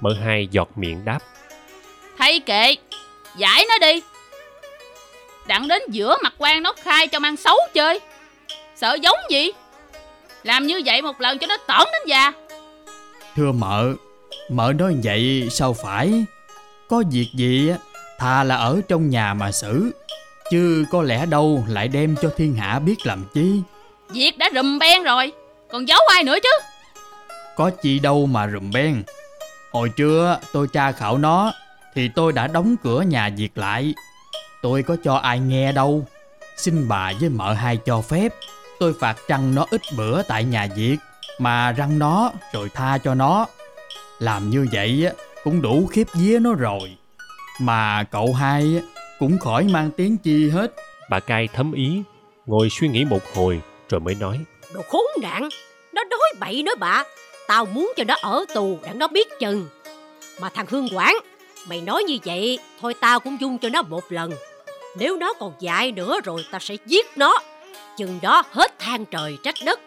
Mợ 0.00 0.10
hai 0.24 0.48
giọt 0.50 0.68
miệng 0.76 1.04
đáp. 1.04 1.18
Thay 2.18 2.40
kệ 2.40 2.74
Giải 3.36 3.66
nó 3.68 3.78
đi. 3.78 4.02
Đặng 5.46 5.68
đến 5.68 5.82
giữa 5.88 6.16
mặt 6.22 6.34
quan 6.38 6.62
nó 6.62 6.72
khai 6.82 7.06
cho 7.06 7.18
mang 7.18 7.36
xấu 7.36 7.56
chơi. 7.74 8.00
Sợ 8.76 8.96
giống 9.02 9.16
gì? 9.30 9.50
Làm 10.42 10.66
như 10.66 10.82
vậy 10.84 11.02
một 11.02 11.20
lần 11.20 11.38
cho 11.38 11.46
nó 11.46 11.56
tởn 11.56 11.88
đến 11.92 12.02
già. 12.06 12.32
Thưa 13.36 13.52
mợ 13.52 13.94
Mợ 14.50 14.72
nói 14.78 14.96
vậy 15.04 15.48
sao 15.50 15.72
phải? 15.72 16.24
Có 16.88 17.02
việc 17.10 17.28
gì 17.34 17.68
á 17.68 17.76
Thà 18.18 18.44
là 18.44 18.56
ở 18.56 18.80
trong 18.88 19.10
nhà 19.10 19.34
mà 19.34 19.52
xử. 19.52 19.90
Chứ 20.50 20.84
có 20.90 21.02
lẽ 21.02 21.26
đâu 21.26 21.64
lại 21.68 21.88
đem 21.88 22.16
cho 22.22 22.30
thiên 22.36 22.54
hạ 22.54 22.78
biết 22.78 23.06
làm 23.06 23.24
chi 23.34 23.60
Việc 24.10 24.38
đã 24.38 24.50
rùm 24.54 24.78
beng 24.78 25.02
rồi 25.02 25.32
Còn 25.70 25.88
giấu 25.88 26.00
ai 26.14 26.24
nữa 26.24 26.36
chứ? 26.42 26.50
Có 27.56 27.70
chi 27.70 27.98
đâu 27.98 28.26
mà 28.26 28.48
rùm 28.52 28.70
beng. 28.70 29.02
Hồi 29.72 29.88
trưa 29.96 30.38
tôi 30.52 30.66
tra 30.72 30.92
khảo 30.92 31.18
nó 31.18 31.52
Thì 31.94 32.08
tôi 32.14 32.32
đã 32.32 32.46
đóng 32.46 32.76
cửa 32.82 33.02
nhà 33.02 33.30
việc 33.36 33.58
lại. 33.58 33.94
Tôi 34.62 34.82
có 34.82 34.96
cho 35.04 35.14
ai 35.14 35.38
nghe 35.38 35.72
đâu. 35.72 36.06
Xin 36.56 36.88
bà 36.88 37.12
với 37.20 37.28
mợ 37.28 37.52
hai 37.52 37.76
cho 37.76 38.00
phép. 38.00 38.34
Tôi 38.78 38.94
phạt 39.00 39.16
trăng 39.28 39.54
nó 39.54 39.66
ít 39.70 39.80
bữa 39.96 40.22
tại 40.22 40.44
nhà 40.44 40.68
việc 40.76 40.96
Mà 41.38 41.72
răng 41.72 41.98
nó 41.98 42.32
rồi 42.52 42.68
tha 42.74 42.98
cho 42.98 43.14
nó. 43.14 43.46
Làm 44.18 44.50
như 44.50 44.66
vậy 44.72 45.06
á, 45.06 45.12
cũng 45.44 45.62
đủ 45.62 45.86
khiếp 45.86 46.06
vía 46.14 46.38
nó 46.38 46.52
rồi. 46.52 46.96
Mà 47.60 48.04
cậu 48.04 48.34
hai 48.34 48.82
cũng 49.18 49.38
khỏi 49.38 49.64
mang 49.64 49.90
tiếng 49.96 50.16
chi 50.16 50.50
hết. 50.50 50.74
Bà 51.10 51.20
cai 51.20 51.48
thấm 51.48 51.72
ý, 51.72 52.02
ngồi 52.46 52.68
suy 52.70 52.88
nghĩ 52.88 53.04
một 53.04 53.20
hồi 53.34 53.60
rồi 53.88 54.00
mới 54.00 54.14
nói. 54.14 54.40
Đồ 54.74 54.82
khốn 54.82 55.04
nạn 55.20 55.48
Nó 55.92 56.04
nói 56.04 56.32
bậy 56.40 56.62
nói 56.62 56.74
bạ 56.78 57.04
Tao 57.48 57.64
muốn 57.64 57.92
cho 57.96 58.04
nó 58.04 58.14
ở 58.22 58.44
tù 58.54 58.78
để 58.82 58.92
nó 58.94 59.08
biết 59.08 59.28
chừng. 59.40 59.68
Mà 60.40 60.48
thằng 60.48 60.66
Hương 60.68 60.88
Quảng 60.88 61.16
Mày 61.68 61.80
nói 61.80 62.02
như 62.02 62.18
vậy 62.24 62.58
Thôi 62.80 62.94
tao 63.00 63.20
cũng 63.20 63.40
dung 63.40 63.58
cho 63.58 63.68
nó 63.68 63.82
một 63.82 64.12
lần. 64.12 64.32
Nếu 64.98 65.16
nó 65.16 65.32
còn 65.32 65.52
dại 65.60 65.92
nữa 65.92 66.20
rồi 66.24 66.44
tao 66.50 66.60
sẽ 66.60 66.76
giết 66.86 67.06
nó. 67.16 67.38
Chừng 67.96 68.18
đó 68.22 68.42
hết 68.50 68.78
than 68.78 69.04
trời 69.04 69.38
trách 69.42 69.54
đất. 69.64 69.80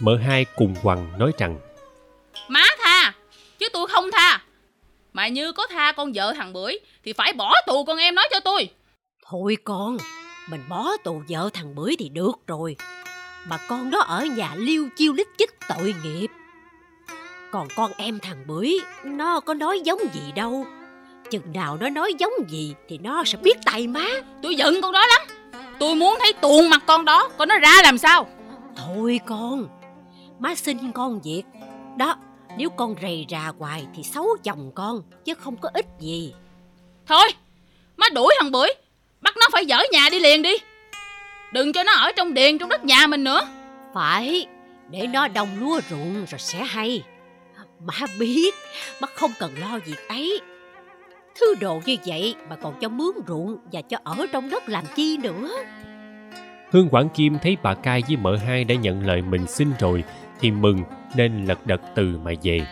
Mợ 0.00 0.16
hai 0.16 0.46
cùng 0.56 0.74
quằn 0.82 1.12
nói 1.18 1.32
rằng 1.38 1.58
Má 2.48 2.64
tha 2.78 3.14
Chứ 3.58 3.68
tôi 3.72 3.86
không 3.86 4.10
tha. 4.10 4.40
Mà 5.12 5.28
như 5.28 5.52
có 5.52 5.66
tha 5.66 5.92
con 5.92 6.12
vợ 6.14 6.32
thằng 6.36 6.52
Bưởi 6.52 6.78
Thì 7.04 7.12
phải 7.12 7.32
bỏ 7.32 7.54
tù 7.66 7.84
con 7.84 7.98
em 7.98 8.14
nói 8.14 8.28
cho 8.30 8.40
tôi. 8.40 8.68
Thôi 9.26 9.56
con 9.64 9.96
Mình 10.48 10.64
bỏ 10.68 10.90
tù 11.04 11.22
vợ 11.28 11.50
thằng 11.52 11.74
Bưởi 11.74 11.96
thì 11.98 12.08
được 12.08 12.32
rồi 12.46 12.76
Mà 13.46 13.56
con 13.68 13.90
nó 13.90 13.98
ở 13.98 14.24
nhà 14.24 14.54
liêu 14.56 14.88
chiêu 14.96 15.12
lít 15.12 15.28
chích 15.38 15.50
tội 15.68 15.94
nghiệp. 16.04 16.28
Còn 17.50 17.68
con 17.76 17.92
em 17.96 18.18
thằng 18.18 18.44
Bưởi 18.46 18.80
Nó 19.04 19.40
có 19.40 19.54
nói 19.54 19.80
giống 19.84 20.00
gì 20.12 20.32
đâu. 20.34 20.66
Chừng 21.30 21.52
nào 21.54 21.76
nó 21.80 21.88
nói 21.88 22.14
giống 22.18 22.32
gì 22.48 22.74
Thì 22.88 22.98
nó 22.98 23.24
sẽ 23.24 23.38
biết 23.38 23.58
tay 23.64 23.86
má. 23.86 24.06
Tôi 24.42 24.54
giận 24.54 24.82
con 24.82 24.92
đó 24.92 25.06
lắm. 25.06 25.20
Tôi 25.78 25.94
muốn 25.94 26.16
thấy 26.20 26.32
tuồn 26.32 26.70
mặt 26.70 26.82
con 26.86 27.04
đó 27.04 27.30
Con 27.38 27.48
nó 27.48 27.58
ra 27.58 27.82
làm 27.82 27.98
sao. 27.98 28.28
Thôi 28.76 29.20
con 29.26 29.68
Má 30.38 30.54
xin 30.54 30.92
con 30.92 31.20
việc. 31.20 31.42
Đó 31.98 32.16
nếu 32.56 32.70
con 32.70 32.94
rầy 33.02 33.26
rà 33.30 33.52
hoài 33.58 33.86
Thì 33.96 34.02
xấu 34.02 34.36
chồng 34.44 34.72
con 34.74 35.02
Chứ 35.24 35.34
không 35.34 35.56
có 35.56 35.70
ích 35.74 35.86
gì. 36.00 36.34
Thôi 37.06 37.28
Má 37.96 38.06
đuổi 38.14 38.34
thằng 38.40 38.52
Bưởi 38.52 38.74
Bắt 39.20 39.36
nó 39.36 39.46
phải 39.52 39.66
dỡ 39.66 39.78
nhà 39.92 40.08
đi 40.10 40.20
liền 40.20 40.42
đi 40.42 40.54
Đừng 41.52 41.72
cho 41.72 41.82
nó 41.82 41.92
ở 41.92 42.12
trong 42.16 42.34
điền 42.34 42.58
trong 42.58 42.68
đất 42.68 42.84
nhà 42.84 43.06
mình 43.06 43.24
nữa. 43.24 43.40
Phải 43.94 44.46
Để 44.90 45.06
nó 45.06 45.28
đồng 45.28 45.48
lúa 45.60 45.80
ruộng 45.90 46.14
rồi 46.14 46.38
sẽ 46.38 46.64
hay. 46.64 47.02
Má 47.80 48.06
biết 48.18 48.54
Má 49.00 49.08
không 49.14 49.30
cần 49.38 49.52
lo 49.60 49.78
việc 49.84 50.08
ấy. 50.08 50.40
Thứ 51.40 51.54
đồ 51.60 51.80
như 51.84 51.96
vậy 52.06 52.34
mà 52.48 52.56
còn 52.56 52.74
cho 52.80 52.88
mướn 52.88 53.10
ruộng 53.28 53.56
Và 53.72 53.80
cho 53.82 53.98
ở 54.04 54.26
trong 54.32 54.50
đất 54.50 54.68
làm 54.68 54.84
chi 54.94 55.16
nữa? 55.16 55.50
Hương 56.70 56.88
Quảng 56.88 57.08
Kim 57.08 57.38
thấy 57.42 57.56
bà 57.62 57.74
cai 57.74 58.02
với 58.08 58.16
mợ 58.16 58.36
hai 58.36 58.64
đã 58.64 58.74
nhận 58.74 59.06
lời 59.06 59.22
mình 59.22 59.46
xin 59.46 59.72
rồi 59.78 60.04
thì 60.40 60.50
mừng 60.50 60.82
nên 61.14 61.46
lật 61.46 61.66
đật 61.66 61.80
từ 61.94 62.18
mà 62.24 62.30
về. 62.42 62.66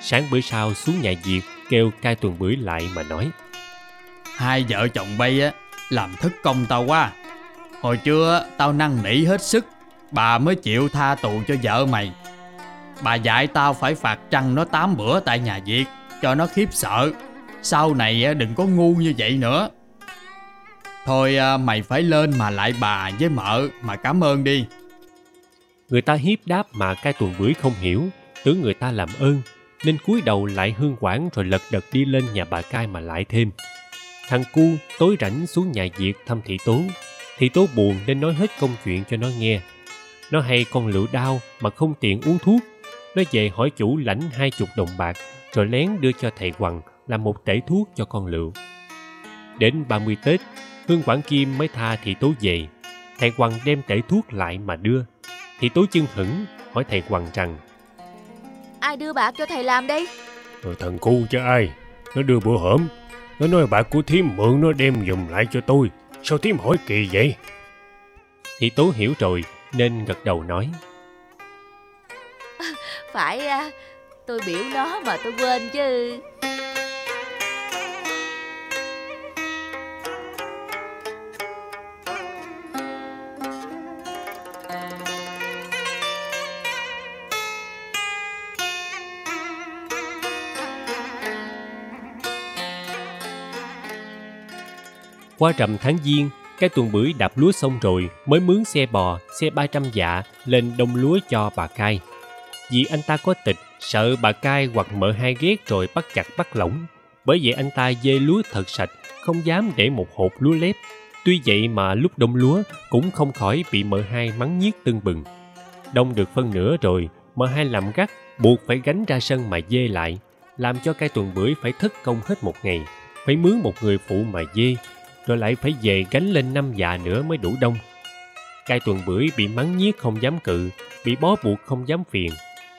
Sáng 0.00 0.24
bữa 0.30 0.40
sau 0.40 0.74
xuống 0.74 1.00
nhà 1.02 1.12
Diệt 1.22 1.42
kêu 1.70 1.90
cai 2.02 2.14
tuần 2.14 2.36
bưởi 2.38 2.56
lại 2.56 2.88
mà 2.94 3.02
nói. 3.02 3.30
Hai 4.36 4.64
vợ 4.68 4.88
chồng 4.88 5.18
bay 5.18 5.40
á 5.40 5.52
Làm 5.90 6.14
thất 6.20 6.32
công 6.42 6.66
tao 6.68 6.84
quá 6.84 7.10
Hồi 7.82 7.96
trưa 7.96 8.46
tao 8.56 8.72
năn 8.72 9.02
nỉ 9.02 9.24
hết 9.24 9.42
sức, 9.42 9.66
Bà 10.10 10.38
mới 10.38 10.54
chịu 10.54 10.88
tha 10.88 11.14
tù 11.14 11.42
cho 11.48 11.54
vợ 11.62 11.86
mày. 11.86 12.12
Bà 13.02 13.14
dạy 13.14 13.46
tao 13.46 13.74
phải 13.74 13.94
phạt 13.94 14.18
trăng 14.30 14.54
nó 14.54 14.64
tám 14.64 14.96
bữa 14.96 15.20
tại 15.20 15.38
nhà 15.38 15.60
Việt, 15.66 15.84
Cho 16.22 16.34
nó 16.34 16.46
khiếp 16.46 16.68
sợ. 16.72 17.10
Sau 17.62 17.94
này 17.94 18.34
đừng 18.34 18.54
có 18.54 18.64
ngu 18.64 18.94
như 18.94 19.14
vậy 19.18 19.36
nữa. 19.36 19.68
Thôi 21.04 21.36
à, 21.36 21.56
mày 21.56 21.82
phải 21.82 22.02
lên 22.02 22.38
mà 22.38 22.50
lại 22.50 22.74
bà 22.80 23.10
với 23.20 23.28
mợ 23.28 23.68
Mà 23.82 23.96
cảm 23.96 24.24
ơn 24.24 24.44
đi. 24.44 24.66
Người 25.88 26.02
ta 26.02 26.14
hiếp 26.14 26.38
đáp 26.46 26.66
mà 26.72 26.94
cai 26.94 27.12
tuần 27.12 27.34
bưởi 27.38 27.54
không 27.54 27.74
hiểu. 27.80 28.02
Tưởng 28.44 28.60
người 28.60 28.74
ta 28.74 28.92
làm 28.92 29.08
ơn, 29.18 29.42
Nên 29.84 29.98
cúi 30.06 30.20
đầu 30.20 30.46
lại 30.46 30.74
hương 30.78 30.96
quảng 31.00 31.28
rồi 31.34 31.44
lật 31.44 31.62
đật 31.70 31.84
đi 31.92 32.04
lên 32.04 32.24
nhà 32.32 32.44
bà 32.44 32.62
cai 32.62 32.86
mà 32.86 33.00
lại 33.00 33.24
thêm. 33.28 33.50
Thằng 34.28 34.44
cu 34.52 34.62
tối 34.98 35.16
rảnh 35.20 35.46
xuống 35.46 35.72
nhà 35.72 35.86
Diệt 35.98 36.14
thăm 36.26 36.40
thị 36.44 36.58
tố. 36.64 36.80
Thị 37.38 37.48
tố 37.48 37.66
buồn 37.76 37.96
nên 38.06 38.20
nói 38.20 38.34
hết 38.34 38.50
công 38.60 38.70
chuyện 38.84 39.04
cho 39.10 39.16
nó 39.16 39.28
nghe. 39.38 39.60
Nó 40.30 40.40
hay 40.40 40.64
con 40.72 40.86
lựu 40.86 41.06
đau 41.12 41.40
mà 41.60 41.70
không 41.70 41.94
tiện 42.00 42.20
uống 42.20 42.38
thuốc. 42.38 42.60
Nó 43.16 43.22
về 43.32 43.50
hỏi 43.54 43.70
chủ 43.70 43.96
lãnh 43.96 44.20
hai 44.20 44.50
chục 44.50 44.68
đồng 44.76 44.88
bạc 44.98 45.16
Rồi 45.52 45.66
lén 45.66 46.00
đưa 46.00 46.12
cho 46.12 46.30
thầy 46.36 46.52
Hoàng 46.58 46.80
làm 47.08 47.24
một 47.24 47.44
tể 47.44 47.60
thuốc 47.66 47.90
cho 47.94 48.04
con 48.04 48.26
lựu. 48.26 48.52
Đến 49.58 49.84
30 49.88 50.16
Tết 50.24 50.40
Hương 50.86 51.02
Quảng 51.02 51.22
Kim 51.22 51.58
mới 51.58 51.68
tha 51.68 51.96
thị 51.96 52.14
tố 52.20 52.32
về. 52.40 52.66
Thầy 53.18 53.32
Hoàng 53.36 53.52
đem 53.64 53.82
tể 53.86 54.00
thuốc 54.08 54.32
lại 54.32 54.58
mà 54.58 54.76
đưa. 54.76 55.04
Thị 55.60 55.68
tố 55.68 55.86
chân 55.90 56.06
hững 56.14 56.46
hỏi 56.72 56.84
thầy 56.90 57.02
Hoàng 57.08 57.26
rằng 57.34 57.56
Ai 58.80 58.96
đưa 58.96 59.12
bạc 59.12 59.34
cho 59.38 59.46
thầy 59.46 59.64
làm 59.64 59.86
đây? 59.86 60.08
"Ờ, 60.64 60.74
Thằng 60.78 60.98
cu 60.98 61.20
cho 61.30 61.44
ai. 61.44 61.70
Nó 62.14 62.22
đưa 62.22 62.40
bữa 62.40 62.56
hổm 62.56 62.88
Nó 63.38 63.46
nói 63.46 63.66
bạc 63.66 63.82
của 63.82 64.02
thím 64.02 64.28
mượn 64.36 64.60
nó 64.60 64.72
đem 64.72 65.06
dùm 65.06 65.28
lại 65.28 65.46
cho 65.52 65.60
tôi 65.60 65.90
Sao 66.22 66.38
thím 66.38 66.58
hỏi 66.58 66.76
kỳ 66.86 67.08
vậy? 67.12 67.36
Thị 68.58 68.70
tố 68.70 68.92
hiểu 68.96 69.14
rồi 69.18 69.44
Nên 69.72 70.04
gật 70.04 70.24
đầu 70.24 70.42
nói. 70.42 70.68
Phải 73.12 73.46
à, 73.46 73.70
tôi 74.26 74.40
biểu 74.46 74.64
nó 74.74 75.00
mà 75.00 75.16
tôi 75.24 75.32
quên 75.38 75.70
chứ 75.72 76.18
Qua 95.42 95.52
rằm 95.56 95.78
tháng 95.78 95.98
giêng 96.04 96.28
Cái 96.58 96.68
tuần 96.68 96.92
bưởi 96.92 97.12
đạp 97.18 97.32
lúa 97.36 97.52
xong 97.52 97.78
rồi 97.82 98.08
Mới 98.26 98.40
mướn 98.40 98.64
xe 98.64 98.86
bò, 98.86 99.18
xe 99.40 99.50
300 99.50 99.82
dạ 99.92 100.22
Lên 100.44 100.72
đông 100.78 100.96
lúa 100.96 101.18
cho 101.28 101.50
bà 101.56 101.66
cai. 101.66 102.00
Vì 102.70 102.84
anh 102.90 103.00
ta 103.06 103.16
có 103.16 103.34
tịch 103.44 103.56
Sợ 103.80 104.16
bà 104.16 104.32
cai 104.32 104.66
hoặc 104.66 104.92
mợ 104.92 105.12
hai 105.12 105.36
ghét 105.40 105.66
rồi 105.66 105.88
bắt 105.94 106.04
chặt 106.14 106.26
bắt 106.38 106.56
lỏng. 106.56 106.86
Bởi 107.24 107.40
vậy 107.42 107.52
anh 107.52 107.70
ta 107.74 107.92
dê 108.02 108.18
lúa 108.18 108.42
thật 108.52 108.68
sạch 108.68 108.90
Không 109.24 109.46
dám 109.46 109.72
để 109.76 109.90
một 109.90 110.06
hộp 110.14 110.32
lúa 110.38 110.52
lép. 110.52 110.76
Tuy 111.24 111.40
vậy 111.46 111.68
mà 111.68 111.94
lúc 111.94 112.18
đông 112.18 112.36
lúa 112.36 112.62
Cũng 112.90 113.10
không 113.10 113.32
khỏi 113.32 113.64
bị 113.72 113.84
mợ 113.84 114.00
hai 114.10 114.32
mắng 114.38 114.58
nhiếc 114.58 114.84
tưng 114.84 115.00
bừng. 115.04 115.24
Đông 115.92 116.14
được 116.14 116.28
phân 116.34 116.50
nửa 116.54 116.76
rồi 116.80 117.08
Mợ 117.36 117.46
hai 117.46 117.64
làm 117.64 117.92
gắt 117.94 118.10
Buộc 118.38 118.60
phải 118.66 118.80
gánh 118.84 119.04
ra 119.04 119.20
sân 119.20 119.50
mà 119.50 119.58
dê 119.68 119.88
lại 119.88 120.18
Làm 120.56 120.76
cho 120.84 120.92
cai 120.92 121.08
tuần 121.08 121.32
bưởi 121.34 121.54
phải 121.62 121.72
thất 121.72 121.92
công 122.04 122.20
hết 122.24 122.44
một 122.44 122.54
ngày 122.62 122.80
Phải 123.26 123.36
mướn 123.36 123.58
một 123.58 123.74
người 123.82 123.98
phụ 123.98 124.24
mà 124.32 124.40
dê 124.54 124.76
rồi 125.26 125.38
lại 125.38 125.54
phải 125.54 125.74
về 125.82 126.04
gánh 126.10 126.26
lên 126.26 126.54
năm 126.54 126.72
dạ 126.74 126.98
nữa 127.04 127.22
mới 127.22 127.38
đủ 127.38 127.54
đông. 127.60 127.76
Cai 128.66 128.80
tuần 128.80 128.98
bưởi 129.06 129.28
bị 129.36 129.48
mắng 129.48 129.76
nhiếc 129.76 129.98
không 129.98 130.22
dám 130.22 130.38
cự, 130.38 130.70
bị 131.04 131.16
bó 131.16 131.36
buộc 131.44 131.58
không 131.64 131.88
dám 131.88 132.04
phiền. 132.10 132.30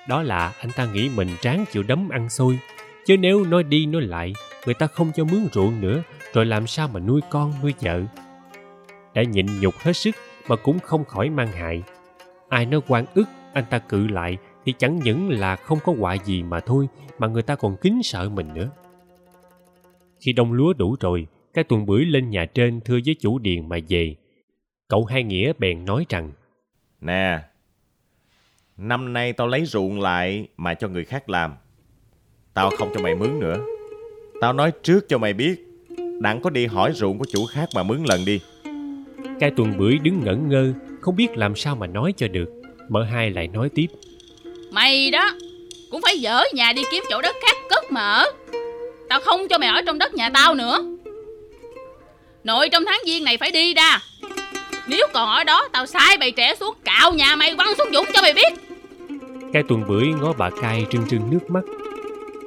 Đó 0.08 0.22
là 0.22 0.54
anh 0.60 0.72
ta 0.76 0.86
nghĩ 0.86 1.10
mình 1.16 1.30
tráng 1.42 1.66
chịu 1.72 1.84
đấm 1.84 2.10
ăn 2.10 2.30
xôi. 2.30 2.60
Chứ 3.06 3.18
nếu 3.18 3.44
nói 3.46 3.64
đi 3.64 3.86
nói 3.86 4.02
lại, 4.02 4.34
người 4.66 4.74
ta 4.74 4.88
không 4.88 5.12
cho 5.16 5.24
mướn 5.24 5.48
ruộng 5.52 5.82
nữa, 5.82 6.04
rồi 6.34 6.46
làm 6.46 6.68
sao 6.68 6.88
mà 6.88 7.00
nuôi 7.00 7.22
con 7.30 7.54
nuôi 7.62 7.74
vợ. 7.82 8.02
Đã 9.14 9.24
nhịn 9.24 9.46
nhục 9.60 9.78
hết 9.78 9.94
sức 9.94 10.16
mà 10.48 10.56
cũng 10.56 10.80
không 10.80 11.06
khỏi 11.06 11.30
mang 11.30 11.52
hại. 11.52 11.84
Ai 12.50 12.66
nói 12.66 12.82
quan 12.88 13.06
ức, 13.16 13.28
anh 13.54 13.64
ta 13.70 13.80
cự 13.80 14.08
lại 14.08 14.38
thì 14.66 14.74
chẳng 14.78 15.00
những 15.00 15.30
là 15.30 15.56
không 15.56 15.80
có 15.86 15.94
họa 16.00 16.14
gì 16.14 16.44
mà 16.44 16.60
thôi, 16.60 16.88
mà 17.20 17.28
người 17.28 17.42
ta 17.42 17.56
còn 17.56 17.76
kính 17.82 18.04
sợ 18.04 18.30
mình 18.30 18.54
nữa. 18.54 18.70
Khi 20.20 20.34
đông 20.34 20.54
lúa 20.54 20.74
đủ 20.74 20.96
rồi, 21.00 21.28
cái 21.54 21.64
tuần 21.64 21.86
bưởi 21.86 22.06
lên 22.06 22.30
nhà 22.30 22.46
trên 22.46 22.82
thưa 22.82 23.00
với 23.06 23.16
chủ 23.20 23.40
điền 23.40 23.70
mà 23.70 23.78
về. 23.90 24.16
Cậu 24.88 25.06
hai 25.06 25.24
nghĩa 25.24 25.54
bèn 25.60 25.86
nói 25.86 26.06
rằng 26.10 26.32
Nè, 27.02 27.40
năm 28.78 29.14
nay 29.14 29.34
tao 29.34 29.48
lấy 29.48 29.66
ruộng 29.66 30.02
lại 30.02 30.48
mà 30.58 30.74
cho 30.74 30.88
người 30.88 31.06
khác 31.06 31.30
làm. 31.30 31.54
Tao 32.54 32.70
không 32.70 32.92
cho 32.94 33.02
mày 33.02 33.16
mướn 33.16 33.40
nữa. 33.40 33.66
Tao 34.42 34.54
nói 34.54 34.72
trước 34.84 35.10
cho 35.10 35.18
mày 35.18 35.34
biết 35.34 35.56
Đặng 36.20 36.42
có 36.42 36.50
đi 36.50 36.66
hỏi 36.66 36.92
ruộng 36.96 37.18
của 37.18 37.26
chủ 37.34 37.46
khác 37.46 37.70
mà 37.76 37.84
mướn 37.84 38.04
lần 38.04 38.26
đi 38.26 38.40
Cai 39.40 39.52
tuần 39.52 39.78
bưởi 39.78 39.98
đứng 39.98 40.24
ngẩn 40.24 40.50
ngơ 40.50 40.74
Không 41.02 41.16
biết 41.16 41.28
làm 41.36 41.56
sao 41.56 41.76
mà 41.76 41.88
nói 41.88 42.14
cho 42.18 42.28
được 42.28 42.50
Mợ 42.90 43.04
hai 43.04 43.30
lại 43.30 43.48
nói 43.48 43.70
tiếp 43.76 43.88
Mày 44.72 45.12
đó 45.12 45.32
Cũng 45.92 46.02
phải 46.02 46.18
dỡ 46.18 46.42
nhà 46.54 46.74
đi 46.74 46.82
kiếm 46.92 47.04
chỗ 47.10 47.22
đất 47.22 47.36
khác 47.42 47.58
cất 47.70 47.92
mà 47.92 48.02
ở 48.02 48.26
Tao 49.10 49.20
không 49.20 49.48
cho 49.50 49.58
mày 49.58 49.70
ở 49.70 49.82
trong 49.86 49.98
đất 49.98 50.14
nhà 50.14 50.30
tao 50.30 50.56
nữa 50.56 50.84
Nội 52.44 52.70
trong 52.70 52.84
tháng 52.86 53.00
giêng 53.06 53.24
này 53.24 53.38
phải 53.38 53.52
đi 53.52 53.74
ra. 53.74 54.00
Nếu 54.88 55.08
còn 55.14 55.30
ở 55.30 55.44
đó, 55.44 55.68
Tao 55.72 55.86
sai 55.86 56.18
bầy 56.18 56.32
trẻ 56.32 56.56
xuống 56.56 56.76
cạo 56.86 57.14
nhà 57.14 57.36
mày, 57.36 57.56
quăng 57.56 57.76
xuống 57.78 57.88
dũng 57.94 58.06
cho 58.14 58.22
mày 58.22 58.34
biết. 58.34 58.54
Cái 59.54 59.64
tuần 59.70 59.84
bưởi 59.88 60.08
ngó 60.08 60.34
bà 60.38 60.50
cai 60.62 60.86
trưng 60.92 61.08
trưng 61.10 61.30
nước 61.32 61.50
mắt. 61.50 61.64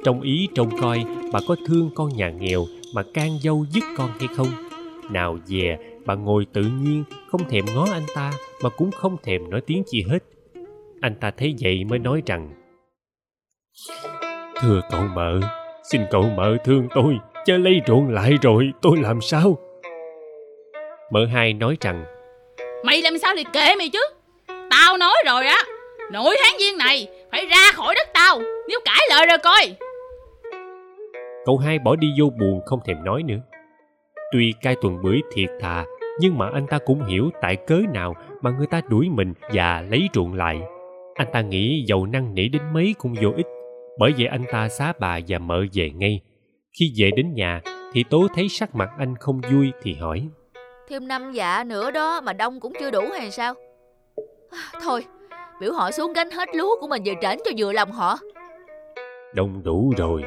Trong 0.03 0.21
ý, 0.21 0.47
trông 0.55 0.81
coi, 0.81 1.03
bà 1.33 1.39
có 1.47 1.55
thương 1.67 1.89
con 1.95 2.09
nhà 2.17 2.29
nghèo 2.29 2.65
Mà 2.95 3.03
can 3.13 3.29
dâu 3.43 3.65
dứt 3.71 3.83
con 3.97 4.09
hay 4.19 4.27
không? 4.35 4.47
Nào 5.09 5.37
dè, 5.45 5.77
bà 6.05 6.15
ngồi 6.15 6.45
tự 6.53 6.61
nhiên, 6.61 7.03
Không 7.31 7.49
thèm 7.49 7.65
ngó 7.75 7.87
anh 7.91 8.05
ta 8.15 8.33
Mà 8.63 8.69
cũng 8.69 8.91
không 8.91 9.17
thèm 9.23 9.49
nói 9.49 9.61
tiếng 9.67 9.83
chi 9.91 10.05
hết. 10.09 10.19
Anh 11.01 11.15
ta 11.21 11.31
thấy 11.37 11.55
vậy 11.61 11.83
mới 11.83 11.99
nói 11.99 12.21
rằng, 12.25 12.49
Thưa 14.61 14.81
cậu 14.91 15.01
mợ, 15.15 15.39
Xin 15.91 16.01
cậu 16.11 16.29
mợ 16.37 16.57
thương 16.65 16.87
tôi 16.95 17.17
Cha 17.45 17.57
lấy 17.57 17.81
ruộng 17.87 18.09
lại 18.09 18.33
rồi, 18.41 18.71
tôi 18.81 18.97
làm 18.97 19.21
sao? 19.21 19.57
Mợ 21.09 21.25
hai 21.25 21.53
nói 21.53 21.77
rằng 21.81 22.05
Mày 22.83 23.01
làm 23.01 23.17
sao 23.17 23.33
thì 23.37 23.43
kệ 23.53 23.75
mày 23.77 23.89
chứ? 23.89 23.99
Tao 24.47 24.97
nói 24.97 25.15
rồi 25.25 25.45
á 25.45 25.63
Nội 26.11 26.35
tháng 26.43 26.55
giêng 26.59 26.77
này 26.77 27.07
Phải 27.31 27.45
ra 27.45 27.71
khỏi 27.73 27.95
đất 27.95 28.07
tao 28.13 28.39
Nếu 28.67 28.79
cãi 28.85 28.99
lời 29.09 29.25
rồi 29.25 29.37
coi. 29.37 29.75
Cậu 31.45 31.57
hai 31.57 31.79
bỏ 31.79 31.95
đi 31.95 32.07
vô 32.19 32.29
buồn 32.39 32.61
không 32.65 32.79
thèm 32.85 33.03
nói 33.03 33.23
nữa. 33.23 33.37
Tuy 34.33 34.53
cai 34.61 34.75
tuần 34.81 35.01
bưởi 35.03 35.21
thiệt 35.33 35.49
thà 35.61 35.85
Nhưng 36.19 36.37
mà 36.37 36.49
anh 36.53 36.67
ta 36.67 36.79
cũng 36.85 37.05
hiểu 37.05 37.29
tại 37.41 37.55
cớ 37.55 37.81
nào 37.93 38.13
Mà 38.41 38.51
người 38.51 38.67
ta 38.67 38.81
đuổi 38.89 39.09
mình 39.09 39.33
và 39.53 39.83
lấy 39.89 40.09
ruộng 40.13 40.33
lại. 40.33 40.59
Anh 41.15 41.27
ta 41.33 41.41
nghĩ 41.41 41.83
giàu 41.87 42.05
năng 42.05 42.35
nỉ 42.35 42.47
đến 42.47 42.61
mấy 42.73 42.95
cũng 42.97 43.15
vô 43.21 43.29
ích 43.37 43.47
Bởi 43.99 44.13
vậy 44.17 44.27
anh 44.27 44.43
ta 44.51 44.69
xá 44.69 44.93
bà 44.99 45.19
và 45.27 45.39
mợ 45.39 45.65
về 45.73 45.89
ngay. 45.89 46.21
Khi 46.79 46.93
về 46.97 47.11
đến 47.15 47.33
nhà 47.33 47.61
Thì 47.93 48.03
Tố 48.09 48.27
thấy 48.35 48.49
sắc 48.49 48.75
mặt 48.75 48.89
anh 48.97 49.15
không 49.19 49.41
vui 49.51 49.71
thì 49.81 49.93
hỏi 49.93 50.27
Thêm 50.89 51.07
năm 51.07 51.31
dạ 51.31 51.63
nữa 51.63 51.91
đó 51.91 52.21
mà 52.21 52.33
đông 52.33 52.59
cũng 52.59 52.73
chưa 52.79 52.91
đủ 52.91 53.01
hay 53.13 53.31
sao? 53.31 53.53
Thôi 54.83 55.05
Biểu 55.61 55.73
họ 55.73 55.91
xuống 55.91 56.13
gánh 56.13 56.31
hết 56.31 56.49
lúa 56.55 56.79
của 56.79 56.87
mình 56.87 57.03
về 57.05 57.13
trển 57.21 57.37
cho 57.45 57.51
vừa 57.57 57.73
lòng 57.73 57.91
họ. 57.91 58.17
Đông 59.35 59.63
đủ 59.63 59.93
rồi 59.97 60.23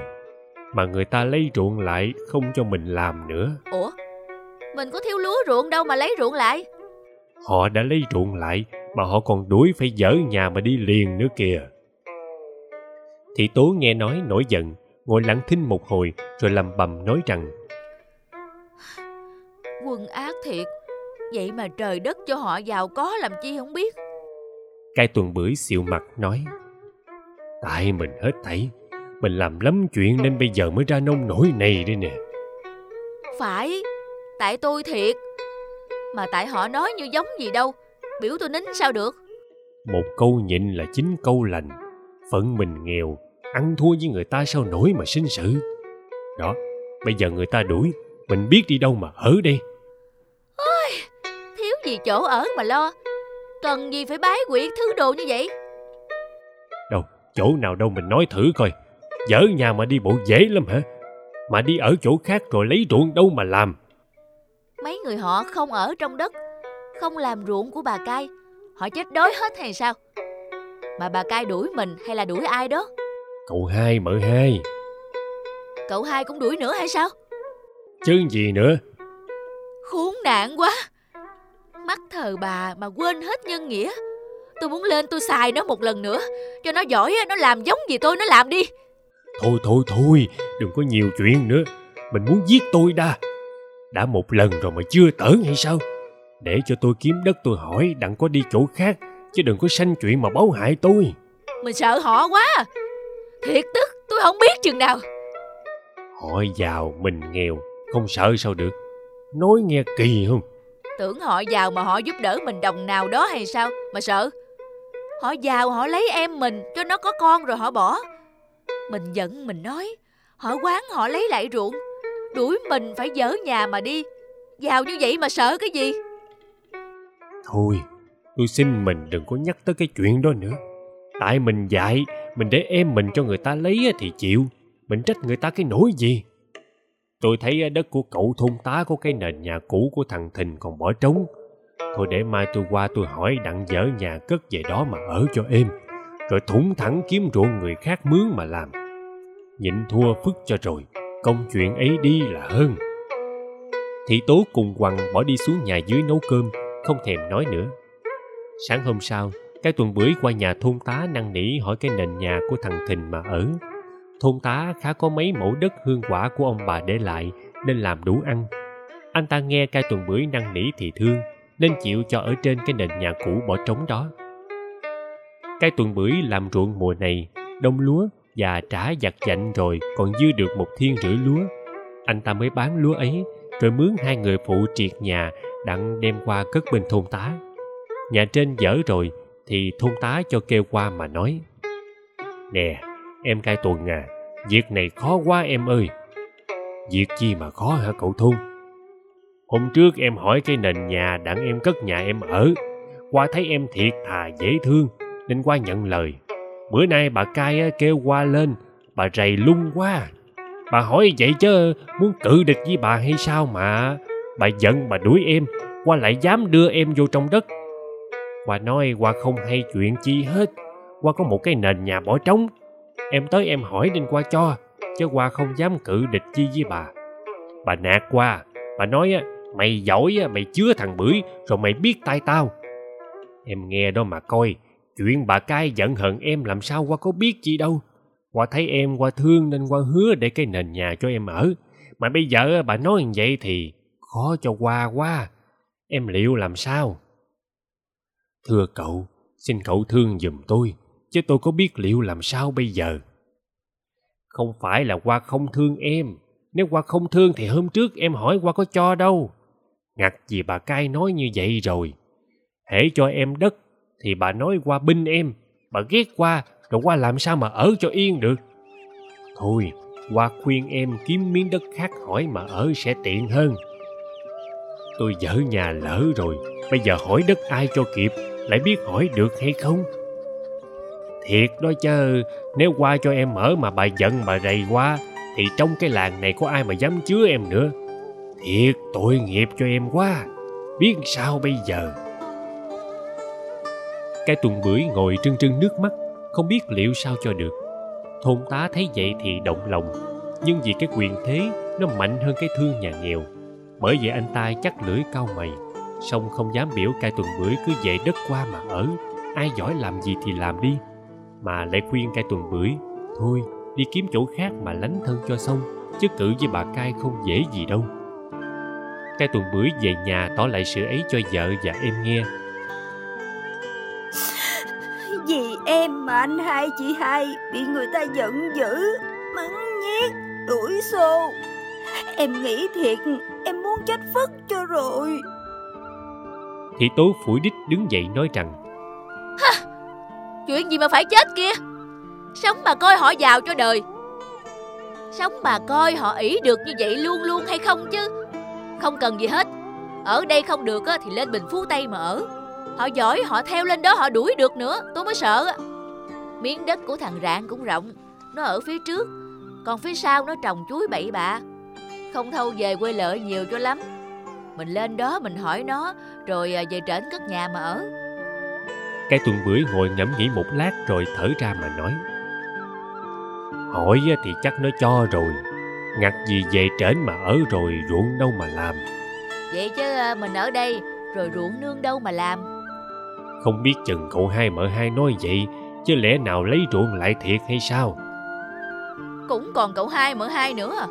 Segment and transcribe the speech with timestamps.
[0.74, 3.50] Mà người ta lấy ruộng lại không cho mình làm nữa.
[3.72, 3.90] Ủa
[4.76, 6.64] Mình có thiếu lúa ruộng đâu mà lấy ruộng lại.
[7.48, 8.64] Họ đã lấy ruộng lại
[8.96, 11.61] Mà họ còn đuổi phải dỡ nhà mà đi liền nữa kìa.
[13.36, 14.74] Thị tố nghe nói nổi giận
[15.06, 17.50] Ngồi lặng thinh một hồi Rồi lầm bầm nói rằng
[19.85, 20.66] Quân ác thiệt.
[21.35, 23.95] Vậy mà trời đất cho họ giàu có làm chi không biết.
[24.95, 26.45] Cai tuần bưởi xịu mặt nói
[27.62, 28.70] Tại mình hết thảy
[29.20, 32.16] Mình làm lắm chuyện nên bây giờ mới ra nông nổi này đây nè.
[33.39, 33.83] Phải
[34.39, 35.16] Tại tôi thiệt.
[36.16, 37.72] Mà tại họ nói như giống gì đâu
[38.20, 39.14] Biểu tôi nín sao được.
[39.85, 41.68] Một câu nhịn là chính câu lành.
[42.33, 43.18] Phận mình nghèo
[43.53, 45.55] Ăn thua với người ta sao nổi mà sinh sự?
[46.39, 46.55] Đó
[47.05, 47.93] Bây giờ người ta đuổi
[48.28, 49.59] Mình biết đi đâu mà ở đây
[51.91, 52.93] Gì chỗ ở mà lo?
[53.62, 55.49] Cần gì phải bái quyệt thứ đồ như vậy?
[56.91, 57.03] Đâu
[57.34, 58.72] Chỗ nào đâu mình nói thử coi.
[59.28, 60.82] Dở nhà mà đi bộ dễ lắm hả?
[61.51, 63.76] Mà đi ở chỗ khác rồi lấy ruộng đâu mà làm?
[64.84, 66.32] Mấy người họ không ở trong đất
[67.01, 68.28] Không làm ruộng của bà cai
[68.76, 69.93] Họ chết đói hết hay sao?
[71.01, 72.88] Mà bà cai đuổi mình hay là đuổi ai đó?
[73.49, 74.61] Cậu hai mợ hai.
[75.88, 77.09] Cậu hai cũng đuổi nữa hay sao?
[78.05, 78.76] Chứ gì nữa?
[79.84, 80.72] Khốn nạn quá
[81.91, 83.91] Mắt thờ bà mà quên hết nhân nghĩa.
[84.61, 86.20] Tôi muốn lên tôi xài nó một lần nữa
[86.64, 88.62] Cho nó giỏi nó làm giống gì tôi nó làm đi.
[89.43, 90.28] Thôi thôi thôi
[90.61, 91.62] Đừng có nhiều chuyện nữa.
[92.12, 93.18] Mình muốn giết tôi đa.
[93.93, 95.78] Đã một lần rồi mà chưa tởn hay sao?
[96.41, 98.99] Để cho tôi kiếm đất tôi hỏi Đặng có đi chỗ khác
[99.32, 101.14] Chứ đừng có sanh chuyện mà báo hại tôi.
[101.64, 102.47] Mình sợ họ quá.
[103.43, 104.99] Thiệt tức tôi không biết chừng nào.
[106.22, 107.59] Họ giàu mình nghèo
[107.93, 108.70] Không sợ sao được.
[109.34, 110.41] Nói nghe kỳ không
[111.01, 113.70] Tưởng họ giàu mà họ giúp đỡ mình đồng nào đó hay sao?
[113.94, 114.30] Mà sợ,
[115.22, 117.98] Họ giàu họ lấy em mình cho nó có con rồi họ bỏ.
[118.90, 119.96] Mình giận, mình nói,
[120.36, 121.74] Họ quán họ lấy lại ruộng,
[122.34, 124.03] Đuổi mình phải dỡ nhà mà đi.
[124.59, 125.92] Giàu như vậy mà sợ cái gì?
[127.44, 127.80] Thôi,
[128.36, 130.53] Tôi xin mình đừng có nhắc tới cái chuyện đó nữa.
[131.20, 132.05] Tại mình dạy,
[132.36, 134.44] Mình để em mình cho người ta lấy thì chịu.
[134.88, 136.22] Mình trách người ta cái nỗi gì?
[137.22, 140.56] Tôi thấy đất của cậu thôn tá có cái nền nhà cũ của thằng Thình
[140.60, 141.26] còn bỏ trống.
[141.96, 145.26] Thôi để mai tôi qua tôi hỏi đặng dở nhà cất về đó mà ở
[145.32, 145.66] cho êm.
[146.30, 148.70] Rồi thủng thẳng kiếm ruộng người khác mướn mà làm.
[149.58, 150.84] Nhịn thua phức cho rồi,
[151.22, 152.74] công chuyện ấy đi là hơn.
[154.08, 156.50] Thị tố cùng quằng bỏ đi xuống nhà dưới nấu cơm,
[156.84, 157.66] không thèm nói nữa.
[158.68, 159.30] Sáng hôm sau,
[159.62, 162.78] cái tuần bưởi qua nhà thôn tá năn nỉ hỏi cái nền nhà của thằng
[162.88, 163.46] Thình mà ở
[164.20, 167.32] thôn tá khá có mấy mẫu đất hương quả của ông bà để lại,
[167.66, 168.44] nên làm đủ ăn.
[169.12, 171.20] Anh ta nghe cai tuần bưởi năn nỉ thì thương,
[171.58, 174.10] nên chịu cho ở trên cái nền nhà cũ bỏ trống đó.
[175.60, 177.28] Cai tuần bưởi làm ruộng mùa này,
[177.60, 181.44] đông lúa và trả giặt dạnh rồi còn dư được một thiên rưỡi lúa.
[182.06, 183.24] Anh ta mới bán lúa ấy,
[183.60, 185.30] rồi mướn hai người phụ triệt nhà,
[185.66, 187.32] đặng đem qua cất bên thôn tá.
[188.12, 189.10] Nhà trên dở rồi,
[189.46, 191.40] thì thôn tá cho kêu qua mà nói,
[192.52, 192.80] nè
[193.22, 194.04] Em cai tuần à,
[194.48, 195.88] việc này khó quá em ơi.
[196.92, 198.34] Việc chi mà khó hả cậu Thun?
[199.48, 202.48] Hôm trước em hỏi cái nền nhà đặng em cất nhà em ở.
[203.10, 204.88] Qua thấy em thiệt thà dễ thương,
[205.28, 206.14] nên qua nhận lời.
[206.70, 208.54] Bữa nay bà cai kêu qua lên,
[208.94, 209.92] bà rầy lung quá.
[209.92, 210.08] À.
[210.72, 213.96] Bà hỏi vậy chứ muốn cự địch với bà hay sao mà
[214.38, 215.44] Bà giận bà đuổi em
[215.84, 217.46] Qua lại dám đưa em vô trong đất
[218.46, 220.50] Qua nói qua không hay chuyện chi hết
[221.00, 222.48] Qua có một cái nền nhà bỏ trống
[223.11, 224.56] Em tới em hỏi nên qua cho,
[224.98, 226.86] Chứ qua không dám cự địch chi với bà.
[227.66, 228.44] Bà nạt qua
[228.78, 229.22] Bà nói á,
[229.56, 232.50] Mày giỏi á, mày chứa thằng bưởi, Rồi mày biết tay tao.
[233.44, 234.54] Em nghe đó mà coi,
[234.96, 237.80] Chuyện bà cai giận hận em làm sao qua có biết chi đâu.
[238.32, 241.54] Qua thấy em qua thương nên qua hứa để cái nền nhà cho em ở.
[241.98, 245.30] Mà bây giờ bà nói như vậy thì khó cho qua quá.
[245.88, 247.00] Em liệu làm sao?
[248.48, 249.06] Thưa cậu,
[249.36, 250.74] xin cậu thương giùm tôi
[251.11, 252.98] chứ tôi có biết liệu làm sao bây giờ?
[254.28, 256.16] Không phải là qua không thương em.
[256.52, 259.30] Nếu qua không thương thì hôm trước em hỏi qua có cho đâu.
[259.96, 261.92] Ngặt gì bà cai nói như vậy rồi.
[262.70, 263.54] Hễ cho em đất
[264.04, 265.32] thì bà nói qua binh em.
[265.70, 268.36] Bà ghét qua rồi qua làm sao mà ở cho yên được?
[269.36, 269.72] Thôi
[270.12, 273.54] qua khuyên em kiếm miếng đất khác hỏi mà ở sẽ tiện hơn.
[274.98, 276.36] Tôi dở nhà lỡ rồi.
[276.70, 278.12] Bây giờ hỏi đất ai cho kịp?
[278.48, 279.84] Lại biết hỏi được hay không?
[281.31, 282.22] Thiệt đó chứ
[282.57, 284.99] nếu qua cho em ở mà bà giận bà rầy quá,
[285.37, 287.70] thì trong cái làng này có ai mà dám chứa em nữa?
[288.45, 290.24] Thiệt, tội nghiệp cho em quá.
[290.78, 291.93] Biết sao bây giờ?
[294.26, 295.93] Cái tuần bưởi ngồi trưng trưng nước mắt,
[296.33, 297.53] không biết liệu sao cho được.
[298.22, 299.93] Thôn tá thấy vậy thì động lòng.
[300.45, 301.41] Nhưng vì cái quyền thế,
[301.81, 303.22] nó mạnh hơn cái thương nhà nghèo.
[303.78, 305.51] Bởi vậy anh ta chắc lưỡi cao mày.
[306.11, 308.87] Song không dám biểu cai tuần bưởi cứ về đất qua mà ở.
[309.35, 310.76] Ai giỏi làm gì thì làm đi
[311.43, 312.76] mà lại khuyên cai tuần bưởi
[313.18, 313.43] thôi
[313.76, 315.61] đi kiếm chỗ khác mà lánh thân cho xong
[316.01, 317.84] chứ cự với bà cai không dễ gì đâu
[319.18, 322.22] cai tuần bưởi về nhà tỏ lại sự ấy cho vợ và em nghe
[325.26, 328.99] Vì em mà anh hai chị hai bị người ta giận dữ,
[329.36, 330.12] mắng nhiếc,
[330.49, 331.32] đuổi xô.
[332.16, 332.99] Em nghĩ thiệt,
[333.45, 335.20] em muốn chết phất cho rồi.
[336.78, 338.53] thì tố phủi đích đứng dậy nói rằng
[340.51, 341.51] Chuyện gì mà phải chết kia?
[342.34, 343.82] Sống mà coi họ giàu cho đời.
[345.12, 348.24] Sống mà coi họ ỷ được như vậy luôn luôn hay không chứ?
[348.82, 349.46] Không cần gì hết.
[350.05, 352.26] Ở đây không được thì lên Bình Phú Tây mà ở.
[352.78, 355.53] Họ giỏi, họ theo lên đó họ đuổi được nữa, Tôi mới sợ.
[356.40, 357.92] Miếng đất của thằng Rạng cũng rộng,
[358.34, 359.09] Nó ở phía trước.
[359.66, 361.40] Còn phía sau nó trồng chuối bậy bạ.
[362.14, 363.80] Không thâu về quê lợi nhiều cho lắm.
[364.57, 365.94] Mình lên đó mình hỏi nó,
[366.26, 367.99] Rồi à, về trển cất nhà mà ở
[369.11, 371.94] cái tuần bưởi ngồi ngẫm nghĩ một lát rồi thở ra mà nói.
[373.72, 375.32] Hỏi thì chắc nó cho rồi.
[375.98, 378.74] Ngặt gì về trển mà ở rồi ruộng đâu mà làm.
[379.54, 380.80] Vậy chứ à, mình ở đây
[381.14, 382.62] Rồi ruộng nương đâu mà làm?
[383.44, 385.46] Không biết chừng cậu hai mợ hai nói vậy
[385.84, 387.98] chứ lẽ nào lấy ruộng lại thiệt hay sao?
[389.28, 390.74] Cũng còn cậu hai mở hai nữa.
[390.80, 390.86] À.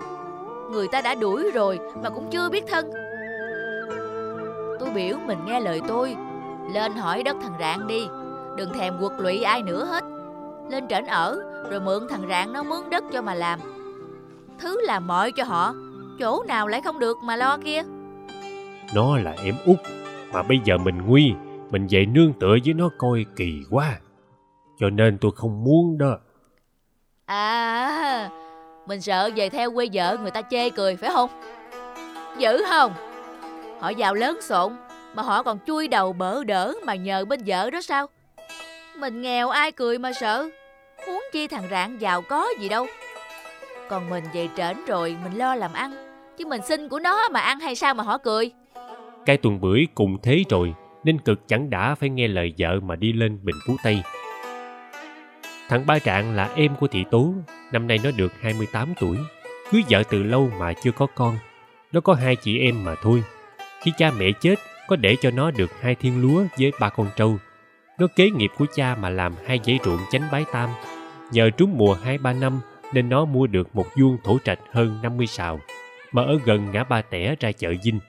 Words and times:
Người 0.72 0.88
ta 0.88 1.01
đã 1.01 1.15
đuổi 1.15 1.51
rồi 1.53 1.80
Mà 2.03 2.09
cũng 2.09 2.30
chưa 2.32 2.49
biết 2.49 2.63
thân. 2.67 2.91
Tôi 4.80 4.89
biểu 4.95 5.17
mình 5.26 5.38
nghe 5.45 5.59
lời 5.59 5.82
tôi 5.88 6.15
Lên 6.74 6.95
hỏi 6.95 7.24
đất 7.24 7.38
thằng 7.41 7.55
Rạng 7.59 7.88
đi. 7.88 8.07
Đừng 8.57 8.74
thèm 8.74 8.93
quật 8.99 9.11
lụy 9.17 9.41
ai 9.41 9.63
nữa 9.63 9.86
hết. 9.86 10.03
Lên 10.70 10.88
trển 10.88 11.05
ở 11.05 11.39
Rồi 11.72 11.80
mượn 11.80 12.07
thằng 12.09 12.28
Rạng 12.30 12.53
nó 12.53 12.63
mướn 12.63 12.89
đất 12.89 13.03
cho 13.13 13.22
mà 13.22 13.34
làm. 13.34 13.59
Thứ 14.59 14.82
làm 14.82 15.07
mọi 15.07 15.32
cho 15.32 15.43
họ 15.43 15.74
Chỗ 16.20 16.43
nào 16.47 16.67
lại 16.67 16.82
không 16.82 16.99
được 16.99 17.17
mà 17.24 17.36
lo 17.36 17.57
kia? 17.57 17.82
Nó 18.95 19.17
là 19.17 19.36
em 19.43 19.55
út 19.65 19.78
mà 20.34 20.43
bây 20.43 20.59
giờ 20.65 20.78
mình 20.78 20.97
nguy 21.07 21.34
mình 21.70 21.88
về 21.89 22.05
nương 22.05 22.34
tựa 22.34 22.55
với 22.65 22.74
nó 22.74 22.89
coi 22.97 23.26
kỳ 23.36 23.63
quá. 23.70 23.99
Cho 24.80 24.89
nên 24.89 25.17
tôi 25.17 25.32
không 25.36 25.63
muốn 25.63 25.97
đó. 25.97 26.17
À 27.26 28.30
Mình 28.88 29.01
sợ 29.01 29.30
về 29.36 29.49
theo 29.49 29.72
quê 29.72 29.88
vợ 29.93 30.17
người 30.22 30.32
ta 30.32 30.41
chê 30.41 30.70
cười 30.70 30.95
phải 30.95 31.09
không? 31.13 31.30
Dữ 32.38 32.63
không? 32.70 32.93
Họ 33.80 33.89
giàu 33.89 34.13
lớn 34.13 34.41
xộn 34.41 34.74
mà 35.16 35.24
họ 35.24 35.43
còn 35.43 35.60
chui 35.68 35.88
đầu 35.88 36.14
bỡ 36.14 36.43
đỡ 36.43 36.74
Mà 36.86 36.95
nhờ 36.95 37.26
bên 37.26 37.39
vợ 37.45 37.70
đó 37.70 37.82
sao? 37.82 38.07
Mình 38.97 39.22
nghèo 39.22 39.49
ai 39.49 39.72
cười 39.72 39.97
mà 39.97 40.14
sợ? 40.14 40.49
Huống 41.07 41.24
chi 41.34 41.47
thằng 41.47 41.68
Rạng 41.72 42.01
giàu 42.01 42.22
có 42.22 42.47
gì 42.60 42.70
đâu. 42.70 42.88
Còn 43.89 44.10
mình 44.10 44.24
về 44.34 44.47
trển 44.57 44.86
rồi, 44.88 45.18
Mình 45.24 45.38
lo 45.38 45.55
làm 45.55 45.74
ăn. 45.74 45.91
Chứ 46.38 46.45
mình 46.45 46.62
xin 46.62 46.89
của 46.89 46.99
nó 46.99 47.30
mà 47.30 47.39
ăn 47.39 47.60
hay 47.60 47.76
sao 47.76 47.93
mà 47.93 48.03
họ 48.03 48.18
cười? 48.18 48.51
Cái 49.26 49.38
tuần 49.38 49.62
bưởi 49.62 49.88
cùng 49.95 50.18
thế 50.24 50.43
rồi, 50.49 50.74
nên 51.03 51.20
cực 51.20 51.47
chẳng 51.47 51.70
đã 51.70 51.95
phải 51.95 52.10
nghe 52.10 52.28
lời 52.28 52.53
vợ 52.57 52.80
mà 52.80 52.95
đi 52.95 53.14
lên 53.14 53.39
bình 53.43 53.55
phú 53.68 53.76
tây. 53.84 54.01
Thằng 55.70 55.86
ba 55.86 55.99
trạng 55.99 56.36
là 56.36 56.49
em 56.55 56.76
của 56.80 56.88
thị 56.88 57.03
tố, 57.12 57.34
năm 57.72 57.88
nay 57.88 57.99
nó 58.03 58.12
được 58.12 58.34
28 58.41 58.93
tuổi. 58.99 59.18
Cưới 59.72 59.84
vợ 59.89 60.03
từ 60.10 60.24
lâu 60.24 60.51
mà 60.60 60.74
chưa 60.74 60.91
có 60.91 61.07
con. 61.16 61.38
Nó 61.91 62.01
có 62.01 62.14
hai 62.14 62.36
chị 62.36 62.60
em 62.60 62.84
mà 62.84 62.95
thôi. 63.01 63.24
Khi 63.82 63.91
cha 63.97 64.12
mẹ 64.12 64.26
chết 64.41 64.55
có 64.90 64.96
để 64.96 65.16
cho 65.22 65.32
nó 65.32 65.52
được 65.52 65.82
hai 65.82 65.96
thiên 65.96 66.22
lúa 66.22 66.44
với 66.60 66.72
ba 66.80 66.90
con 66.90 67.08
trâu. 67.16 67.38
Nó 68.00 68.08
kế 68.16 68.30
nghiệp 68.30 68.52
của 68.58 68.66
cha 68.76 68.96
mà 68.96 69.10
làm 69.10 69.34
hai 69.46 69.60
dãy 69.66 69.80
ruộng 69.86 70.00
chánh 70.12 70.24
bái 70.32 70.46
tam. 70.52 70.70
Nhờ 71.32 71.50
trúng 71.50 71.78
mùa 71.78 71.94
hai 71.94 72.18
ba 72.18 72.34
năm 72.34 72.60
nên 72.94 73.10
nó 73.10 73.26
mua 73.26 73.48
được 73.48 73.76
một 73.76 73.86
vuông 74.00 74.18
thổ 74.24 74.38
trạch 74.46 74.60
hơn 74.72 75.00
50 75.04 75.28
sào, 75.28 75.60
mà 76.12 76.24
ở 76.24 76.40
gần 76.46 76.72
ngã 76.72 76.84
ba 76.84 77.02
tẻ 77.02 77.36
ra 77.40 77.52
chợ 77.52 77.74
dinh 77.84 78.00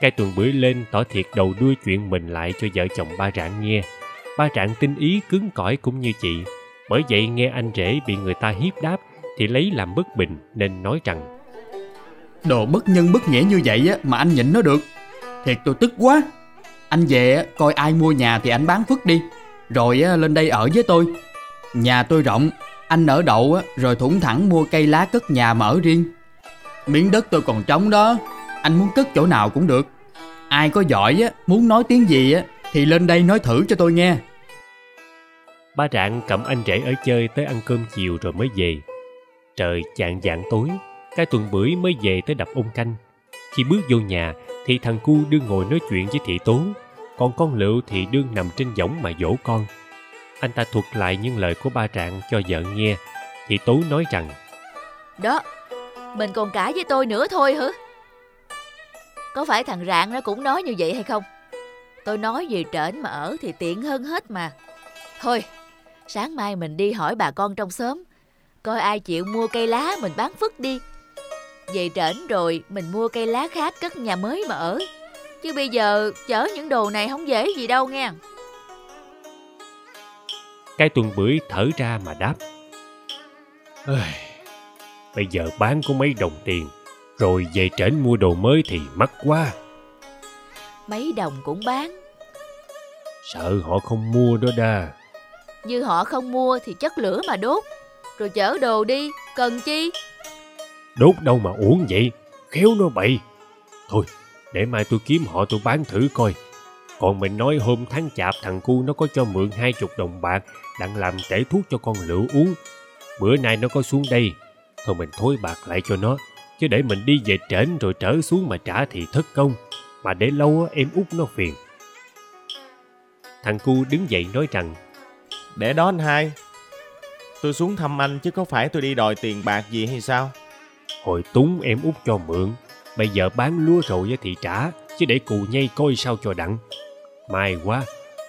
Cai 0.00 0.10
tuần 0.10 0.32
bưởi 0.36 0.52
lên 0.52 0.84
tỏ 0.90 1.04
thiệt 1.04 1.26
đầu 1.36 1.54
đuôi 1.60 1.74
chuyện 1.84 2.10
mình 2.10 2.28
lại 2.28 2.52
cho 2.60 2.68
vợ 2.74 2.86
chồng 2.96 3.08
ba 3.18 3.30
rạng 3.36 3.60
nghe. 3.60 3.82
Ba 4.38 4.48
rạng 4.56 4.74
tinh 4.80 4.94
ý 4.98 5.20
cứng 5.30 5.50
cỏi 5.50 5.76
cũng 5.76 6.00
như 6.00 6.12
chị. 6.20 6.44
Bởi 6.88 7.02
vậy 7.10 7.26
nghe 7.26 7.48
anh 7.48 7.70
rể 7.74 8.00
bị 8.06 8.16
người 8.16 8.34
ta 8.34 8.48
hiếp 8.50 8.82
đáp 8.82 8.96
thì 9.38 9.46
lấy 9.46 9.70
làm 9.74 9.94
bất 9.94 10.16
bình 10.16 10.38
nên 10.54 10.82
nói 10.82 11.00
rằng, 11.04 11.38
Đồ 12.44 12.66
bất 12.66 12.88
nhân 12.88 13.12
bất 13.12 13.28
nghĩa 13.28 13.42
như 13.48 13.60
vậy 13.64 13.88
á 13.88 13.96
mà 14.02 14.18
anh 14.18 14.34
nhịn 14.34 14.52
nó 14.52 14.62
được. 14.62 14.80
Thiệt 15.48 15.58
tôi 15.64 15.74
tức 15.74 15.94
quá. 15.98 16.22
Anh 16.88 17.06
về 17.08 17.46
coi 17.58 17.72
ai 17.72 17.92
mua 17.92 18.12
nhà 18.12 18.38
thì 18.38 18.50
anh 18.50 18.66
bán 18.66 18.84
phức 18.88 19.06
đi. 19.06 19.22
Rồi 19.70 19.96
lên 19.96 20.34
đây 20.34 20.48
ở 20.48 20.68
với 20.74 20.82
tôi. 20.82 21.06
Nhà 21.74 22.02
tôi 22.02 22.22
rộng 22.22 22.50
Anh 22.88 23.06
ở 23.06 23.22
đậu 23.22 23.60
rồi 23.76 23.96
thủng 23.96 24.20
thẳng 24.20 24.48
mua 24.48 24.64
cây 24.64 24.86
lá 24.86 25.04
cất 25.04 25.30
nhà 25.30 25.54
mà 25.54 25.66
ở 25.66 25.80
riêng. 25.82 26.04
Miếng 26.86 27.10
đất 27.10 27.26
tôi 27.30 27.42
còn 27.42 27.62
trống 27.64 27.90
đó 27.90 28.16
Anh 28.62 28.78
muốn 28.78 28.88
cất 28.94 29.08
chỗ 29.14 29.26
nào 29.26 29.50
cũng 29.50 29.66
được. 29.66 29.86
Ai 30.48 30.68
có 30.68 30.80
giỏi 30.88 31.28
muốn 31.46 31.68
nói 31.68 31.84
tiếng 31.88 32.08
gì 32.08 32.34
Thì 32.72 32.84
lên 32.84 33.06
đây 33.06 33.22
nói 33.22 33.38
thử 33.38 33.64
cho 33.68 33.76
tôi 33.76 33.92
nghe. 33.92 34.16
Ba 35.76 35.88
trạng 35.88 36.20
cầm 36.28 36.44
anh 36.44 36.62
rể 36.66 36.82
ở 36.86 36.92
chơi 37.04 37.28
tới 37.28 37.44
ăn 37.44 37.60
cơm 37.66 37.86
chiều 37.94 38.18
rồi 38.20 38.32
mới 38.32 38.48
về. 38.56 38.76
Trời 39.56 39.82
chạng 39.96 40.20
dạng 40.24 40.42
tối, 40.50 40.68
cái 41.16 41.26
tuần 41.26 41.48
bưởi 41.50 41.76
mới 41.76 41.96
về 42.02 42.20
tới 42.26 42.34
đập 42.34 42.48
ung 42.54 42.68
canh. 42.74 42.94
Khi 43.58 43.64
bước 43.64 43.80
vô 43.90 43.96
nhà 43.96 44.34
thì 44.66 44.78
thằng 44.78 44.98
cu 45.02 45.18
đương 45.28 45.46
ngồi 45.48 45.64
nói 45.64 45.80
chuyện 45.90 46.06
với 46.06 46.20
thị 46.24 46.38
tố, 46.44 46.60
còn 47.16 47.32
con 47.36 47.54
lựu 47.54 47.80
thì 47.86 48.06
đương 48.12 48.28
nằm 48.34 48.50
trên 48.56 48.74
võng 48.74 49.02
mà 49.02 49.12
dỗ 49.20 49.34
con. 49.44 49.66
Anh 50.40 50.52
ta 50.52 50.64
thuật 50.72 50.84
lại 50.92 51.16
những 51.16 51.38
lời 51.38 51.54
của 51.54 51.70
ba 51.70 51.86
trạng 51.86 52.20
cho 52.30 52.40
vợ 52.48 52.60
nghe, 52.74 52.96
thị 53.46 53.58
tố 53.66 53.80
nói 53.90 54.04
rằng 54.12 54.28
Đó, 55.18 55.40
mình 56.14 56.30
còn 56.34 56.50
cãi 56.50 56.72
với 56.72 56.84
tôi 56.84 57.06
nữa 57.06 57.26
thôi 57.30 57.54
hả? 57.54 57.68
Có 59.34 59.44
phải 59.44 59.64
thằng 59.64 59.84
Rạng 59.86 60.12
nó 60.12 60.20
cũng 60.20 60.42
nói 60.42 60.62
như 60.62 60.74
vậy 60.78 60.94
hay 60.94 61.02
không? 61.02 61.22
Tôi 62.04 62.18
nói 62.18 62.46
về 62.50 62.64
trển 62.72 63.02
mà 63.02 63.10
ở 63.10 63.36
thì 63.40 63.52
tiện 63.52 63.82
hơn 63.82 64.04
hết 64.04 64.30
mà. 64.30 64.52
Thôi, 65.20 65.44
sáng 66.08 66.36
mai 66.36 66.56
mình 66.56 66.76
đi 66.76 66.92
hỏi 66.92 67.14
bà 67.14 67.30
con 67.30 67.54
trong 67.54 67.70
xóm. 67.70 68.02
Coi 68.62 68.80
ai 68.80 69.00
chịu 69.00 69.24
mua 69.24 69.46
cây 69.46 69.66
lá 69.66 69.96
mình 70.02 70.12
bán 70.16 70.32
phức 70.40 70.60
đi. 70.60 70.78
Về 71.74 71.90
trển 71.94 72.26
rồi 72.26 72.62
mình 72.68 72.92
mua 72.92 73.08
cây 73.08 73.26
lá 73.26 73.48
khác 73.52 73.74
cất 73.80 73.96
nhà 73.96 74.16
mới 74.16 74.44
mà 74.48 74.54
ở. 74.54 74.78
Chứ 75.42 75.52
bây 75.52 75.68
giờ 75.68 76.12
chở 76.28 76.48
những 76.54 76.68
đồ 76.68 76.90
này 76.90 77.08
không 77.08 77.28
dễ 77.28 77.46
gì 77.56 77.66
đâu 77.66 77.86
nghe. 77.88 78.10
cái 80.78 80.88
tuần 80.88 81.10
bưởi 81.16 81.40
thở 81.48 81.68
ra 81.76 82.00
mà 82.06 82.14
đáp. 82.14 82.34
"Ơi, 83.86 84.00
Bây 85.18 85.26
giờ 85.30 85.48
bán 85.58 85.80
có 85.88 85.94
mấy 85.94 86.14
đồng 86.20 86.32
tiền, 86.44 86.68
rồi 87.18 87.46
về 87.54 87.70
trển 87.76 88.00
mua 88.00 88.16
đồ 88.16 88.34
mới 88.34 88.62
thì 88.68 88.80
mắc 88.94 89.10
quá. 89.24 89.52
Mấy 90.86 91.12
đồng 91.16 91.32
cũng 91.44 91.60
bán. 91.66 92.00
Sợ 93.32 93.60
họ 93.64 93.78
không 93.78 94.12
mua 94.12 94.36
đó 94.36 94.48
đa. 94.56 94.88
Như 95.64 95.82
họ 95.82 96.04
không 96.04 96.32
mua 96.32 96.58
thì 96.64 96.74
chất 96.80 96.98
lửa 96.98 97.20
mà 97.28 97.36
đốt. 97.36 97.64
Rồi 98.18 98.28
chở 98.28 98.58
đồ 98.60 98.84
đi, 98.84 99.10
cần 99.36 99.60
chi? 99.60 99.90
Đốt 100.98 101.14
đâu 101.20 101.38
mà 101.38 101.50
uổng 101.50 101.86
vậy, 101.90 102.10
khéo 102.50 102.68
nó 102.78 102.88
bậy. 102.88 103.18
Thôi, 103.88 104.04
để 104.52 104.66
mai 104.66 104.84
tôi 104.84 105.00
kiếm 105.06 105.24
họ 105.26 105.44
tôi 105.44 105.60
bán 105.64 105.84
thử 105.84 106.08
coi. 106.14 106.34
Còn 106.98 107.20
mình 107.20 107.36
nói 107.36 107.56
hôm 107.56 107.84
tháng 107.90 108.08
chạp 108.16 108.34
thằng 108.42 108.60
cu 108.60 108.82
nó 108.82 108.92
có 108.92 109.06
cho 109.14 109.24
mượn 109.24 109.50
hai 109.50 109.72
chục 109.72 109.90
đồng 109.98 110.20
bạc 110.20 110.44
đặng 110.80 110.96
làm 110.96 111.16
tể 111.30 111.44
thuốc 111.50 111.62
cho 111.70 111.78
con 111.78 111.96
lựu 112.06 112.26
uống. 112.34 112.54
Bữa 113.20 113.36
nay 113.36 113.56
nó 113.56 113.68
có 113.68 113.82
xuống 113.82 114.02
đây, 114.10 114.32
thôi 114.84 114.94
mình 114.98 115.08
thối 115.12 115.36
bạc 115.42 115.58
lại 115.66 115.82
cho 115.84 115.96
nó. 115.96 116.16
Chứ 116.60 116.68
để 116.68 116.82
mình 116.82 117.06
đi 117.06 117.22
về 117.24 117.38
trển 117.48 117.78
rồi 117.78 117.94
trở 118.00 118.20
xuống 118.20 118.48
mà 118.48 118.56
trả 118.56 118.84
thì 118.84 119.06
thất 119.12 119.26
công. 119.34 119.54
Mà 120.02 120.14
để 120.14 120.30
lâu 120.30 120.68
á, 120.70 120.74
em 120.76 120.88
út 120.94 121.06
nó 121.12 121.24
phiền. 121.34 121.54
Thằng 123.42 123.58
cu 123.58 123.84
đứng 123.90 124.10
dậy 124.10 124.26
nói 124.32 124.48
rằng 124.50 124.74
Để 125.56 125.72
đó 125.72 125.86
anh 125.86 125.98
hai. 125.98 126.32
Tôi 127.42 127.52
xuống 127.52 127.76
thăm 127.76 128.00
anh 128.00 128.18
chứ 128.18 128.30
có 128.30 128.44
phải 128.44 128.68
tôi 128.68 128.82
đi 128.82 128.94
đòi 128.94 129.14
tiền 129.14 129.42
bạc 129.44 129.64
gì 129.70 129.86
hay 129.86 130.00
sao? 130.00 130.30
Hồi 131.04 131.22
túng 131.32 131.60
em 131.60 131.82
út 131.82 131.94
cho 132.06 132.18
mượn. 132.18 132.52
Bây 132.96 133.08
giờ 133.08 133.28
bán 133.36 133.66
lúa 133.66 133.80
rồi 133.88 134.08
á 134.10 134.16
thì 134.22 134.34
trả, 134.42 134.70
chứ 134.98 135.06
để 135.06 135.18
cù 135.18 135.46
nhây 135.50 135.68
coi 135.74 135.96
sao 135.96 136.16
cho 136.22 136.34
đặng. 136.34 136.58
May 137.28 137.56
quá, 137.64 137.84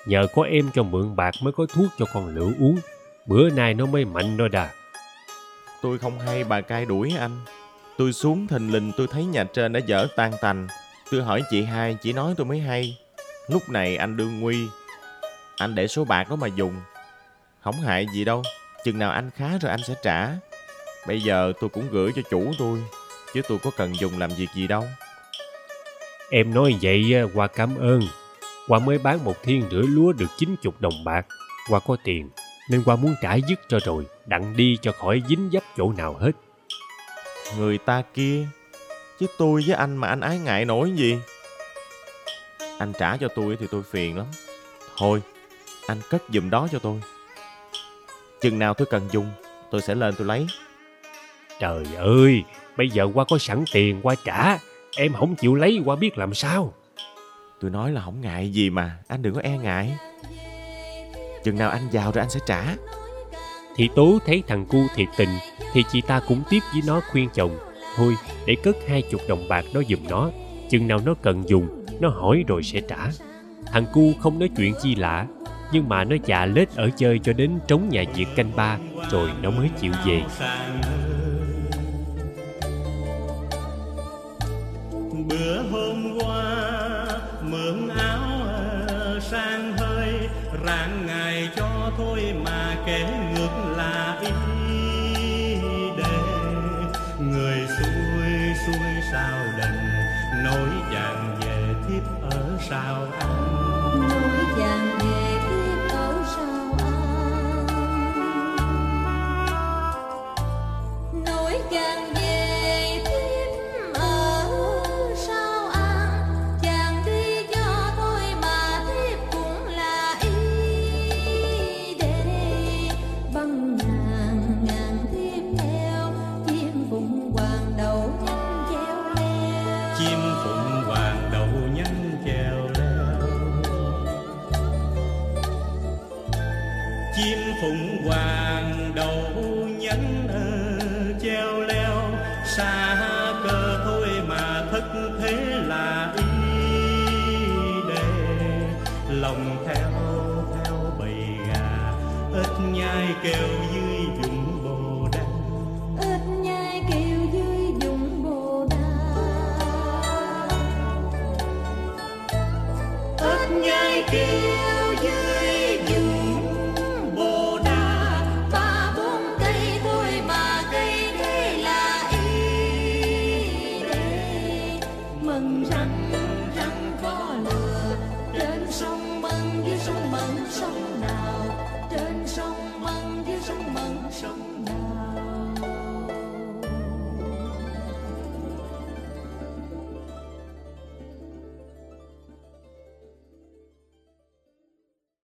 nhờ 0.05 0.27
có 0.35 0.43
em 0.43 0.69
cho 0.73 0.83
mượn 0.83 1.15
bạc 1.15 1.35
mới 1.41 1.53
có 1.53 1.65
thuốc 1.65 1.87
cho 1.99 2.05
con 2.13 2.35
lửa 2.35 2.51
uống. 2.59 2.79
Bữa 3.25 3.49
nay 3.49 3.73
nó 3.73 3.85
mới 3.85 4.05
mạnh 4.05 4.37
đó 4.37 4.47
đà. 4.47 4.69
Tôi 5.81 5.97
không 5.97 6.19
hay 6.19 6.43
bà 6.43 6.61
cai 6.61 6.85
đuổi 6.85 7.13
anh. 7.19 7.31
Tôi 7.97 8.13
xuống 8.13 8.47
thình 8.47 8.71
lình 8.71 8.91
tôi 8.97 9.07
thấy 9.11 9.25
nhà 9.25 9.43
trên 9.43 9.73
đã 9.73 9.79
dở 9.79 10.07
tan 10.15 10.31
tành. 10.41 10.67
Tôi 11.11 11.23
hỏi 11.23 11.43
chị 11.49 11.63
hai, 11.63 11.97
chị 12.01 12.13
nói 12.13 12.33
tôi 12.37 12.45
mới 12.45 12.59
hay. 12.59 12.97
Lúc 13.47 13.69
này 13.69 13.97
anh 13.97 14.17
đương 14.17 14.39
nguy. 14.39 14.67
Anh 15.57 15.75
để 15.75 15.87
số 15.87 16.05
bạc 16.05 16.29
đó 16.29 16.35
mà 16.35 16.47
dùng. 16.47 16.75
Không 17.61 17.75
hại 17.75 18.07
gì 18.13 18.25
đâu. 18.25 18.43
Chừng 18.83 18.99
nào 18.99 19.11
anh 19.11 19.29
khá 19.35 19.47
rồi 19.61 19.71
anh 19.71 19.83
sẽ 19.87 19.93
trả. 20.03 20.29
Bây 21.09 21.21
giờ 21.21 21.53
tôi 21.59 21.69
cũng 21.69 21.87
gửi 21.91 22.11
cho 22.15 22.21
chủ 22.29 22.51
tôi. 22.59 22.79
Chứ 23.33 23.41
tôi 23.47 23.59
có 23.63 23.71
cần 23.77 23.95
dùng 23.95 24.19
làm 24.19 24.29
việc 24.37 24.47
gì 24.55 24.67
đâu. 24.67 24.85
Em 26.29 26.53
nói 26.53 26.75
vậy 26.81 27.13
á, 27.15 27.21
Hoa 27.33 27.47
cảm 27.47 27.75
ơn. 27.77 28.01
Hoa 28.67 28.79
mới 28.79 28.97
bán 28.97 29.23
một 29.23 29.43
thiên 29.43 29.63
rưỡi 29.71 29.83
lúa 29.83 30.11
được 30.11 30.27
90 30.37 30.73
đồng 30.79 31.03
bạc. 31.03 31.25
Hoa 31.69 31.79
có 31.79 31.97
tiền, 32.03 32.29
nên 32.69 32.83
Hoa 32.85 32.95
muốn 32.95 33.15
trả 33.21 33.35
dứt 33.35 33.59
cho 33.67 33.79
rồi, 33.85 34.05
đặng 34.25 34.57
đi 34.57 34.77
cho 34.81 34.91
khỏi 34.91 35.21
dính 35.29 35.49
dấp 35.53 35.63
chỗ 35.77 35.93
nào 35.97 36.13
hết. 36.19 36.31
Người 37.57 37.77
ta 37.77 38.03
kia. 38.13 38.47
Chứ 39.19 39.25
tôi 39.37 39.63
với 39.67 39.75
anh 39.75 39.97
mà 39.97 40.07
anh 40.07 40.21
ái 40.21 40.37
ngại 40.37 40.65
nổi 40.65 40.91
gì. 40.91 41.17
Anh 42.77 42.93
trả 42.99 43.17
cho 43.17 43.27
tôi 43.35 43.57
thì 43.59 43.67
tôi 43.71 43.83
phiền 43.83 44.17
lắm. 44.17 44.27
Thôi, 44.97 45.21
anh 45.87 45.97
cất 46.09 46.23
giùm 46.33 46.49
đó 46.49 46.67
cho 46.71 46.79
tôi. 46.79 47.01
Chừng 48.41 48.59
nào 48.59 48.73
tôi 48.73 48.87
cần 48.91 49.07
dùng, 49.11 49.31
tôi 49.71 49.81
sẽ 49.81 49.95
lên 49.95 50.15
tôi 50.17 50.27
lấy. 50.27 50.47
Trời 51.59 51.85
ơi, 51.97 52.43
bây 52.77 52.89
giờ 52.89 53.09
Hoa 53.13 53.25
có 53.29 53.37
sẵn 53.37 53.63
tiền 53.73 54.01
Hoa 54.03 54.15
trả. 54.25 54.57
Em 54.97 55.13
không 55.13 55.35
chịu 55.35 55.55
lấy 55.55 55.81
Hoa 55.85 55.95
biết 55.95 56.17
làm 56.17 56.33
sao. 56.33 56.73
Tôi 57.61 57.71
nói 57.71 57.91
là 57.91 58.01
không 58.01 58.21
ngại 58.21 58.49
gì 58.49 58.69
mà, 58.69 58.97
anh 59.07 59.21
đừng 59.21 59.35
có 59.35 59.41
e 59.43 59.57
ngại. 59.57 59.97
Chừng 61.43 61.57
nào 61.57 61.69
anh 61.69 61.87
giàu 61.91 62.11
rồi 62.11 62.21
anh 62.21 62.29
sẽ 62.29 62.39
trả. 62.45 62.75
Thị 63.75 63.89
Tố 63.95 64.19
thấy 64.25 64.43
thằng 64.47 64.65
cu 64.65 64.79
thiệt 64.95 65.07
tình 65.17 65.29
thì 65.73 65.83
chị 65.91 66.01
ta 66.01 66.21
cũng 66.27 66.41
tiếp 66.49 66.59
với 66.73 66.81
nó 66.87 67.01
khuyên 67.11 67.29
chồng 67.33 67.57
thôi 67.95 68.15
để 68.45 68.55
cất 68.63 68.75
hai 68.87 69.01
chục 69.01 69.21
đồng 69.27 69.47
bạc 69.49 69.65
đó 69.73 69.81
giùm 69.89 69.99
nó 70.09 70.29
chừng 70.69 70.87
nào 70.87 70.99
nó 71.05 71.13
cần 71.21 71.49
dùng 71.49 71.85
nó 71.99 72.09
hỏi 72.09 72.43
rồi 72.47 72.63
sẽ 72.63 72.81
trả 72.81 72.97
thằng 73.65 73.85
cu 73.93 74.13
không 74.19 74.39
nói 74.39 74.49
chuyện 74.57 74.73
chi 74.81 74.95
lạ 74.95 75.25
nhưng 75.71 75.89
mà 75.89 76.03
nó 76.03 76.15
chà 76.25 76.45
lết 76.45 76.75
ở 76.75 76.89
chơi 76.97 77.19
cho 77.19 77.33
đến 77.33 77.59
trống 77.67 77.89
nhà 77.89 78.03
diệt 78.15 78.27
canh 78.35 78.51
ba 78.55 78.77
rồi 79.11 79.29
nó 79.41 79.49
mới 79.49 79.69
chịu 79.79 79.91
về 80.05 80.23
bữa 85.29 85.61
hôm 85.71 86.17
qua, 86.19 86.43
mượn 87.41 87.89
áo 87.97 88.29
ờ, 88.47 89.19
sang 89.21 89.73
hơi. 89.77 90.29
Rạng 90.65 91.05
ngày 91.07 91.49
cho 91.55 91.91
thôi 91.97 92.33
mà 92.45 92.75
kể 92.85 93.05
ngược 93.33 93.75
là 93.77 94.19
ý 94.21 94.31
đề. 95.97 96.17
Người 97.19 97.67
xuôi 97.67 98.31
xuôi 98.65 98.93
sao 99.11 99.37
đành 99.59 99.89
nỗi 100.43 100.69
vàng 100.91 101.37
về 101.41 101.73
thiếp 101.87 102.31
ở 102.31 102.57
sao 102.69 103.07
anh 103.19 103.58